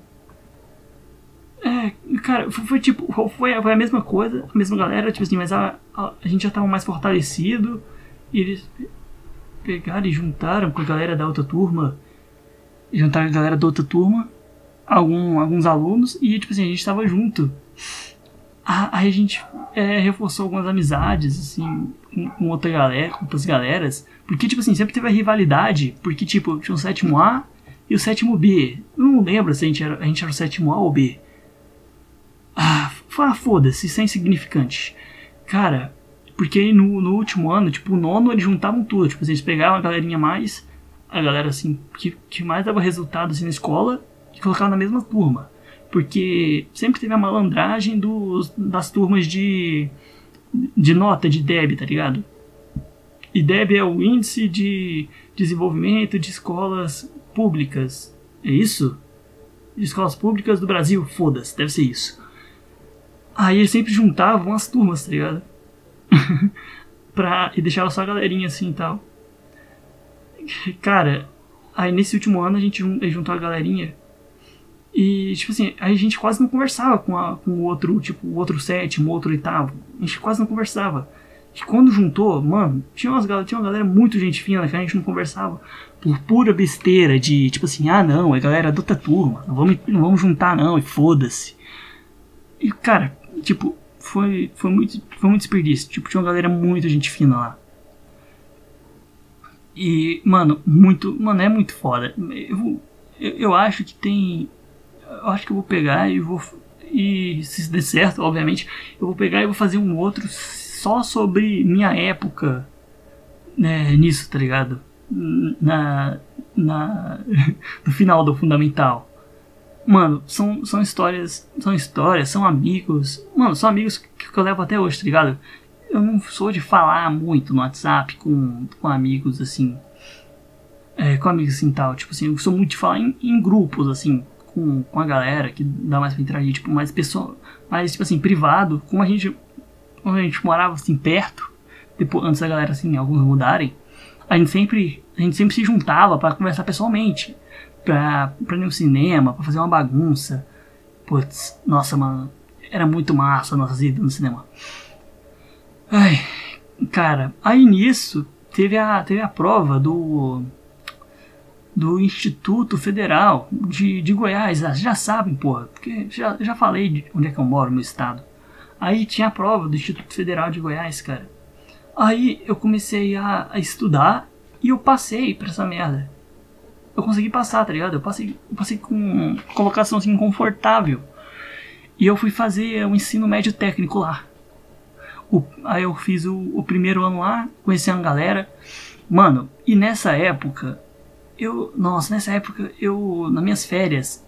É, 1.64 1.92
cara, 2.18 2.50
foi, 2.50 2.64
foi 2.66 2.80
tipo. 2.80 3.10
Foi, 3.12 3.28
foi, 3.62 3.72
a 3.72 3.76
mesma 3.76 4.02
coisa, 4.02 4.46
a 4.54 4.58
mesma 4.58 4.76
galera, 4.76 5.10
tipo 5.10 5.22
assim, 5.22 5.36
mas 5.36 5.50
a, 5.50 5.76
a, 5.96 6.12
a 6.22 6.28
gente 6.28 6.42
já 6.42 6.50
tava 6.50 6.66
mais 6.66 6.84
fortalecido. 6.84 7.82
E 8.30 8.40
eles 8.40 8.70
pegaram 9.62 10.06
e 10.06 10.12
juntaram 10.12 10.70
com 10.70 10.82
a 10.82 10.84
galera 10.84 11.16
da 11.16 11.26
outra 11.26 11.42
turma. 11.42 11.96
Juntaram 12.92 13.28
a 13.28 13.30
galera 13.30 13.56
da 13.56 13.66
outra 13.66 13.82
turma. 13.82 14.28
Algum, 14.86 15.40
alguns 15.40 15.64
alunos. 15.64 16.18
E 16.20 16.38
tipo 16.38 16.52
assim, 16.52 16.64
a 16.64 16.68
gente 16.68 16.84
tava 16.84 17.06
junto. 17.08 17.50
Aí 18.66 19.08
a 19.08 19.12
gente 19.12 19.42
é, 19.74 19.98
reforçou 19.98 20.44
algumas 20.44 20.66
amizades, 20.66 21.38
assim, 21.38 21.92
com, 22.12 22.30
com, 22.30 22.48
outra 22.48 22.70
galera, 22.70 23.10
com 23.10 23.24
outras 23.24 23.44
galeras. 23.44 24.06
Porque, 24.26 24.48
tipo 24.48 24.60
assim, 24.60 24.74
sempre 24.74 24.92
teve 24.92 25.06
a 25.06 25.10
rivalidade. 25.10 25.94
Porque, 26.02 26.26
tipo, 26.26 26.58
tinha 26.58 26.74
o 26.74 26.78
sétimo 26.78 27.18
A 27.18 27.44
e 27.88 27.94
o 27.94 27.98
sétimo 27.98 28.36
B. 28.36 28.78
Eu 28.96 29.04
não 29.04 29.22
lembro 29.22 29.54
se 29.54 29.64
a 29.64 29.68
gente 29.68 29.82
era, 29.82 29.98
a 29.98 30.04
gente 30.04 30.22
era 30.22 30.30
o 30.30 30.34
sétimo 30.34 30.72
A 30.72 30.78
ou 30.78 30.90
B. 30.92 31.18
Ah, 32.56 32.90
foda-se, 33.34 33.86
isso 33.86 34.00
é 34.00 34.04
insignificante. 34.04 34.94
Cara, 35.46 35.94
porque 36.36 36.72
no, 36.72 37.00
no 37.00 37.14
último 37.14 37.50
ano, 37.50 37.70
tipo, 37.70 37.94
o 37.94 37.96
nono 37.96 38.32
eles 38.32 38.42
juntavam 38.42 38.84
tudo. 38.84 39.08
Tipo, 39.08 39.24
eles 39.24 39.40
pegavam 39.40 39.78
a 39.78 39.80
galerinha 39.80 40.18
mais, 40.18 40.66
a 41.08 41.22
galera, 41.22 41.48
assim, 41.48 41.78
que, 41.98 42.16
que 42.28 42.42
mais 42.42 42.64
dava 42.64 42.80
resultado, 42.80 43.30
assim, 43.30 43.44
na 43.44 43.50
escola, 43.50 44.04
e 44.34 44.40
colocavam 44.40 44.70
na 44.70 44.76
mesma 44.76 45.02
turma. 45.02 45.50
Porque 45.90 46.66
sempre 46.74 47.00
teve 47.00 47.14
a 47.14 47.18
malandragem 47.18 47.98
dos, 47.98 48.52
das 48.56 48.90
turmas 48.90 49.26
de, 49.26 49.88
de 50.76 50.92
nota 50.92 51.28
de 51.28 51.40
DEB, 51.40 51.76
tá 51.76 51.84
ligado? 51.84 52.24
E 53.32 53.42
DEB 53.42 53.76
é 53.76 53.84
o 53.84 54.02
Índice 54.02 54.48
de 54.48 55.08
Desenvolvimento 55.36 56.18
de 56.18 56.30
Escolas 56.30 57.10
Públicas. 57.32 58.16
É 58.42 58.50
isso? 58.50 58.98
De 59.76 59.84
escolas 59.84 60.14
públicas 60.14 60.58
do 60.58 60.66
Brasil, 60.66 61.04
foda-se, 61.04 61.56
deve 61.56 61.70
ser 61.70 61.82
isso. 61.82 62.23
Aí 63.36 63.58
eles 63.58 63.70
sempre 63.70 63.92
juntavam 63.92 64.52
as 64.52 64.68
turmas, 64.68 65.04
tá 65.04 65.10
ligado? 65.10 65.42
pra, 67.14 67.52
e 67.56 67.62
deixava 67.62 67.90
só 67.90 68.02
a 68.02 68.06
galerinha 68.06 68.46
assim 68.46 68.70
e 68.70 68.74
tal. 68.74 69.04
Cara, 70.80 71.28
aí 71.74 71.90
nesse 71.90 72.16
último 72.16 72.40
ano 72.40 72.56
a 72.56 72.60
gente 72.60 72.82
juntou 73.10 73.34
a 73.34 73.38
galerinha 73.38 73.94
e, 74.94 75.34
tipo 75.34 75.50
assim, 75.50 75.74
a 75.80 75.92
gente 75.94 76.16
quase 76.18 76.40
não 76.40 76.48
conversava 76.48 76.98
com, 76.98 77.18
a, 77.18 77.36
com 77.36 77.50
o 77.50 77.62
outro, 77.62 77.98
tipo, 78.00 78.24
o 78.24 78.36
outro 78.36 78.60
sétimo, 78.60 79.10
o 79.10 79.12
outro 79.12 79.30
oitavo. 79.32 79.72
A 79.98 80.00
gente 80.06 80.20
quase 80.20 80.38
não 80.38 80.46
conversava. 80.46 81.08
E 81.52 81.64
quando 81.64 81.90
juntou, 81.90 82.40
mano, 82.40 82.84
tinha, 82.94 83.12
umas, 83.12 83.26
tinha 83.44 83.58
uma 83.58 83.66
galera 83.66 83.84
muito 83.84 84.18
gente 84.20 84.40
fina 84.40 84.68
que 84.68 84.76
a 84.76 84.80
gente 84.80 84.94
não 84.94 85.02
conversava 85.02 85.60
por 86.00 86.16
pura 86.20 86.52
besteira 86.52 87.18
de, 87.18 87.50
tipo 87.50 87.64
assim, 87.64 87.88
ah 87.88 88.04
não, 88.04 88.36
é 88.36 88.40
galera 88.40 88.70
da 88.70 88.80
outra 88.80 88.94
turma, 88.94 89.44
não 89.48 89.54
vamos, 89.54 89.78
não 89.86 90.00
vamos 90.00 90.20
juntar 90.20 90.56
não, 90.56 90.78
e 90.78 90.82
foda-se. 90.82 91.56
E, 92.60 92.70
cara, 92.70 93.16
tipo, 93.44 93.76
foi, 93.98 94.50
foi, 94.54 94.70
muito, 94.70 95.02
foi 95.18 95.28
muito 95.30 95.42
desperdício. 95.42 95.88
Tipo, 95.88 96.08
tinha 96.08 96.20
uma 96.20 96.26
galera 96.26 96.48
muito 96.48 96.88
gente 96.88 97.10
fina 97.10 97.36
lá. 97.36 97.58
E, 99.76 100.22
mano, 100.24 100.60
muito, 100.64 101.14
mano, 101.20 101.42
é 101.42 101.48
muito 101.48 101.74
foda. 101.74 102.14
Eu, 102.16 102.80
eu, 103.20 103.30
eu 103.36 103.54
acho 103.54 103.84
que 103.84 103.94
tem 103.94 104.48
eu 105.22 105.28
acho 105.28 105.46
que 105.46 105.52
eu 105.52 105.56
vou 105.56 105.64
pegar 105.64 106.10
e 106.10 106.20
vou. 106.20 106.40
E 106.90 107.42
se 107.42 107.70
der 107.70 107.82
certo, 107.82 108.22
obviamente, 108.22 108.68
eu 109.00 109.06
vou 109.06 109.16
pegar 109.16 109.42
e 109.42 109.46
vou 109.46 109.54
fazer 109.54 109.78
um 109.78 109.96
outro 109.96 110.26
só 110.28 111.02
sobre 111.02 111.64
minha 111.64 111.92
época 111.94 112.66
né, 113.56 113.96
nisso, 113.96 114.30
tá 114.30 114.38
ligado? 114.38 114.80
Na, 115.10 116.18
na, 116.56 117.20
no 117.84 117.92
final 117.92 118.24
do 118.24 118.34
Fundamental. 118.34 119.10
Mano, 119.86 120.22
são, 120.26 120.64
são 120.64 120.80
histórias, 120.80 121.50
são 121.58 121.74
histórias, 121.74 122.28
são 122.28 122.44
amigos. 122.44 123.24
Mano, 123.36 123.54
são 123.54 123.68
amigos 123.68 123.98
que, 123.98 124.30
que 124.30 124.38
eu 124.38 124.44
levo 124.44 124.62
até 124.62 124.78
hoje, 124.80 124.98
tá 124.98 125.04
ligado? 125.04 125.38
Eu 125.90 126.00
não 126.00 126.18
sou 126.20 126.50
de 126.50 126.60
falar 126.60 127.10
muito 127.10 127.52
no 127.52 127.60
WhatsApp 127.60 128.16
com, 128.16 128.66
com 128.80 128.88
amigos 128.88 129.40
assim. 129.40 129.78
É, 130.96 131.16
com 131.16 131.28
amigos 131.28 131.56
assim 131.56 131.70
tal. 131.72 131.94
Tipo 131.94 132.12
assim, 132.12 132.26
eu 132.26 132.38
sou 132.38 132.56
muito 132.56 132.70
de 132.70 132.76
falar 132.76 132.98
em, 132.98 133.16
em 133.22 133.42
grupos, 133.42 133.88
assim, 133.88 134.24
com, 134.54 134.82
com 134.84 135.00
a 135.00 135.04
galera, 135.04 135.50
que 135.50 135.64
dá 135.64 136.00
mais 136.00 136.14
pra 136.14 136.22
interagir, 136.22 136.54
tipo, 136.54 136.70
mais 136.70 136.92
pessoal, 136.92 137.36
mais, 137.68 137.90
tipo 137.90 138.04
assim, 138.04 138.18
privado, 138.18 138.80
como 138.88 139.02
a 139.02 139.06
gente, 139.06 139.36
como 140.02 140.16
a 140.16 140.22
gente 140.22 140.44
morava, 140.44 140.74
assim, 140.74 140.96
perto, 140.96 141.52
depois, 141.98 142.24
antes 142.24 142.40
da 142.40 142.48
galera, 142.48 142.70
assim, 142.70 142.96
alguns 142.96 143.20
mudarem, 143.20 143.74
a 144.30 144.38
gente 144.38 144.50
sempre, 144.50 145.04
a 145.18 145.20
gente 145.20 145.36
sempre 145.36 145.54
se 145.54 145.64
juntava 145.64 146.16
para 146.16 146.34
conversar 146.34 146.64
pessoalmente, 146.64 147.36
pra, 147.84 148.34
pra 148.44 148.56
ir 148.56 148.60
no 148.60 148.70
cinema, 148.70 149.32
pra 149.32 149.44
fazer 149.44 149.58
uma 149.58 149.68
bagunça. 149.68 150.46
Putz, 151.06 151.60
nossa, 151.66 151.96
mano, 151.96 152.30
era 152.70 152.86
muito 152.86 153.14
massa 153.14 153.56
nossas 153.56 153.82
idas 153.82 154.02
no 154.02 154.10
cinema. 154.10 154.44
Ai, 155.90 156.18
cara, 156.90 157.34
aí 157.42 157.64
nisso 157.64 158.26
teve 158.52 158.76
a, 158.76 159.02
teve 159.02 159.20
a 159.20 159.28
prova 159.28 159.78
do 159.78 160.42
do 161.76 161.98
Instituto 161.98 162.78
Federal 162.78 163.48
de, 163.50 164.00
de 164.00 164.12
Goiás. 164.12 164.62
Ah, 164.62 164.74
já 164.74 164.94
sabem, 164.94 165.34
porra, 165.34 165.64
porque 165.64 166.06
já, 166.08 166.36
já 166.40 166.54
falei 166.54 166.88
de 166.88 167.04
onde 167.14 167.26
é 167.26 167.32
que 167.32 167.38
eu 167.38 167.44
moro 167.44 167.70
no 167.70 167.80
estado. 167.80 168.22
Aí 168.80 169.04
tinha 169.04 169.28
a 169.28 169.30
prova 169.30 169.68
do 169.68 169.74
Instituto 169.74 170.14
Federal 170.14 170.50
de 170.50 170.60
Goiás, 170.60 171.00
cara. 171.00 171.28
Aí 171.96 172.42
eu 172.46 172.54
comecei 172.54 173.16
a, 173.16 173.48
a 173.50 173.58
estudar 173.58 174.28
e 174.62 174.68
eu 174.68 174.78
passei 174.78 175.34
pra 175.34 175.48
essa 175.48 175.64
merda. 175.64 176.10
Eu 176.96 177.02
consegui 177.02 177.28
passar, 177.28 177.64
tá 177.64 177.72
ligado? 177.72 177.94
Eu 177.94 178.00
passei, 178.00 178.36
eu 178.50 178.56
passei 178.56 178.78
com 178.78 179.36
colocação 179.54 179.98
assim 179.98 180.16
confortável. 180.16 181.00
E 181.98 182.06
eu 182.06 182.16
fui 182.16 182.30
fazer 182.30 182.86
um 182.86 182.94
ensino 182.94 183.26
médio 183.26 183.52
técnico 183.52 183.98
lá. 183.98 184.24
O, 185.30 185.42
aí 185.64 185.82
eu 185.82 185.94
fiz 185.94 186.24
o, 186.24 186.36
o 186.54 186.62
primeiro 186.62 187.02
ano 187.02 187.20
lá, 187.20 187.48
conheci 187.64 187.90
uma 187.90 188.02
galera. 188.02 188.48
Mano, 189.08 189.48
e 189.66 189.74
nessa 189.74 190.12
época 190.12 190.78
eu, 191.38 191.72
nossa, 191.76 192.14
nessa 192.14 192.32
época 192.32 192.70
eu, 192.80 193.28
nas 193.32 193.42
minhas 193.42 193.64
férias, 193.64 194.24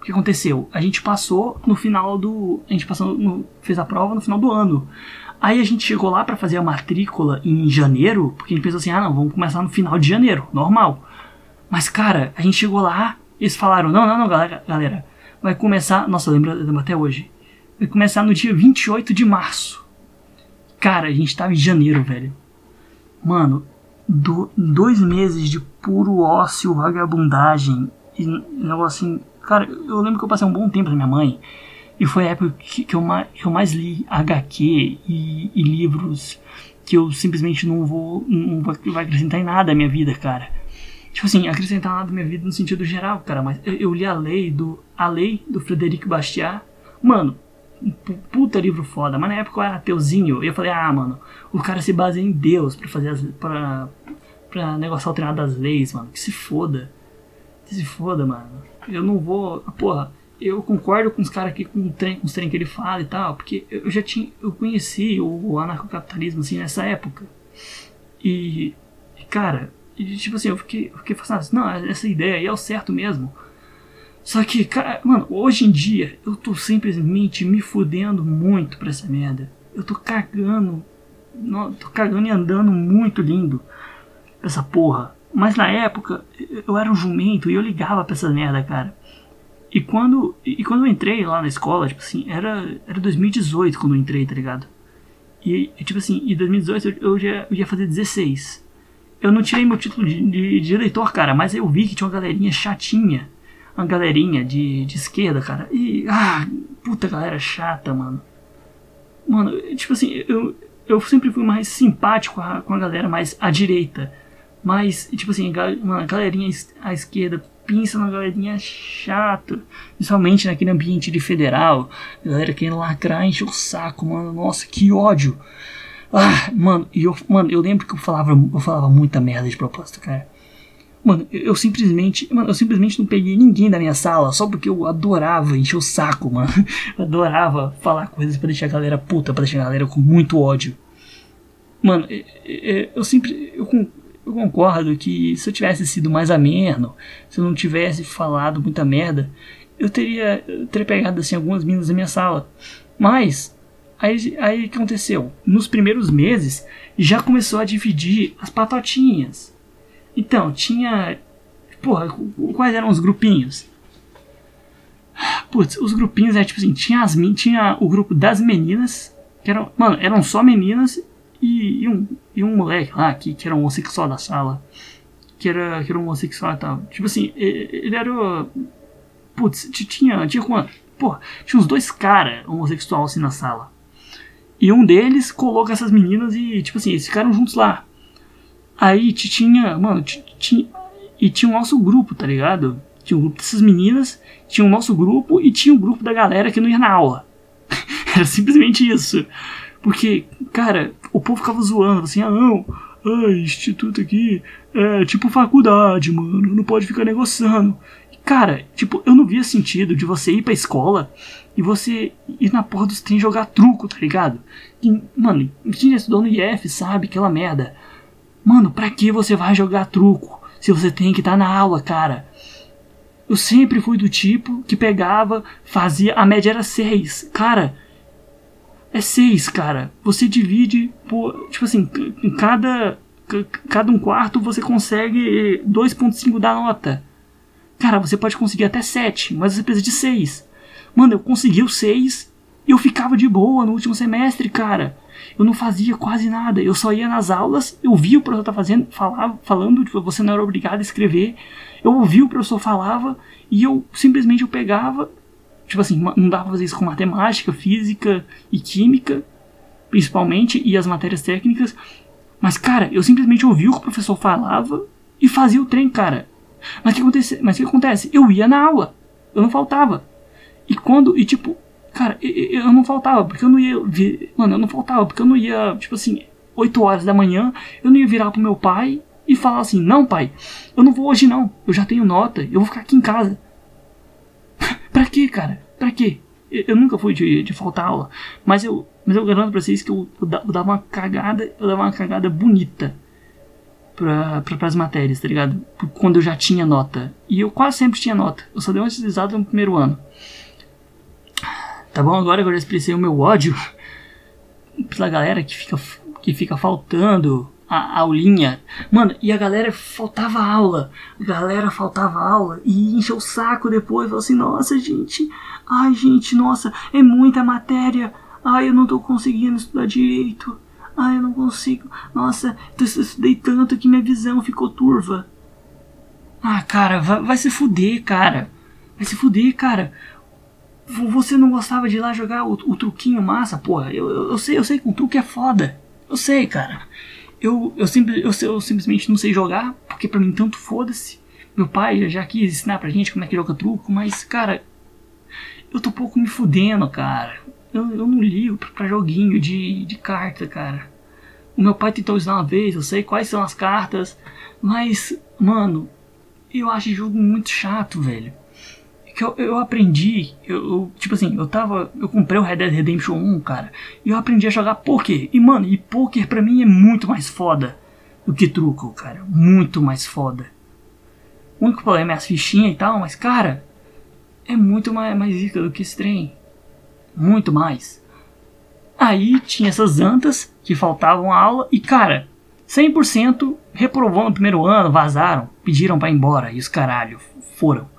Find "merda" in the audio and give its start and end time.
79.06-79.50, 88.30-88.62, 129.20-129.48, 148.84-149.28, 217.28-217.74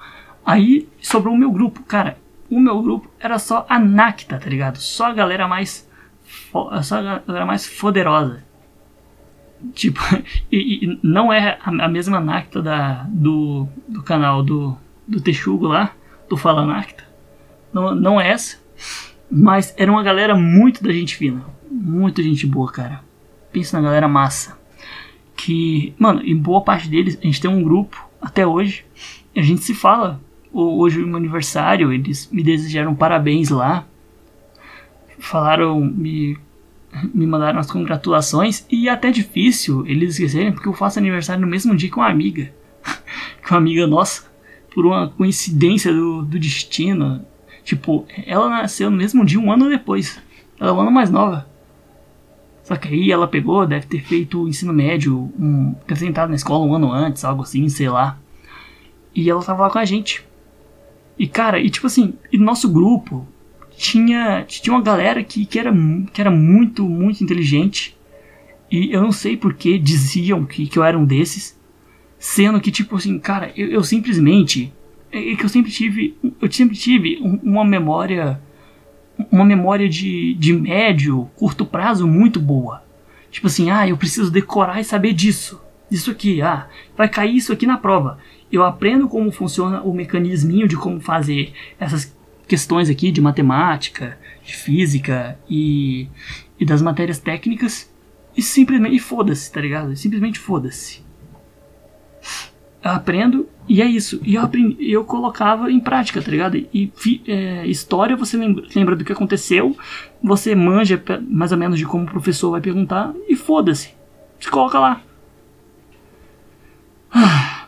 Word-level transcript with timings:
Aí 0.45 0.87
sobrou 1.01 1.33
o 1.33 1.37
meu 1.37 1.51
grupo, 1.51 1.83
cara. 1.83 2.17
O 2.49 2.59
meu 2.59 2.81
grupo 2.81 3.09
era 3.19 3.39
só 3.39 3.65
a 3.69 3.79
Nacta, 3.79 4.37
tá 4.37 4.49
ligado? 4.49 4.77
Só 4.77 5.07
a 5.07 5.13
galera 5.13 5.47
mais. 5.47 5.89
Só 6.83 6.97
a 6.97 7.19
galera 7.19 7.45
mais 7.45 7.67
poderosa. 7.67 8.43
Tipo, 9.73 10.01
e, 10.51 10.85
e, 10.85 10.99
não 11.01 11.31
é 11.31 11.57
a, 11.63 11.85
a 11.85 11.87
mesma 11.87 12.19
Nacta 12.19 12.61
da, 12.61 13.05
do, 13.09 13.67
do 13.87 14.03
canal 14.03 14.43
do, 14.43 14.77
do 15.07 15.21
Texugo 15.21 15.67
lá, 15.67 15.93
do 16.29 16.35
Fala 16.35 16.65
Nacta. 16.65 17.03
Não, 17.71 17.95
não 17.95 18.21
é 18.21 18.29
essa. 18.29 18.61
Mas 19.31 19.73
era 19.77 19.91
uma 19.91 20.03
galera 20.03 20.35
muito 20.35 20.83
da 20.83 20.91
gente 20.91 21.15
fina. 21.15 21.43
Muito 21.71 22.21
gente 22.21 22.45
boa, 22.45 22.71
cara. 22.71 23.03
Pensa 23.51 23.77
na 23.77 23.87
galera 23.87 24.07
massa. 24.07 24.57
Que, 25.35 25.93
mano, 25.97 26.21
em 26.23 26.37
boa 26.37 26.61
parte 26.61 26.87
deles, 26.87 27.17
a 27.19 27.25
gente 27.25 27.41
tem 27.41 27.49
um 27.49 27.63
grupo 27.63 28.07
até 28.21 28.45
hoje. 28.45 28.85
a 29.35 29.41
gente 29.41 29.63
se 29.63 29.73
fala. 29.73 30.21
Hoje, 30.53 30.99
no 30.99 31.07
meu 31.07 31.17
aniversário, 31.17 31.91
eles 31.91 32.29
me 32.31 32.43
desejaram 32.43 32.93
parabéns 32.93 33.49
lá. 33.49 33.87
Falaram, 35.17 35.79
me, 35.81 36.37
me 37.13 37.25
mandaram 37.25 37.59
as 37.59 37.71
congratulações. 37.71 38.65
E 38.69 38.87
é 38.87 38.91
até 38.91 39.11
difícil 39.11 39.85
eles 39.87 40.11
esquecerem, 40.11 40.51
porque 40.51 40.67
eu 40.67 40.73
faço 40.73 40.99
aniversário 40.99 41.41
no 41.41 41.47
mesmo 41.47 41.75
dia 41.75 41.89
com 41.89 42.01
uma 42.01 42.09
amiga. 42.09 42.53
com 43.47 43.55
uma 43.55 43.57
amiga 43.57 43.87
nossa. 43.87 44.31
Por 44.73 44.85
uma 44.85 45.09
coincidência 45.09 45.91
do, 45.91 46.23
do 46.23 46.39
destino 46.39 47.25
Tipo, 47.63 48.05
ela 48.25 48.49
nasceu 48.49 48.91
no 48.91 48.97
mesmo 48.97 49.25
dia, 49.25 49.39
um 49.39 49.51
ano 49.51 49.69
depois. 49.69 50.21
Ela 50.59 50.69
é 50.69 50.73
um 50.73 50.81
ano 50.81 50.91
mais 50.91 51.09
nova. 51.09 51.47
Só 52.63 52.75
que 52.75 52.87
aí 52.89 53.11
ela 53.11 53.27
pegou, 53.27 53.65
deve 53.65 53.87
ter 53.87 54.01
feito 54.01 54.43
o 54.43 54.47
ensino 54.47 54.73
médio, 54.73 55.31
um, 55.39 55.73
ter 55.87 56.05
entrado 56.05 56.29
na 56.29 56.35
escola 56.35 56.65
um 56.65 56.75
ano 56.75 56.91
antes, 56.91 57.23
algo 57.23 57.43
assim, 57.43 57.67
sei 57.69 57.89
lá. 57.89 58.17
E 59.15 59.29
ela 59.29 59.43
tava 59.43 59.63
lá 59.63 59.69
com 59.69 59.79
a 59.79 59.85
gente. 59.85 60.25
E 61.17 61.27
cara, 61.27 61.59
e 61.59 61.69
tipo 61.69 61.87
assim, 61.87 62.13
e 62.31 62.37
no 62.37 62.45
nosso 62.45 62.71
grupo 62.71 63.27
tinha, 63.77 64.43
tinha 64.47 64.73
uma 64.73 64.81
galera 64.81 65.23
que, 65.23 65.45
que, 65.45 65.59
era, 65.59 65.73
que 66.11 66.21
era 66.21 66.31
muito, 66.31 66.87
muito 66.87 67.23
inteligente. 67.23 67.97
E 68.71 68.91
eu 68.91 69.01
não 69.01 69.11
sei 69.11 69.37
porque 69.37 69.77
diziam 69.77 70.45
que, 70.45 70.67
que 70.67 70.77
eu 70.77 70.83
era 70.83 70.97
um 70.97 71.05
desses. 71.05 71.59
Sendo 72.17 72.59
que, 72.61 72.71
tipo 72.71 72.95
assim, 72.95 73.19
cara, 73.19 73.51
eu, 73.55 73.67
eu 73.67 73.83
simplesmente 73.83 74.73
é, 75.13 75.31
é 75.31 75.35
que 75.35 75.45
eu 75.45 75.49
sempre 75.49 75.71
tive, 75.71 76.17
eu 76.41 76.51
sempre 76.51 76.75
tive 76.75 77.19
uma 77.21 77.63
memória, 77.63 78.41
uma 79.31 79.45
memória 79.45 79.87
de, 79.87 80.33
de 80.33 80.51
médio, 80.51 81.29
curto 81.35 81.63
prazo 81.63 82.07
muito 82.07 82.39
boa. 82.39 82.83
Tipo 83.29 83.47
assim, 83.47 83.69
ah, 83.69 83.87
eu 83.87 83.95
preciso 83.95 84.31
decorar 84.31 84.81
e 84.81 84.83
saber 84.83 85.13
disso. 85.13 85.61
Isso 85.89 86.09
aqui, 86.09 86.41
ah, 86.41 86.67
vai 86.97 87.07
cair 87.07 87.35
isso 87.35 87.53
aqui 87.53 87.67
na 87.67 87.77
prova. 87.77 88.17
Eu 88.53 88.63
aprendo 88.63 89.07
como 89.07 89.31
funciona 89.31 89.81
o 89.81 89.93
mecanisminho 89.93 90.67
de 90.67 90.77
como 90.77 90.99
fazer 90.99 91.53
essas 91.79 92.15
questões 92.47 92.89
aqui 92.89 93.11
de 93.11 93.19
matemática, 93.19 94.17
de 94.45 94.55
física 94.55 95.37
e, 95.49 96.07
e 96.59 96.65
das 96.65 96.81
matérias 96.81 97.17
técnicas 97.17 97.91
e 98.37 98.41
simplesmente 98.41 98.99
foda-se, 98.99 99.51
tá 99.51 99.59
ligado? 99.59 99.95
Simplesmente 99.95 100.39
foda-se 100.39 101.03
eu 102.83 102.91
aprendo 102.91 103.47
e 103.67 103.81
é 103.81 103.85
isso. 103.85 104.19
E 104.23 104.35
eu, 104.35 104.41
aprendi, 104.41 104.91
eu 104.91 105.05
colocava 105.05 105.71
em 105.71 105.79
prática, 105.79 106.21
tá 106.21 106.29
ligado? 106.29 106.57
E 106.57 106.91
é, 107.27 107.65
história 107.65 108.15
você 108.15 108.35
lembra, 108.35 108.65
lembra, 108.75 108.95
do 108.95 109.05
que 109.05 109.13
aconteceu, 109.13 109.75
você 110.21 110.53
manja 110.53 111.01
mais 111.29 111.51
ou 111.53 111.57
menos 111.57 111.79
de 111.79 111.85
como 111.85 112.03
o 112.03 112.11
professor 112.11 112.51
vai 112.51 112.59
perguntar 112.59 113.13
e 113.29 113.35
foda-se. 113.35 113.93
Você 114.39 114.49
coloca 114.49 114.77
lá. 114.77 115.01
Ah, 117.09 117.62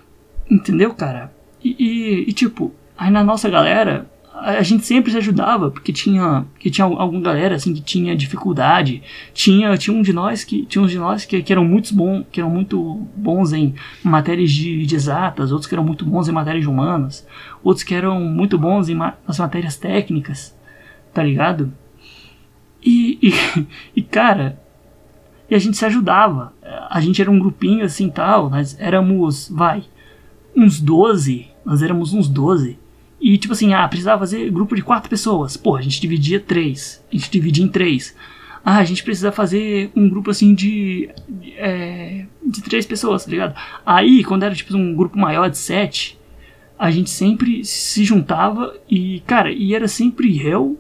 entendeu, 0.50 0.94
cara? 0.94 1.34
E, 1.64 1.76
e, 1.80 2.30
e, 2.30 2.34
tipo, 2.34 2.74
aí 2.98 3.10
na 3.10 3.24
nossa 3.24 3.50
galera, 3.50 4.10
a 4.34 4.62
gente 4.62 4.86
sempre 4.86 5.12
se 5.12 5.18
ajudava, 5.18 5.72
porque 5.72 5.94
tinha, 5.94 6.46
que 6.60 6.70
tinha 6.70 6.86
alguma 6.86 7.22
galera 7.22 7.56
assim 7.56 7.74
que 7.74 7.82
tinha 7.82 8.16
dificuldade. 8.16 9.02
Tinha, 9.34 9.76
tinha 9.78 9.96
um 9.96 10.02
de 10.02 10.14
nós 10.14 10.44
que 10.44 10.66
tinha 10.66 10.84
uns 10.84 10.92
de 10.92 11.00
nós 11.00 11.26
que, 11.26 11.42
que 11.42 11.52
eram 11.52 11.64
muito 11.64 11.96
bons, 11.96 12.26
que 12.32 12.40
eram 12.40 12.50
muito 12.50 13.08
bons 13.16 13.54
em 13.54 13.74
matérias 14.04 14.52
de, 14.52 14.86
de, 14.86 14.96
exatas, 14.96 15.52
outros 15.52 15.68
que 15.68 15.74
eram 15.74 15.84
muito 15.84 16.06
bons 16.06 16.28
em 16.28 16.32
matérias 16.32 16.64
de 16.64 16.70
humanas, 16.70 17.26
outros 17.64 17.84
que 17.84 17.96
eram 17.96 18.20
muito 18.20 18.58
bons 18.58 18.90
em 18.90 18.96
nas 18.96 19.40
matérias 19.40 19.78
técnicas, 19.78 20.56
tá 21.14 21.24
ligado? 21.24 21.74
E, 22.84 23.18
e, 23.22 23.68
e 23.96 24.02
cara, 24.04 24.60
e 25.50 25.56
a 25.56 25.60
gente 25.60 25.78
se 25.78 25.86
ajudava. 25.86 26.54
A 26.90 27.00
gente 27.00 27.22
era 27.22 27.32
um 27.32 27.40
grupinho 27.40 27.86
assim 27.86 28.10
tal, 28.10 28.50
nós 28.50 28.76
éramos, 28.80 29.50
vai, 29.50 29.84
uns 30.56 30.80
12 30.80 31.48
Nós 31.66 31.82
éramos 31.82 32.14
uns 32.14 32.28
12. 32.30 32.78
E 33.20 33.38
tipo 33.38 33.54
assim, 33.54 33.74
ah, 33.74 33.88
precisava 33.88 34.20
fazer 34.20 34.52
grupo 34.52 34.76
de 34.76 34.82
quatro 34.82 35.10
pessoas. 35.10 35.58
Pô, 35.58 35.76
a 35.76 35.82
gente 35.82 36.00
dividia 36.00 36.40
três. 36.40 37.04
A 37.12 37.16
gente 37.16 37.32
dividia 37.32 37.64
em 37.64 37.68
três. 37.68 38.16
Ah, 38.64 38.78
a 38.78 38.84
gente 38.84 39.04
precisa 39.04 39.32
fazer 39.32 39.92
um 39.96 40.10
grupo 40.10 40.32
assim 40.32 40.54
de. 40.54 41.10
É, 41.58 42.26
de 42.46 42.62
três 42.62 42.86
pessoas, 42.86 43.26
tá 43.26 43.32
ligado? 43.32 43.56
Aí, 43.86 44.24
quando 44.24 44.44
era 44.44 44.54
tipo 44.54 44.76
um 44.76 44.96
grupo 44.96 45.18
maior 45.18 45.50
de 45.50 45.58
sete, 45.58 46.20
a 46.78 46.92
gente 46.92 47.10
sempre 47.10 47.64
se 47.64 48.04
juntava 48.04 48.76
e, 48.90 49.22
cara, 49.22 49.52
e 49.52 49.74
era 49.74 49.88
sempre 49.88 50.46
eu, 50.46 50.78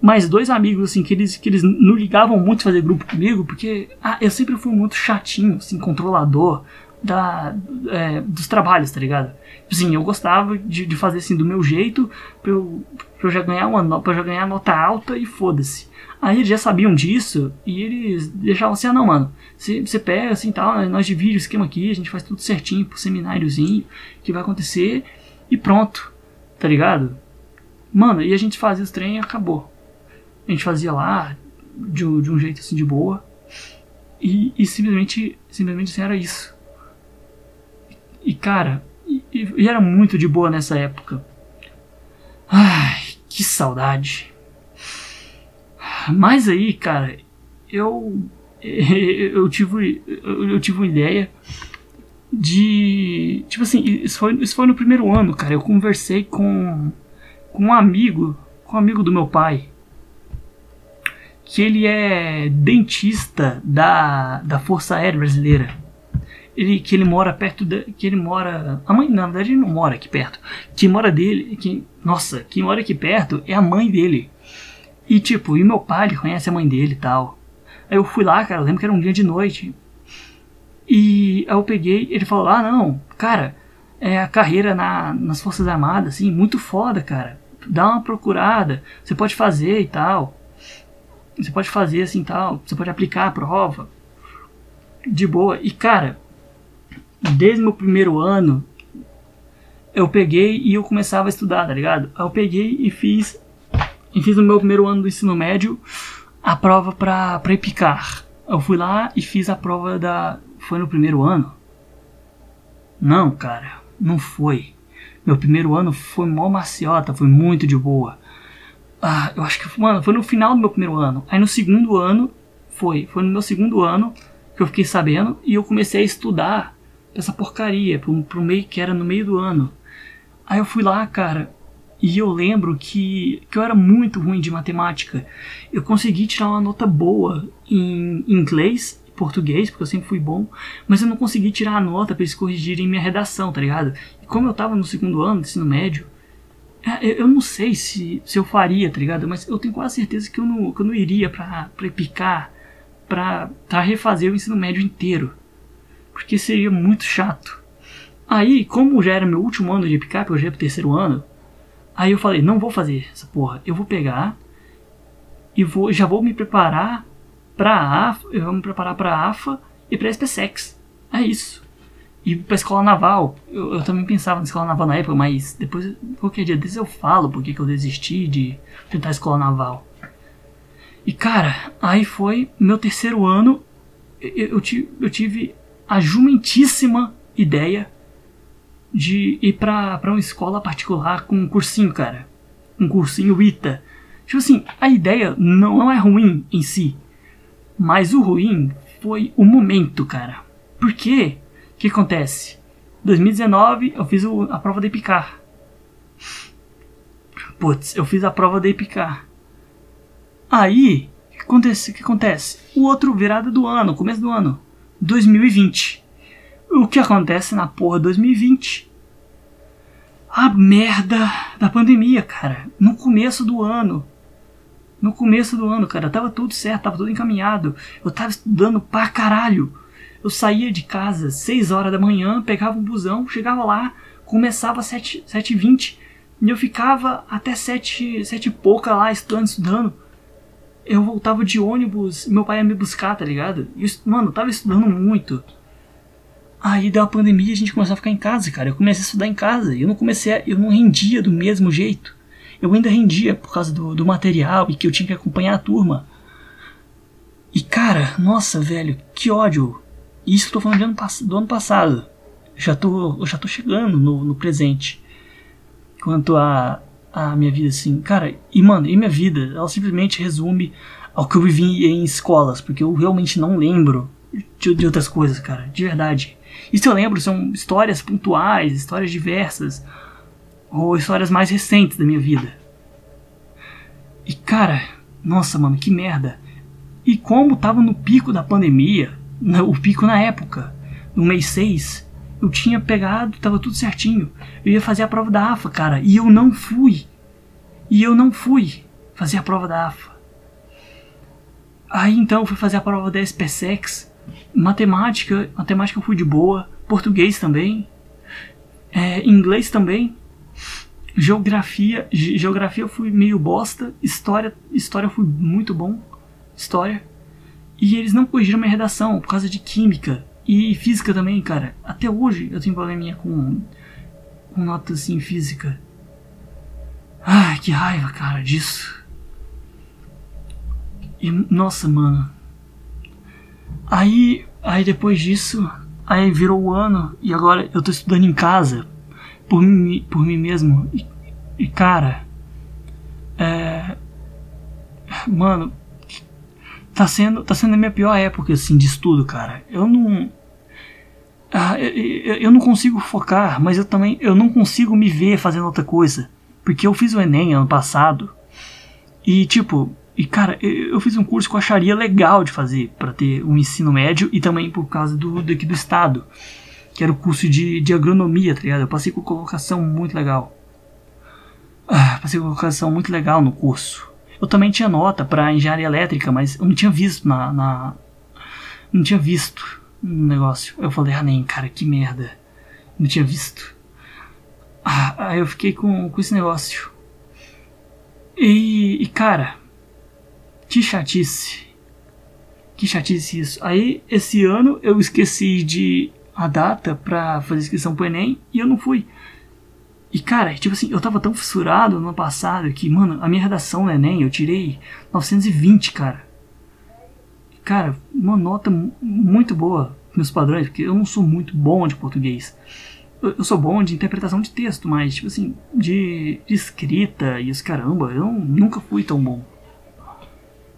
mais 0.00 0.28
dois 0.28 0.50
amigos, 0.50 0.90
assim, 0.90 1.02
que 1.02 1.14
eles, 1.14 1.36
que 1.36 1.48
eles 1.48 1.62
não 1.62 1.94
ligavam 1.94 2.38
muito 2.38 2.62
fazer 2.62 2.82
grupo 2.82 3.06
comigo, 3.06 3.44
porque 3.44 3.88
ah, 4.02 4.18
eu 4.20 4.30
sempre 4.30 4.56
fui 4.56 4.72
muito 4.72 4.94
chatinho, 4.94 5.56
assim, 5.56 5.78
controlador 5.78 6.62
da, 7.02 7.54
é, 7.88 8.20
dos 8.20 8.46
trabalhos, 8.46 8.90
tá 8.90 9.00
ligado? 9.00 9.32
Sim, 9.70 9.94
eu 9.94 10.02
gostava 10.02 10.58
de, 10.58 10.84
de 10.84 10.96
fazer 10.96 11.18
assim 11.18 11.36
do 11.36 11.44
meu 11.44 11.62
jeito, 11.62 12.10
pra 12.42 12.50
eu, 12.50 12.84
pra 13.18 13.28
eu 13.28 13.30
já 13.30 13.42
ganhar 13.42 13.66
uma 13.66 14.02
já 14.14 14.22
ganhar 14.22 14.46
nota 14.46 14.74
alta 14.74 15.16
e 15.16 15.24
foda-se. 15.24 15.88
Aí 16.20 16.36
eles 16.36 16.48
já 16.48 16.58
sabiam 16.58 16.94
disso 16.94 17.52
e 17.64 17.82
eles 17.82 18.28
deixavam 18.28 18.74
assim, 18.74 18.88
ah 18.88 18.92
não, 18.92 19.06
mano, 19.06 19.32
você 19.56 19.98
pega 19.98 20.32
assim 20.32 20.52
tal, 20.52 20.86
nós 20.88 21.06
dividimos 21.06 21.42
o 21.42 21.44
esquema 21.44 21.64
aqui, 21.64 21.90
a 21.90 21.94
gente 21.94 22.10
faz 22.10 22.22
tudo 22.22 22.40
certinho 22.42 22.84
pro 22.84 22.98
semináriozinho 22.98 23.84
que 24.22 24.32
vai 24.32 24.42
acontecer 24.42 25.04
e 25.50 25.56
pronto, 25.56 26.12
tá 26.58 26.68
ligado? 26.68 27.16
Mano, 27.92 28.20
e 28.20 28.34
a 28.34 28.36
gente 28.36 28.58
fazia 28.58 28.84
os 28.84 28.90
trem 28.90 29.16
e 29.16 29.18
acabou. 29.18 29.72
A 30.46 30.50
gente 30.50 30.62
fazia 30.62 30.92
lá 30.92 31.36
de, 31.74 32.04
de 32.20 32.30
um 32.30 32.38
jeito 32.38 32.60
assim 32.60 32.76
de 32.76 32.84
boa 32.84 33.24
e, 34.20 34.52
e 34.58 34.66
simplesmente, 34.66 35.38
simplesmente 35.50 35.90
assim, 35.90 36.02
era 36.02 36.16
isso. 36.16 36.54
E 38.22 38.34
cara, 38.34 38.82
e, 39.06 39.22
e, 39.32 39.68
era 39.68 39.80
muito 39.80 40.18
de 40.18 40.28
boa 40.28 40.50
nessa 40.50 40.78
época. 40.78 41.24
Ai, 42.48 43.00
que 43.28 43.42
saudade. 43.42 44.32
Mas 46.12 46.48
aí, 46.48 46.72
cara, 46.72 47.16
eu 47.70 48.22
eu 48.62 49.48
tive 49.48 50.02
eu 50.06 50.60
tive 50.60 50.78
uma 50.78 50.86
ideia 50.86 51.30
de 52.32 53.44
tipo 53.48 53.62
assim, 53.62 53.82
isso 53.82 54.18
foi, 54.18 54.34
isso 54.34 54.54
foi 54.54 54.66
no 54.66 54.74
primeiro 54.74 55.12
ano, 55.12 55.34
cara. 55.34 55.54
Eu 55.54 55.60
conversei 55.60 56.24
com 56.24 56.92
com 57.52 57.64
um 57.64 57.72
amigo, 57.72 58.36
com 58.64 58.76
um 58.76 58.78
amigo 58.78 59.02
do 59.02 59.10
meu 59.10 59.26
pai, 59.26 59.68
que 61.44 61.62
ele 61.62 61.86
é 61.86 62.48
dentista 62.48 63.60
da 63.64 64.40
da 64.42 64.58
Força 64.58 64.96
Aérea 64.96 65.18
Brasileira 65.18 65.79
ele, 66.56 66.80
que 66.80 66.94
ele 66.94 67.04
mora 67.04 67.32
perto 67.32 67.64
da. 67.64 67.82
Que 67.96 68.06
ele 68.06 68.16
mora. 68.16 68.82
A 68.86 68.92
mãe, 68.92 69.08
na 69.08 69.26
verdade, 69.26 69.52
ele 69.52 69.60
não 69.60 69.68
mora 69.68 69.94
aqui 69.94 70.08
perto. 70.08 70.40
Quem 70.76 70.88
mora 70.88 71.10
dele. 71.10 71.56
Quem, 71.56 71.86
nossa, 72.04 72.44
quem 72.48 72.62
mora 72.62 72.80
aqui 72.80 72.94
perto 72.94 73.42
é 73.46 73.54
a 73.54 73.62
mãe 73.62 73.90
dele. 73.90 74.30
E 75.08 75.18
tipo, 75.18 75.56
e 75.56 75.64
meu 75.64 75.78
pai 75.78 76.08
ele 76.08 76.16
conhece 76.16 76.48
a 76.48 76.52
mãe 76.52 76.66
dele 76.68 76.92
e 76.92 76.96
tal. 76.96 77.38
Aí 77.90 77.96
eu 77.96 78.04
fui 78.04 78.24
lá, 78.24 78.44
cara, 78.44 78.60
lembro 78.60 78.78
que 78.78 78.86
era 78.86 78.92
um 78.92 79.00
dia 79.00 79.12
de 79.12 79.24
noite. 79.24 79.74
E 80.88 81.44
aí 81.48 81.54
eu 81.54 81.62
peguei, 81.62 82.08
ele 82.10 82.24
falou: 82.24 82.48
Ah, 82.48 82.62
não, 82.62 83.00
cara, 83.16 83.56
é 84.00 84.20
a 84.20 84.28
carreira 84.28 84.74
na, 84.74 85.12
nas 85.14 85.40
Forças 85.40 85.66
Armadas, 85.68 86.14
assim, 86.14 86.30
muito 86.30 86.58
foda, 86.58 87.02
cara. 87.02 87.40
Dá 87.66 87.88
uma 87.88 88.02
procurada, 88.02 88.82
você 89.04 89.14
pode 89.14 89.34
fazer 89.34 89.80
e 89.80 89.86
tal. 89.86 90.36
Você 91.36 91.50
pode 91.50 91.70
fazer 91.70 92.02
assim 92.02 92.22
tal, 92.22 92.60
você 92.64 92.74
pode 92.74 92.90
aplicar 92.90 93.26
a 93.26 93.30
prova. 93.30 93.88
De 95.06 95.26
boa. 95.26 95.58
E 95.62 95.70
cara, 95.70 96.18
desde 97.20 97.62
meu 97.62 97.72
primeiro 97.72 98.18
ano, 98.18 98.64
eu 99.94 100.08
peguei 100.08 100.58
e 100.58 100.74
eu 100.74 100.82
começava 100.82 101.28
a 101.28 101.30
estudar, 101.30 101.66
tá 101.66 101.74
ligado? 101.74 102.10
Eu 102.18 102.30
peguei 102.30 102.76
e 102.80 102.90
fiz, 102.90 103.40
e 104.14 104.22
fiz 104.22 104.36
no 104.36 104.42
meu 104.42 104.58
primeiro 104.58 104.86
ano 104.86 105.02
do 105.02 105.08
ensino 105.08 105.34
médio 105.34 105.78
a 106.42 106.56
prova 106.56 106.92
pra, 106.92 107.38
pra 107.38 107.52
Epicar. 107.52 108.24
Eu 108.48 108.60
fui 108.60 108.76
lá 108.76 109.12
e 109.14 109.22
fiz 109.22 109.48
a 109.48 109.56
prova 109.56 109.98
da. 109.98 110.38
Foi 110.58 110.78
no 110.78 110.88
primeiro 110.88 111.22
ano? 111.22 111.52
Não, 113.00 113.30
cara, 113.30 113.80
não 114.00 114.18
foi. 114.18 114.74
Meu 115.24 115.36
primeiro 115.36 115.74
ano 115.74 115.92
foi 115.92 116.26
mó 116.26 116.48
maciota, 116.48 117.14
foi 117.14 117.28
muito 117.28 117.66
de 117.66 117.76
boa. 117.76 118.18
Ah, 119.00 119.32
eu 119.36 119.42
acho 119.42 119.60
que, 119.60 119.80
mano, 119.80 120.02
foi 120.02 120.12
no 120.12 120.22
final 120.22 120.54
do 120.54 120.60
meu 120.60 120.68
primeiro 120.68 120.96
ano. 120.96 121.24
Aí 121.28 121.38
no 121.38 121.46
segundo 121.46 121.96
ano, 121.96 122.30
foi. 122.68 123.06
Foi 123.06 123.22
no 123.22 123.30
meu 123.30 123.42
segundo 123.42 123.82
ano 123.82 124.12
que 124.56 124.62
eu 124.62 124.66
fiquei 124.66 124.84
sabendo 124.84 125.38
e 125.44 125.54
eu 125.54 125.64
comecei 125.64 126.02
a 126.02 126.04
estudar 126.04 126.76
essa 127.14 127.32
porcaria, 127.32 127.98
pro, 127.98 128.22
pro 128.22 128.42
meio 128.42 128.64
que 128.64 128.80
era 128.80 128.94
no 128.94 129.04
meio 129.04 129.24
do 129.24 129.38
ano. 129.38 129.72
Aí 130.46 130.58
eu 130.58 130.64
fui 130.64 130.82
lá, 130.82 131.06
cara, 131.06 131.54
e 132.02 132.18
eu 132.18 132.30
lembro 132.30 132.76
que, 132.76 133.42
que 133.50 133.58
eu 133.58 133.62
era 133.62 133.74
muito 133.74 134.18
ruim 134.20 134.40
de 134.40 134.50
matemática. 134.50 135.26
Eu 135.72 135.82
consegui 135.82 136.26
tirar 136.26 136.48
uma 136.48 136.60
nota 136.60 136.86
boa 136.86 137.48
em 137.70 138.24
inglês 138.26 139.02
e 139.06 139.10
português, 139.10 139.70
porque 139.70 139.82
eu 139.82 139.86
sempre 139.86 140.08
fui 140.08 140.18
bom, 140.18 140.46
mas 140.88 141.02
eu 141.02 141.08
não 141.08 141.16
consegui 141.16 141.50
tirar 141.50 141.76
a 141.76 141.80
nota 141.80 142.14
para 142.14 142.22
eles 142.22 142.34
corrigirem 142.34 142.88
minha 142.88 143.02
redação, 143.02 143.52
tá 143.52 143.60
ligado? 143.60 143.92
E 144.22 144.26
como 144.26 144.48
eu 144.48 144.54
tava 144.54 144.74
no 144.74 144.84
segundo 144.84 145.22
ano 145.22 145.42
do 145.42 145.46
ensino 145.46 145.66
médio, 145.66 146.06
é, 146.82 147.20
eu 147.20 147.28
não 147.28 147.42
sei 147.42 147.74
se, 147.74 148.22
se 148.24 148.38
eu 148.38 148.44
faria, 148.44 148.90
tá 148.90 148.98
ligado? 148.98 149.28
Mas 149.28 149.46
eu 149.46 149.58
tenho 149.58 149.74
quase 149.74 149.96
certeza 149.96 150.30
que 150.30 150.40
eu 150.40 150.46
não, 150.46 150.72
que 150.72 150.80
eu 150.80 150.86
não 150.86 150.94
iria 150.94 151.28
pra, 151.28 151.70
pra 151.76 151.90
picar, 151.90 152.50
pra, 153.06 153.50
pra 153.68 153.82
refazer 153.82 154.32
o 154.32 154.34
ensino 154.34 154.56
médio 154.56 154.82
inteiro 154.82 155.34
porque 156.20 156.38
seria 156.38 156.70
muito 156.70 157.04
chato. 157.04 157.62
Aí, 158.28 158.64
como 158.64 159.02
já 159.02 159.14
era 159.14 159.26
meu 159.26 159.40
último 159.40 159.72
ano 159.72 159.88
de 159.88 159.98
picape, 159.98 160.30
eu 160.30 160.38
já 160.38 160.44
ia 160.44 160.50
pro 160.50 160.60
terceiro 160.60 160.92
ano, 160.92 161.24
aí 161.96 162.12
eu 162.12 162.18
falei, 162.18 162.42
não 162.42 162.58
vou 162.58 162.70
fazer 162.70 163.08
essa 163.10 163.26
porra, 163.26 163.62
eu 163.64 163.74
vou 163.74 163.86
pegar 163.86 164.36
e 165.56 165.64
vou, 165.64 165.90
já 165.90 166.06
vou 166.06 166.22
me 166.22 166.34
preparar 166.34 167.06
pra 167.56 168.08
AFA, 168.10 168.28
eu 168.32 168.44
vou 168.44 168.52
me 168.52 168.62
preparar 168.62 168.94
pra 168.94 169.28
AFA 169.28 169.60
e 169.90 169.96
pra 169.96 170.12
SpaceX. 170.12 170.78
É 171.12 171.22
isso. 171.22 171.62
E 172.24 172.36
pra 172.36 172.54
escola 172.54 172.82
naval, 172.82 173.34
eu, 173.48 173.74
eu, 173.74 173.82
também 173.82 174.04
pensava 174.04 174.40
na 174.40 174.44
escola 174.44 174.66
naval 174.66 174.86
na 174.86 174.96
época, 174.96 175.14
mas 175.14 175.54
depois, 175.54 175.96
qualquer 176.20 176.44
dia 176.44 176.56
desses 176.56 176.76
eu 176.76 176.84
falo 176.84 177.30
porque 177.30 177.54
que 177.54 177.60
eu 177.60 177.66
desisti 177.66 178.28
de 178.28 178.58
tentar 178.90 179.08
a 179.08 179.12
escola 179.12 179.38
naval. 179.38 179.86
E 181.04 181.14
cara, 181.14 181.72
aí 181.80 182.04
foi 182.04 182.50
meu 182.60 182.76
terceiro 182.76 183.26
ano, 183.26 183.62
eu, 184.20 184.60
eu, 184.60 184.62
eu 185.00 185.10
tive 185.10 185.54
a 185.90 185.98
jumentíssima 185.98 187.12
ideia 187.36 187.90
de 188.94 189.40
ir 189.42 189.54
pra, 189.54 189.98
pra 189.98 190.12
uma 190.12 190.20
escola 190.20 190.60
particular 190.60 191.26
com 191.26 191.34
um 191.34 191.48
cursinho, 191.48 191.92
cara. 191.92 192.28
Um 192.78 192.88
cursinho 192.88 193.42
ITA. 193.42 193.82
Tipo 194.24 194.38
assim, 194.38 194.64
a 194.80 194.88
ideia 194.88 195.34
não 195.36 195.90
é 195.90 195.98
ruim 195.98 196.46
em 196.52 196.62
si. 196.62 196.96
Mas 197.76 198.14
o 198.14 198.22
ruim 198.22 198.70
foi 199.02 199.32
o 199.36 199.44
momento, 199.44 200.06
cara. 200.06 200.44
Por 200.78 200.92
quê? 200.92 201.38
O 201.72 201.78
que 201.78 201.88
acontece? 201.88 202.56
2019 203.02 203.94
eu 203.96 204.04
fiz 204.04 204.22
o, 204.22 204.42
a 204.42 204.60
prova 204.60 204.80
da 204.80 204.86
Epicar. 204.86 205.40
Putz, 207.58 207.96
eu 207.96 208.04
fiz 208.04 208.22
a 208.22 208.30
prova 208.30 208.60
da 208.60 208.68
Epicar. 208.68 209.26
Aí, 210.48 211.10
o 211.26 211.32
que 211.32 211.40
acontece? 211.40 211.90
O 211.90 211.94
que 211.94 212.02
acontece? 212.04 212.60
O 212.76 212.84
outro 212.84 213.12
virada 213.12 213.50
do 213.50 213.66
ano, 213.66 213.96
começo 213.96 214.20
do 214.20 214.30
ano. 214.30 214.69
2020. 215.00 216.04
O 216.70 216.86
que 216.86 216.98
acontece 216.98 217.54
na 217.54 217.66
porra 217.66 217.98
2020? 217.98 218.90
A 220.28 220.50
merda 220.50 221.30
da 221.58 221.68
pandemia, 221.68 222.22
cara. 222.22 222.68
No 222.78 222.94
começo 222.94 223.44
do 223.44 223.62
ano. 223.62 224.06
No 225.00 225.12
começo 225.12 225.56
do 225.56 225.66
ano, 225.66 225.86
cara, 225.86 226.10
tava 226.10 226.28
tudo 226.28 226.52
certo, 226.52 226.82
tava 226.82 226.98
tudo 226.98 227.10
encaminhado. 227.10 227.74
Eu 228.04 228.10
tava 228.10 228.28
estudando 228.30 228.80
pra 228.80 229.08
caralho. 229.08 229.72
Eu 230.22 230.28
saía 230.28 230.70
de 230.70 230.82
casa 230.82 231.30
6 231.30 231.70
horas 231.70 231.90
da 231.90 231.98
manhã, 231.98 232.42
pegava 232.42 232.78
um 232.78 232.82
busão, 232.82 233.26
chegava 233.26 233.64
lá, 233.64 233.94
começava 234.26 234.80
às 234.80 234.86
7, 234.86 235.24
7h20 235.26 235.96
e 236.42 236.50
eu 236.50 236.56
ficava 236.56 237.24
até 237.28 237.54
7, 237.54 238.24
7 238.24 238.46
e 238.46 238.52
pouca 238.52 238.94
lá 238.94 239.10
estudando, 239.10 239.46
estudando 239.46 239.94
eu 240.90 241.04
voltava 241.04 241.44
de 241.44 241.60
ônibus, 241.60 242.26
meu 242.26 242.44
pai 242.44 242.58
ia 242.58 242.64
me 242.64 242.74
buscar, 242.74 243.14
tá 243.14 243.24
ligado? 243.24 243.68
E, 243.76 243.86
mano, 244.04 244.30
eu 244.30 244.32
tava 244.32 244.50
estudando 244.50 244.88
muito. 244.88 245.40
Aí 246.60 246.90
deu 246.90 247.04
a 247.04 247.06
pandemia 247.06 247.52
a 247.52 247.56
gente 247.56 247.72
começou 247.72 247.92
a 247.94 247.96
ficar 247.96 248.10
em 248.10 248.16
casa, 248.16 248.50
cara. 248.50 248.70
Eu 248.70 248.74
comecei 248.74 249.02
a 249.02 249.04
estudar 249.04 249.28
em 249.28 249.32
casa. 249.32 249.76
Eu 249.76 249.86
não 249.86 249.94
comecei 249.94 250.32
a, 250.32 250.42
eu 250.44 250.58
não 250.58 250.68
rendia 250.68 251.22
do 251.22 251.30
mesmo 251.30 251.70
jeito. 251.70 252.16
Eu 252.60 252.74
ainda 252.74 252.90
rendia 252.90 253.36
por 253.36 253.52
causa 253.52 253.72
do, 253.72 253.94
do 253.94 254.04
material 254.04 254.66
e 254.68 254.74
que 254.74 254.84
eu 254.84 254.90
tinha 254.90 255.06
que 255.06 255.12
acompanhar 255.12 255.54
a 255.54 255.58
turma. 255.58 256.08
E 257.54 257.60
cara, 257.60 258.16
nossa, 258.18 258.60
velho, 258.60 258.98
que 259.14 259.30
ódio. 259.30 259.80
Isso 260.26 260.48
eu 260.48 260.52
tô 260.54 260.60
falando 260.60 260.82
ano, 260.82 260.96
do 261.22 261.36
ano 261.36 261.46
passado. 261.46 262.04
Já 262.56 262.74
tô, 262.74 263.16
eu 263.20 263.26
já 263.26 263.38
tô 263.38 263.46
chegando 263.46 263.96
no, 263.96 264.24
no 264.24 264.34
presente. 264.34 265.00
Quanto 266.02 266.36
a, 266.36 266.82
a 267.12 267.34
minha 267.34 267.50
vida 267.50 267.68
assim. 267.68 268.00
Cara, 268.00 268.34
e 268.52 268.62
mano, 268.62 268.86
e 268.86 268.96
minha 268.96 269.10
vida, 269.10 269.52
ela 269.54 269.68
simplesmente 269.68 270.22
resume 270.22 270.72
ao 271.14 271.28
que 271.28 271.36
eu 271.36 271.42
vivi 271.42 271.86
em 271.86 272.04
escolas, 272.04 272.60
porque 272.60 272.82
eu 272.82 272.92
realmente 272.94 273.40
não 273.40 273.56
lembro 273.56 274.10
de, 274.58 274.74
de 274.74 274.86
outras 274.86 275.08
coisas, 275.08 275.38
cara, 275.40 275.68
de 275.72 275.84
verdade. 275.84 276.36
Isso 276.72 276.88
eu 276.88 276.94
lembro 276.94 277.20
são 277.20 277.52
histórias 277.52 278.00
pontuais, 278.00 278.72
histórias 278.72 279.10
diversas, 279.10 279.84
ou 280.70 280.96
histórias 280.96 281.30
mais 281.30 281.50
recentes 281.50 281.96
da 281.96 282.04
minha 282.04 282.20
vida. 282.20 282.54
E 284.24 284.34
cara, 284.34 284.82
nossa, 285.22 285.58
mano, 285.58 285.76
que 285.76 285.90
merda. 285.90 286.38
E 287.04 287.16
como 287.16 287.56
tava 287.56 287.80
no 287.80 287.94
pico 287.94 288.32
da 288.32 288.42
pandemia, 288.42 289.18
o 289.66 289.72
pico 289.72 290.06
na 290.06 290.20
época, 290.20 290.74
no 291.14 291.24
mês 291.24 291.46
6, 291.46 292.08
eu 292.40 292.48
tinha 292.48 292.80
pegado, 292.80 293.38
tava 293.38 293.58
tudo 293.58 293.74
certinho. 293.74 294.32
Eu 294.64 294.72
ia 294.72 294.80
fazer 294.80 295.02
a 295.02 295.08
prova 295.08 295.30
da 295.30 295.52
AFA, 295.52 295.68
cara, 295.68 296.00
e 296.00 296.16
eu 296.16 296.30
não 296.30 296.52
fui. 296.52 297.06
E 297.90 298.02
eu 298.02 298.14
não 298.14 298.32
fui 298.32 298.84
fazer 299.14 299.36
a 299.36 299.42
prova 299.42 299.68
da 299.68 299.88
AFA. 299.88 300.10
Aí 301.90 302.16
então 302.16 302.40
eu 302.40 302.46
fui 302.46 302.56
fazer 302.56 302.76
a 302.76 302.80
prova 302.80 303.10
da 303.10 303.20
SPSEX. 303.20 304.10
Matemática, 304.54 305.50
matemática 305.56 305.98
eu 305.98 306.02
fui 306.02 306.16
de 306.16 306.24
boa. 306.24 306.70
Português 306.88 307.38
também. 307.38 307.86
É, 308.92 309.26
inglês 309.28 309.70
também. 309.70 310.16
Geografia, 311.16 312.08
geografia 312.12 312.84
eu 312.84 312.88
fui 312.88 313.10
meio 313.10 313.38
bosta. 313.38 313.92
História, 314.00 314.54
história 314.72 315.06
eu 315.06 315.10
fui 315.10 315.24
muito 315.24 315.74
bom. 315.74 316.00
História. 316.56 317.02
E 317.78 317.96
eles 317.96 318.12
não 318.12 318.24
corrigiram 318.24 318.58
minha 318.58 318.70
redação 318.70 319.20
por 319.20 319.28
causa 319.28 319.48
de 319.48 319.58
química. 319.58 320.24
E 320.52 320.74
física 320.74 321.14
também, 321.14 321.40
cara. 321.40 321.76
Até 321.84 322.10
hoje 322.10 322.48
eu 322.50 322.60
tenho 322.60 322.74
probleminha 322.74 323.14
com, 323.14 323.60
com 324.52 324.64
notas 324.64 325.08
em 325.08 325.20
física. 325.20 325.80
Ai, 327.24 327.56
que 327.60 327.70
raiva, 327.70 328.10
cara, 328.10 328.42
disso. 328.42 329.00
E, 331.20 331.30
nossa, 331.30 331.86
mano. 331.86 332.28
Aí, 333.86 334.44
aí 334.60 334.82
depois 334.82 335.20
disso, 335.20 335.70
aí 336.04 336.32
virou 336.32 336.60
o 336.60 336.74
ano 336.74 337.16
e 337.22 337.32
agora 337.32 337.70
eu 337.72 337.80
tô 337.80 337.92
estudando 337.92 338.24
em 338.24 338.32
casa 338.32 338.88
por 339.48 339.62
mim, 339.62 340.04
por 340.10 340.26
mim 340.26 340.36
mesmo. 340.36 340.90
E, 340.92 341.06
e 341.60 341.68
cara, 341.68 342.24
é, 343.38 343.96
mano, 345.28 345.72
tá 346.92 347.06
sendo, 347.06 347.44
tá 347.44 347.54
sendo 347.54 347.74
a 347.74 347.76
minha 347.76 347.92
pior 347.92 348.16
época 348.16 348.52
assim 348.52 348.76
de 348.76 348.86
estudo, 348.86 349.24
cara. 349.24 349.62
Eu 349.70 349.86
não 349.86 350.39
ah, 351.52 351.78
eu, 351.78 352.34
eu 352.34 352.50
não 352.50 352.60
consigo 352.60 353.00
focar, 353.00 353.60
mas 353.60 353.76
eu 353.76 353.84
também 353.84 354.16
eu 354.20 354.34
não 354.34 354.48
consigo 354.48 354.94
me 354.94 355.08
ver 355.08 355.36
fazendo 355.36 355.66
outra 355.66 355.82
coisa, 355.82 356.30
porque 356.64 356.86
eu 356.86 356.94
fiz 356.94 357.12
o 357.14 357.20
ENEM 357.20 357.54
ano 357.54 357.66
passado. 357.66 358.30
E 359.26 359.44
tipo, 359.46 359.94
e 360.16 360.24
cara, 360.24 360.56
eu 360.60 361.00
fiz 361.00 361.16
um 361.16 361.24
curso 361.24 361.48
que 361.48 361.54
eu 361.54 361.58
acharia 361.58 361.94
legal 361.94 362.44
de 362.44 362.52
fazer 362.52 362.92
para 362.98 363.12
ter 363.12 363.44
um 363.44 363.56
ensino 363.56 363.92
médio 363.92 364.28
e 364.32 364.40
também 364.40 364.70
por 364.70 364.84
causa 364.84 365.16
do 365.16 365.42
daqui 365.42 365.66
do 365.66 365.74
estado, 365.74 366.24
que 366.94 367.02
era 367.02 367.12
o 367.12 367.16
curso 367.16 367.48
de, 367.48 367.80
de 367.80 367.92
agronomia, 367.92 368.54
tá 368.54 368.60
ligado? 368.60 368.82
Eu 368.82 368.88
passei 368.88 369.10
com 369.10 369.20
colocação 369.20 369.82
muito 369.82 370.14
legal. 370.14 370.56
Ah, 371.88 372.20
passei 372.22 372.38
com 372.38 372.46
colocação 372.46 372.90
muito 372.92 373.10
legal 373.10 373.42
no 373.42 373.50
curso. 373.50 374.08
Eu 374.40 374.46
também 374.46 374.70
tinha 374.70 374.88
nota 374.88 375.24
para 375.24 375.52
engenharia 375.52 375.86
elétrica, 375.86 376.30
mas 376.30 376.58
eu 376.58 376.64
não 376.64 376.74
tinha 376.74 376.90
visto 376.90 377.26
na, 377.26 377.52
na 377.52 377.94
não 378.92 379.02
tinha 379.02 379.18
visto 379.18 379.79
no 380.02 380.26
negócio. 380.26 380.74
Eu 380.78 380.90
falei, 380.90 381.14
ah 381.14 381.22
nem, 381.22 381.42
cara, 381.44 381.68
que 381.68 381.84
merda. 381.84 382.38
Não 382.98 383.06
tinha 383.06 383.24
visto. 383.24 383.74
Ah, 384.84 385.14
aí 385.28 385.38
eu 385.38 385.46
fiquei 385.46 385.72
com, 385.72 386.08
com 386.08 386.20
esse 386.20 386.34
negócio. 386.34 386.90
E, 388.36 389.02
e 389.02 389.06
cara, 389.06 389.56
que 390.68 390.82
chatice. 390.82 391.66
Que 392.76 392.86
chatice 392.86 393.38
isso. 393.38 393.64
Aí, 393.64 394.02
esse 394.08 394.44
ano, 394.44 394.78
eu 394.82 394.98
esqueci 394.98 395.62
de 395.62 396.12
a 396.34 396.46
data 396.46 396.94
pra 396.94 397.42
fazer 397.42 397.60
inscrição 397.60 397.94
pro 397.94 398.06
Enem 398.06 398.38
e 398.52 398.60
eu 398.60 398.66
não 398.66 398.78
fui. 398.78 399.06
E 400.12 400.18
cara, 400.18 400.54
tipo 400.54 400.72
assim, 400.74 400.90
eu 400.90 401.00
tava 401.00 401.20
tão 401.20 401.34
fissurado 401.34 402.00
no 402.00 402.08
ano 402.08 402.14
passado 402.14 402.72
que, 402.72 402.88
mano, 402.88 403.18
a 403.22 403.28
minha 403.28 403.42
redação 403.42 403.84
no 403.84 403.90
Enem 403.90 404.22
eu 404.22 404.30
tirei 404.30 404.78
920, 405.12 405.92
cara. 405.92 406.29
Cara, 407.64 407.96
uma 408.12 408.36
nota 408.36 408.70
muito 409.00 409.54
boa 409.54 409.96
meus 410.16 410.30
padrões, 410.30 410.66
porque 410.68 410.82
eu 410.82 410.94
não 410.94 411.04
sou 411.04 411.22
muito 411.22 411.56
bom 411.56 411.86
de 411.86 411.94
português. 411.96 412.56
Eu, 413.22 413.34
eu 413.38 413.44
sou 413.44 413.58
bom 413.58 413.82
de 413.82 413.94
interpretação 413.94 414.40
de 414.40 414.50
texto, 414.50 414.88
mas, 414.88 415.14
tipo 415.14 415.26
assim, 415.26 415.54
de, 415.74 416.40
de 416.46 416.54
escrita 416.54 417.40
e 417.40 417.50
os 417.50 417.62
caramba, 417.62 418.10
eu 418.12 418.26
nunca 418.26 418.80
fui 418.80 419.04
tão 419.04 419.22
bom. 419.22 419.44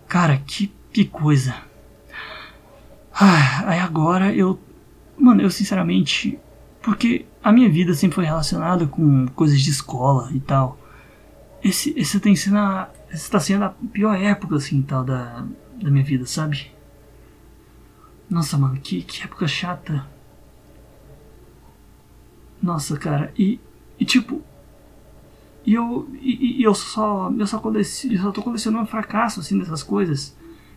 Cara, 0.09 0.37
que, 0.37 0.73
que 0.93 1.05
coisa. 1.05 1.55
Ah, 3.15 3.65
aí 3.67 3.79
agora 3.79 4.35
eu. 4.35 4.59
Mano, 5.19 5.41
eu 5.43 5.51
sinceramente. 5.51 6.39
Porque 6.83 7.27
a 7.43 7.53
minha 7.53 7.71
vida 7.71 7.95
sempre 7.95 8.17
foi 8.17 8.25
relacionada 8.25 8.87
com 8.87 9.27
coisas 9.29 9.61
de 9.61 9.71
escola 9.71 10.31
e 10.35 10.41
tal. 10.41 10.79
Esse, 11.63 11.95
esse 11.97 12.19
tem 12.19 12.35
sido 12.35 12.57
a, 12.57 12.91
esse 13.13 13.31
tá 13.31 13.39
sendo 13.39 13.65
a 13.65 13.69
pior 13.93 14.15
época, 14.17 14.57
assim, 14.57 14.83
tal, 14.83 15.05
da, 15.05 15.45
da 15.85 15.91
minha 15.91 16.05
vida, 16.05 16.27
sabe? 16.27 16.71
Nossa, 18.29 18.57
mano, 18.57 18.81
que, 18.81 19.03
que 19.03 19.23
época 19.23 19.47
chata. 19.47 20.07
Nossa, 22.63 22.97
cara, 22.97 23.33
e, 23.37 23.61
e 23.99 24.05
tipo, 24.05 24.43
e 25.65 25.75
eu, 25.75 26.09
e, 26.21 26.61
e 26.61 26.63
eu 26.63 26.75
só 26.75 27.31
eu 27.31 27.47
só, 27.47 27.61
eu 27.65 28.19
só 28.19 28.31
tô 28.33 28.43
colecionando 28.43 28.87
fracasso 28.87 29.41
assim 29.41 29.59
dessas 29.59 29.83
coisas. 29.83 30.37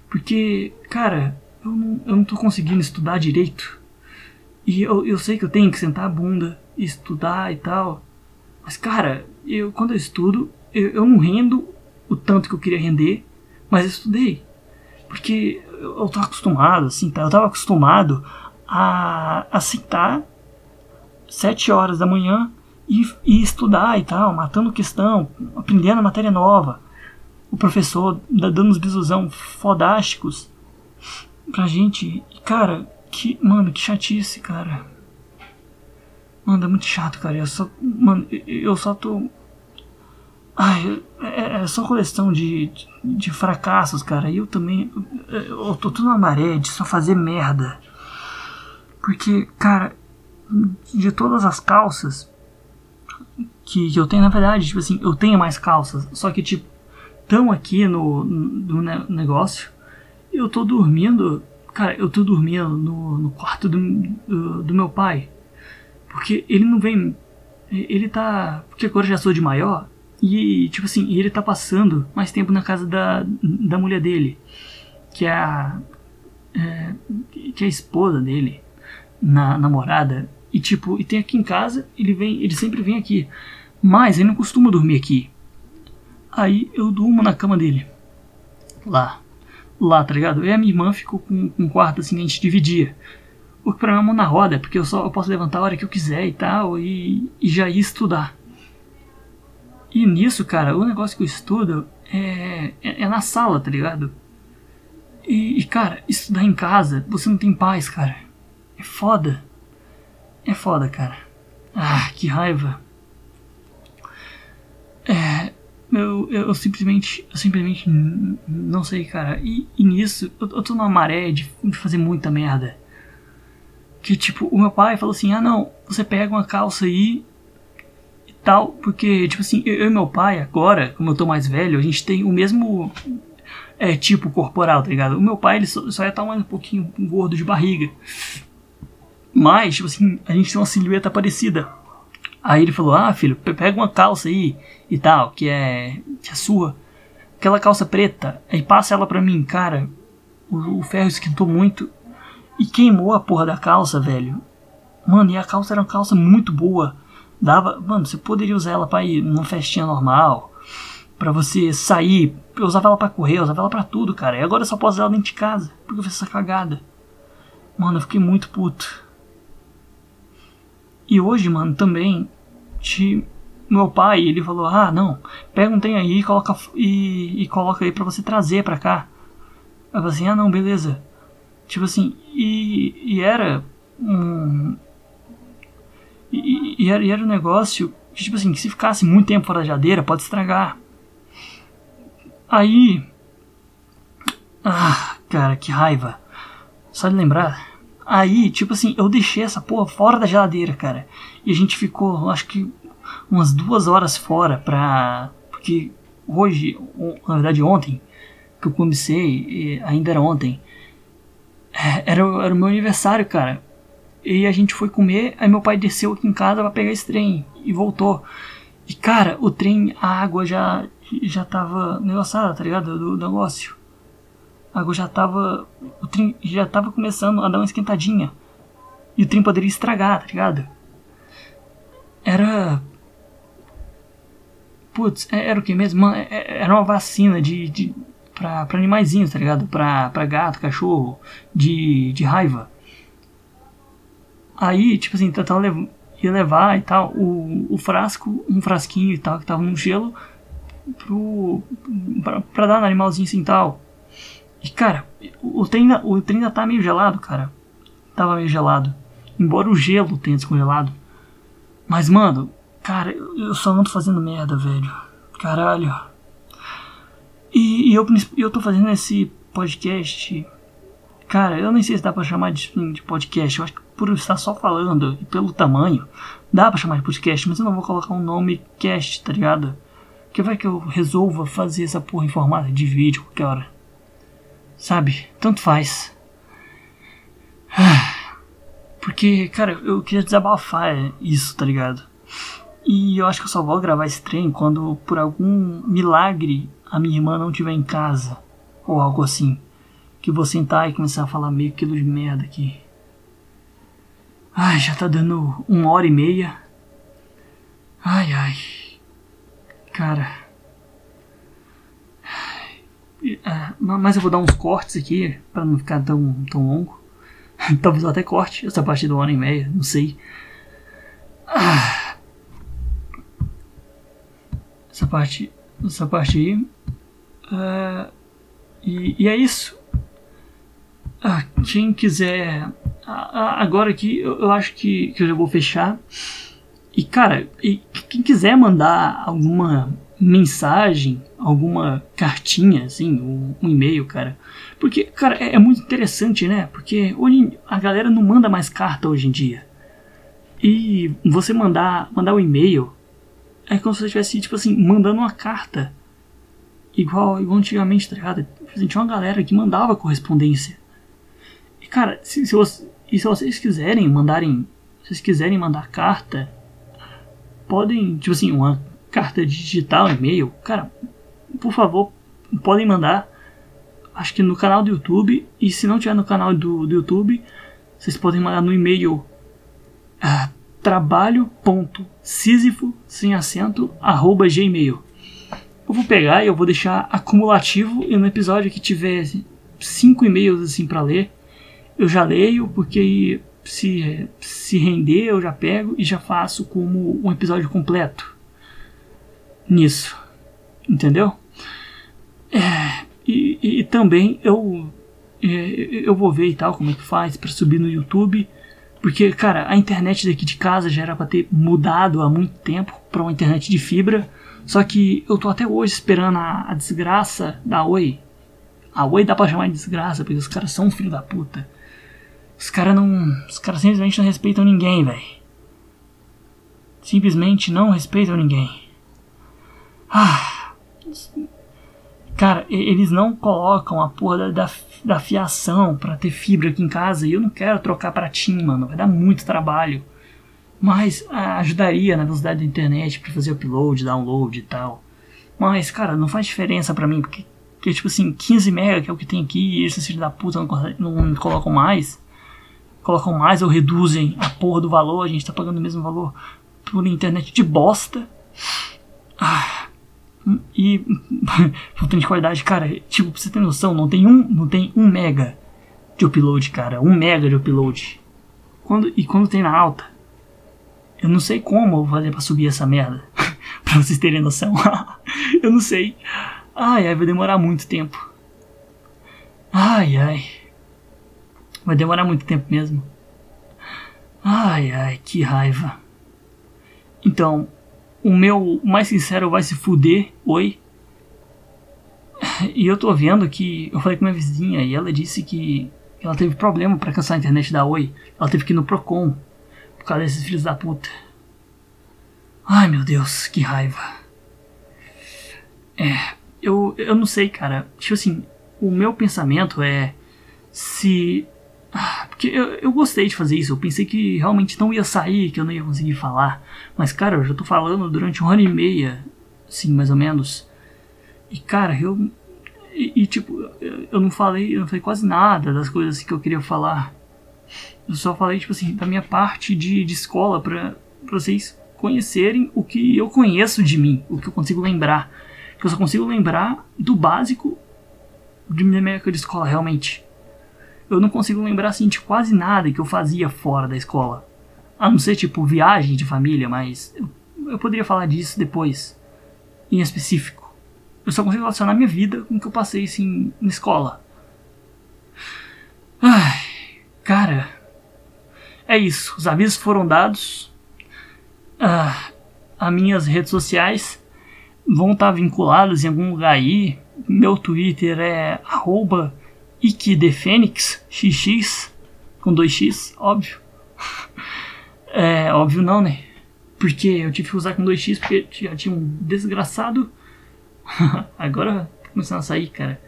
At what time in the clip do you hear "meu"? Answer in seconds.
64.73-64.89, 124.59-124.71, 129.89-130.07, 135.21-135.35, 173.69-173.89, 212.57-212.67, 215.47-215.61, 488.31-488.81, 502.87-503.03, 508.89-509.13, 567.27-567.57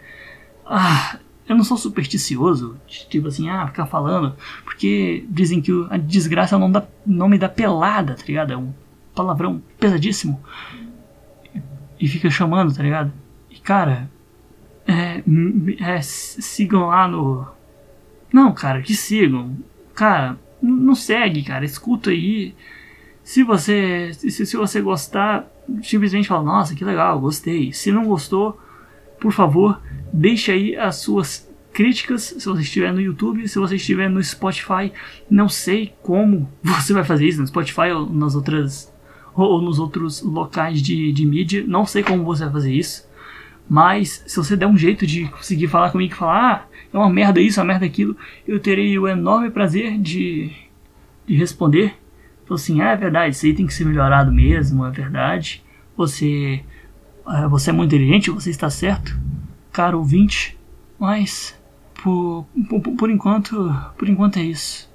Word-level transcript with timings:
Ah, 0.65 1.19
eu 1.49 1.53
não 1.53 1.65
sou 1.65 1.75
supersticioso, 1.75 2.79
tipo 2.87 3.27
assim, 3.27 3.49
ah, 3.49 3.67
ficar 3.67 3.87
falando, 3.87 4.37
porque 4.63 5.25
dizem 5.29 5.61
que 5.61 5.71
a 5.89 5.97
desgraça 5.97 6.55
é 6.55 6.57
o 6.57 6.83
nome 7.05 7.37
da 7.37 7.49
pelada, 7.49 8.15
tá 8.15 8.23
ligado? 8.25 8.53
É 8.53 8.57
um 8.57 8.73
palavrão 9.13 9.61
pesadíssimo. 9.77 10.41
E 11.99 12.07
fica 12.07 12.29
chamando, 12.29 12.73
tá 12.73 12.83
ligado? 12.83 13.11
E 13.49 13.59
cara, 13.59 14.09
é, 14.87 15.21
é, 15.79 16.01
sigam 16.01 16.87
lá 16.87 17.07
no. 17.07 17.45
Não, 18.31 18.53
cara, 18.53 18.81
que 18.81 18.95
sigam. 18.95 19.57
Cara, 19.93 20.37
não 20.61 20.95
segue, 20.95 21.43
cara. 21.43 21.65
Escuta 21.65 22.09
aí. 22.09 22.55
Se 23.23 23.43
você, 23.43 24.11
se, 24.13 24.45
se 24.45 24.55
você 24.55 24.81
gostar, 24.81 25.45
simplesmente 25.83 26.27
fala: 26.27 26.43
Nossa, 26.43 26.73
que 26.73 26.85
legal, 26.85 27.19
gostei. 27.19 27.73
Se 27.73 27.91
não 27.91 28.05
gostou, 28.05 28.57
por 29.19 29.33
favor, 29.33 29.81
deixe 30.13 30.51
aí 30.51 30.75
as 30.77 30.95
suas 30.97 31.47
críticas 31.73 32.23
se 32.23 32.45
você 32.45 32.61
estiver 32.61 32.91
no 32.91 33.01
YouTube, 33.01 33.47
se 33.47 33.59
você 33.59 33.75
estiver 33.75 34.09
no 34.09 34.23
Spotify. 34.23 34.91
Não 35.29 35.49
sei 35.49 35.93
como 36.01 36.49
você 36.63 36.93
vai 36.93 37.03
fazer 37.03 37.27
isso 37.27 37.41
no 37.41 37.47
Spotify 37.47 37.91
ou 37.93 38.09
nas 38.09 38.35
outras 38.35 38.93
ou 39.35 39.61
nos 39.61 39.77
outros 39.77 40.23
locais 40.23 40.81
de, 40.81 41.11
de 41.11 41.25
mídia. 41.25 41.63
Não 41.67 41.85
sei 41.85 42.01
como 42.01 42.23
você 42.23 42.45
vai 42.45 42.53
fazer 42.53 42.73
isso. 42.73 43.06
Mas 43.69 44.23
se 44.25 44.37
você 44.37 44.55
der 44.55 44.67
um 44.67 44.77
jeito 44.77 45.05
de 45.05 45.25
conseguir 45.25 45.67
falar 45.67 45.91
comigo 45.91 46.13
e 46.13 46.17
falar, 46.17 46.53
ah, 46.53 46.77
é 46.93 46.97
uma 46.97 47.09
merda 47.09 47.41
isso, 47.41 47.59
é 47.59 47.63
uma 47.63 47.67
merda 47.67 47.85
aquilo, 47.85 48.15
eu 48.47 48.59
terei 48.59 48.97
o 48.97 49.07
enorme 49.07 49.49
prazer 49.49 49.97
de, 49.99 50.51
de 51.25 51.35
responder. 51.35 51.97
Então 52.43 52.55
assim, 52.55 52.81
ah, 52.81 52.91
é 52.91 52.95
verdade, 52.95 53.35
isso 53.35 53.45
aí 53.45 53.53
tem 53.53 53.67
que 53.67 53.73
ser 53.73 53.85
melhorado 53.85 54.31
mesmo, 54.31 54.85
é 54.85 54.91
verdade. 54.91 55.63
Você, 55.97 56.63
uh, 57.25 57.49
você 57.49 57.71
é 57.71 57.73
muito 57.73 57.93
inteligente, 57.93 58.31
você 58.31 58.49
está 58.49 58.69
certo, 58.69 59.19
caro 59.71 59.97
ouvinte. 59.97 60.57
Mas 60.97 61.59
por, 62.01 62.45
por, 62.69 62.81
por 62.81 63.09
enquanto, 63.09 63.73
por 63.97 64.07
enquanto 64.07 64.37
é 64.37 64.43
isso. 64.43 64.89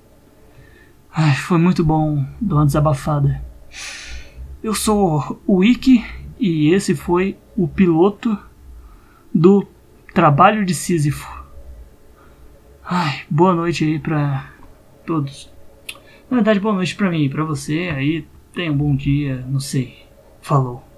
Ai, 1.14 1.34
foi 1.34 1.58
muito 1.58 1.84
bom 1.84 2.24
dar 2.40 2.56
uma 2.56 2.66
desabafada. 2.66 3.44
Eu 4.62 4.74
sou 4.74 5.42
o 5.46 5.56
Wiki 5.56 6.04
e 6.38 6.72
esse 6.72 6.94
foi 6.94 7.36
o 7.56 7.68
piloto 7.68 8.38
do 9.34 9.66
trabalho 10.12 10.64
de 10.64 10.74
Sísifo. 10.74 11.42
Ai, 12.84 13.22
boa 13.30 13.54
noite 13.54 13.84
aí 13.84 13.98
pra 13.98 14.50
todos. 15.06 15.50
Na 16.30 16.36
verdade, 16.36 16.60
boa 16.60 16.74
noite 16.74 16.94
pra 16.94 17.10
mim, 17.10 17.28
pra 17.28 17.44
você. 17.44 17.92
Aí, 17.94 18.26
tenha 18.54 18.72
um 18.72 18.76
bom 18.76 18.94
dia, 18.94 19.44
não 19.48 19.60
sei. 19.60 20.06
Falou. 20.40 20.91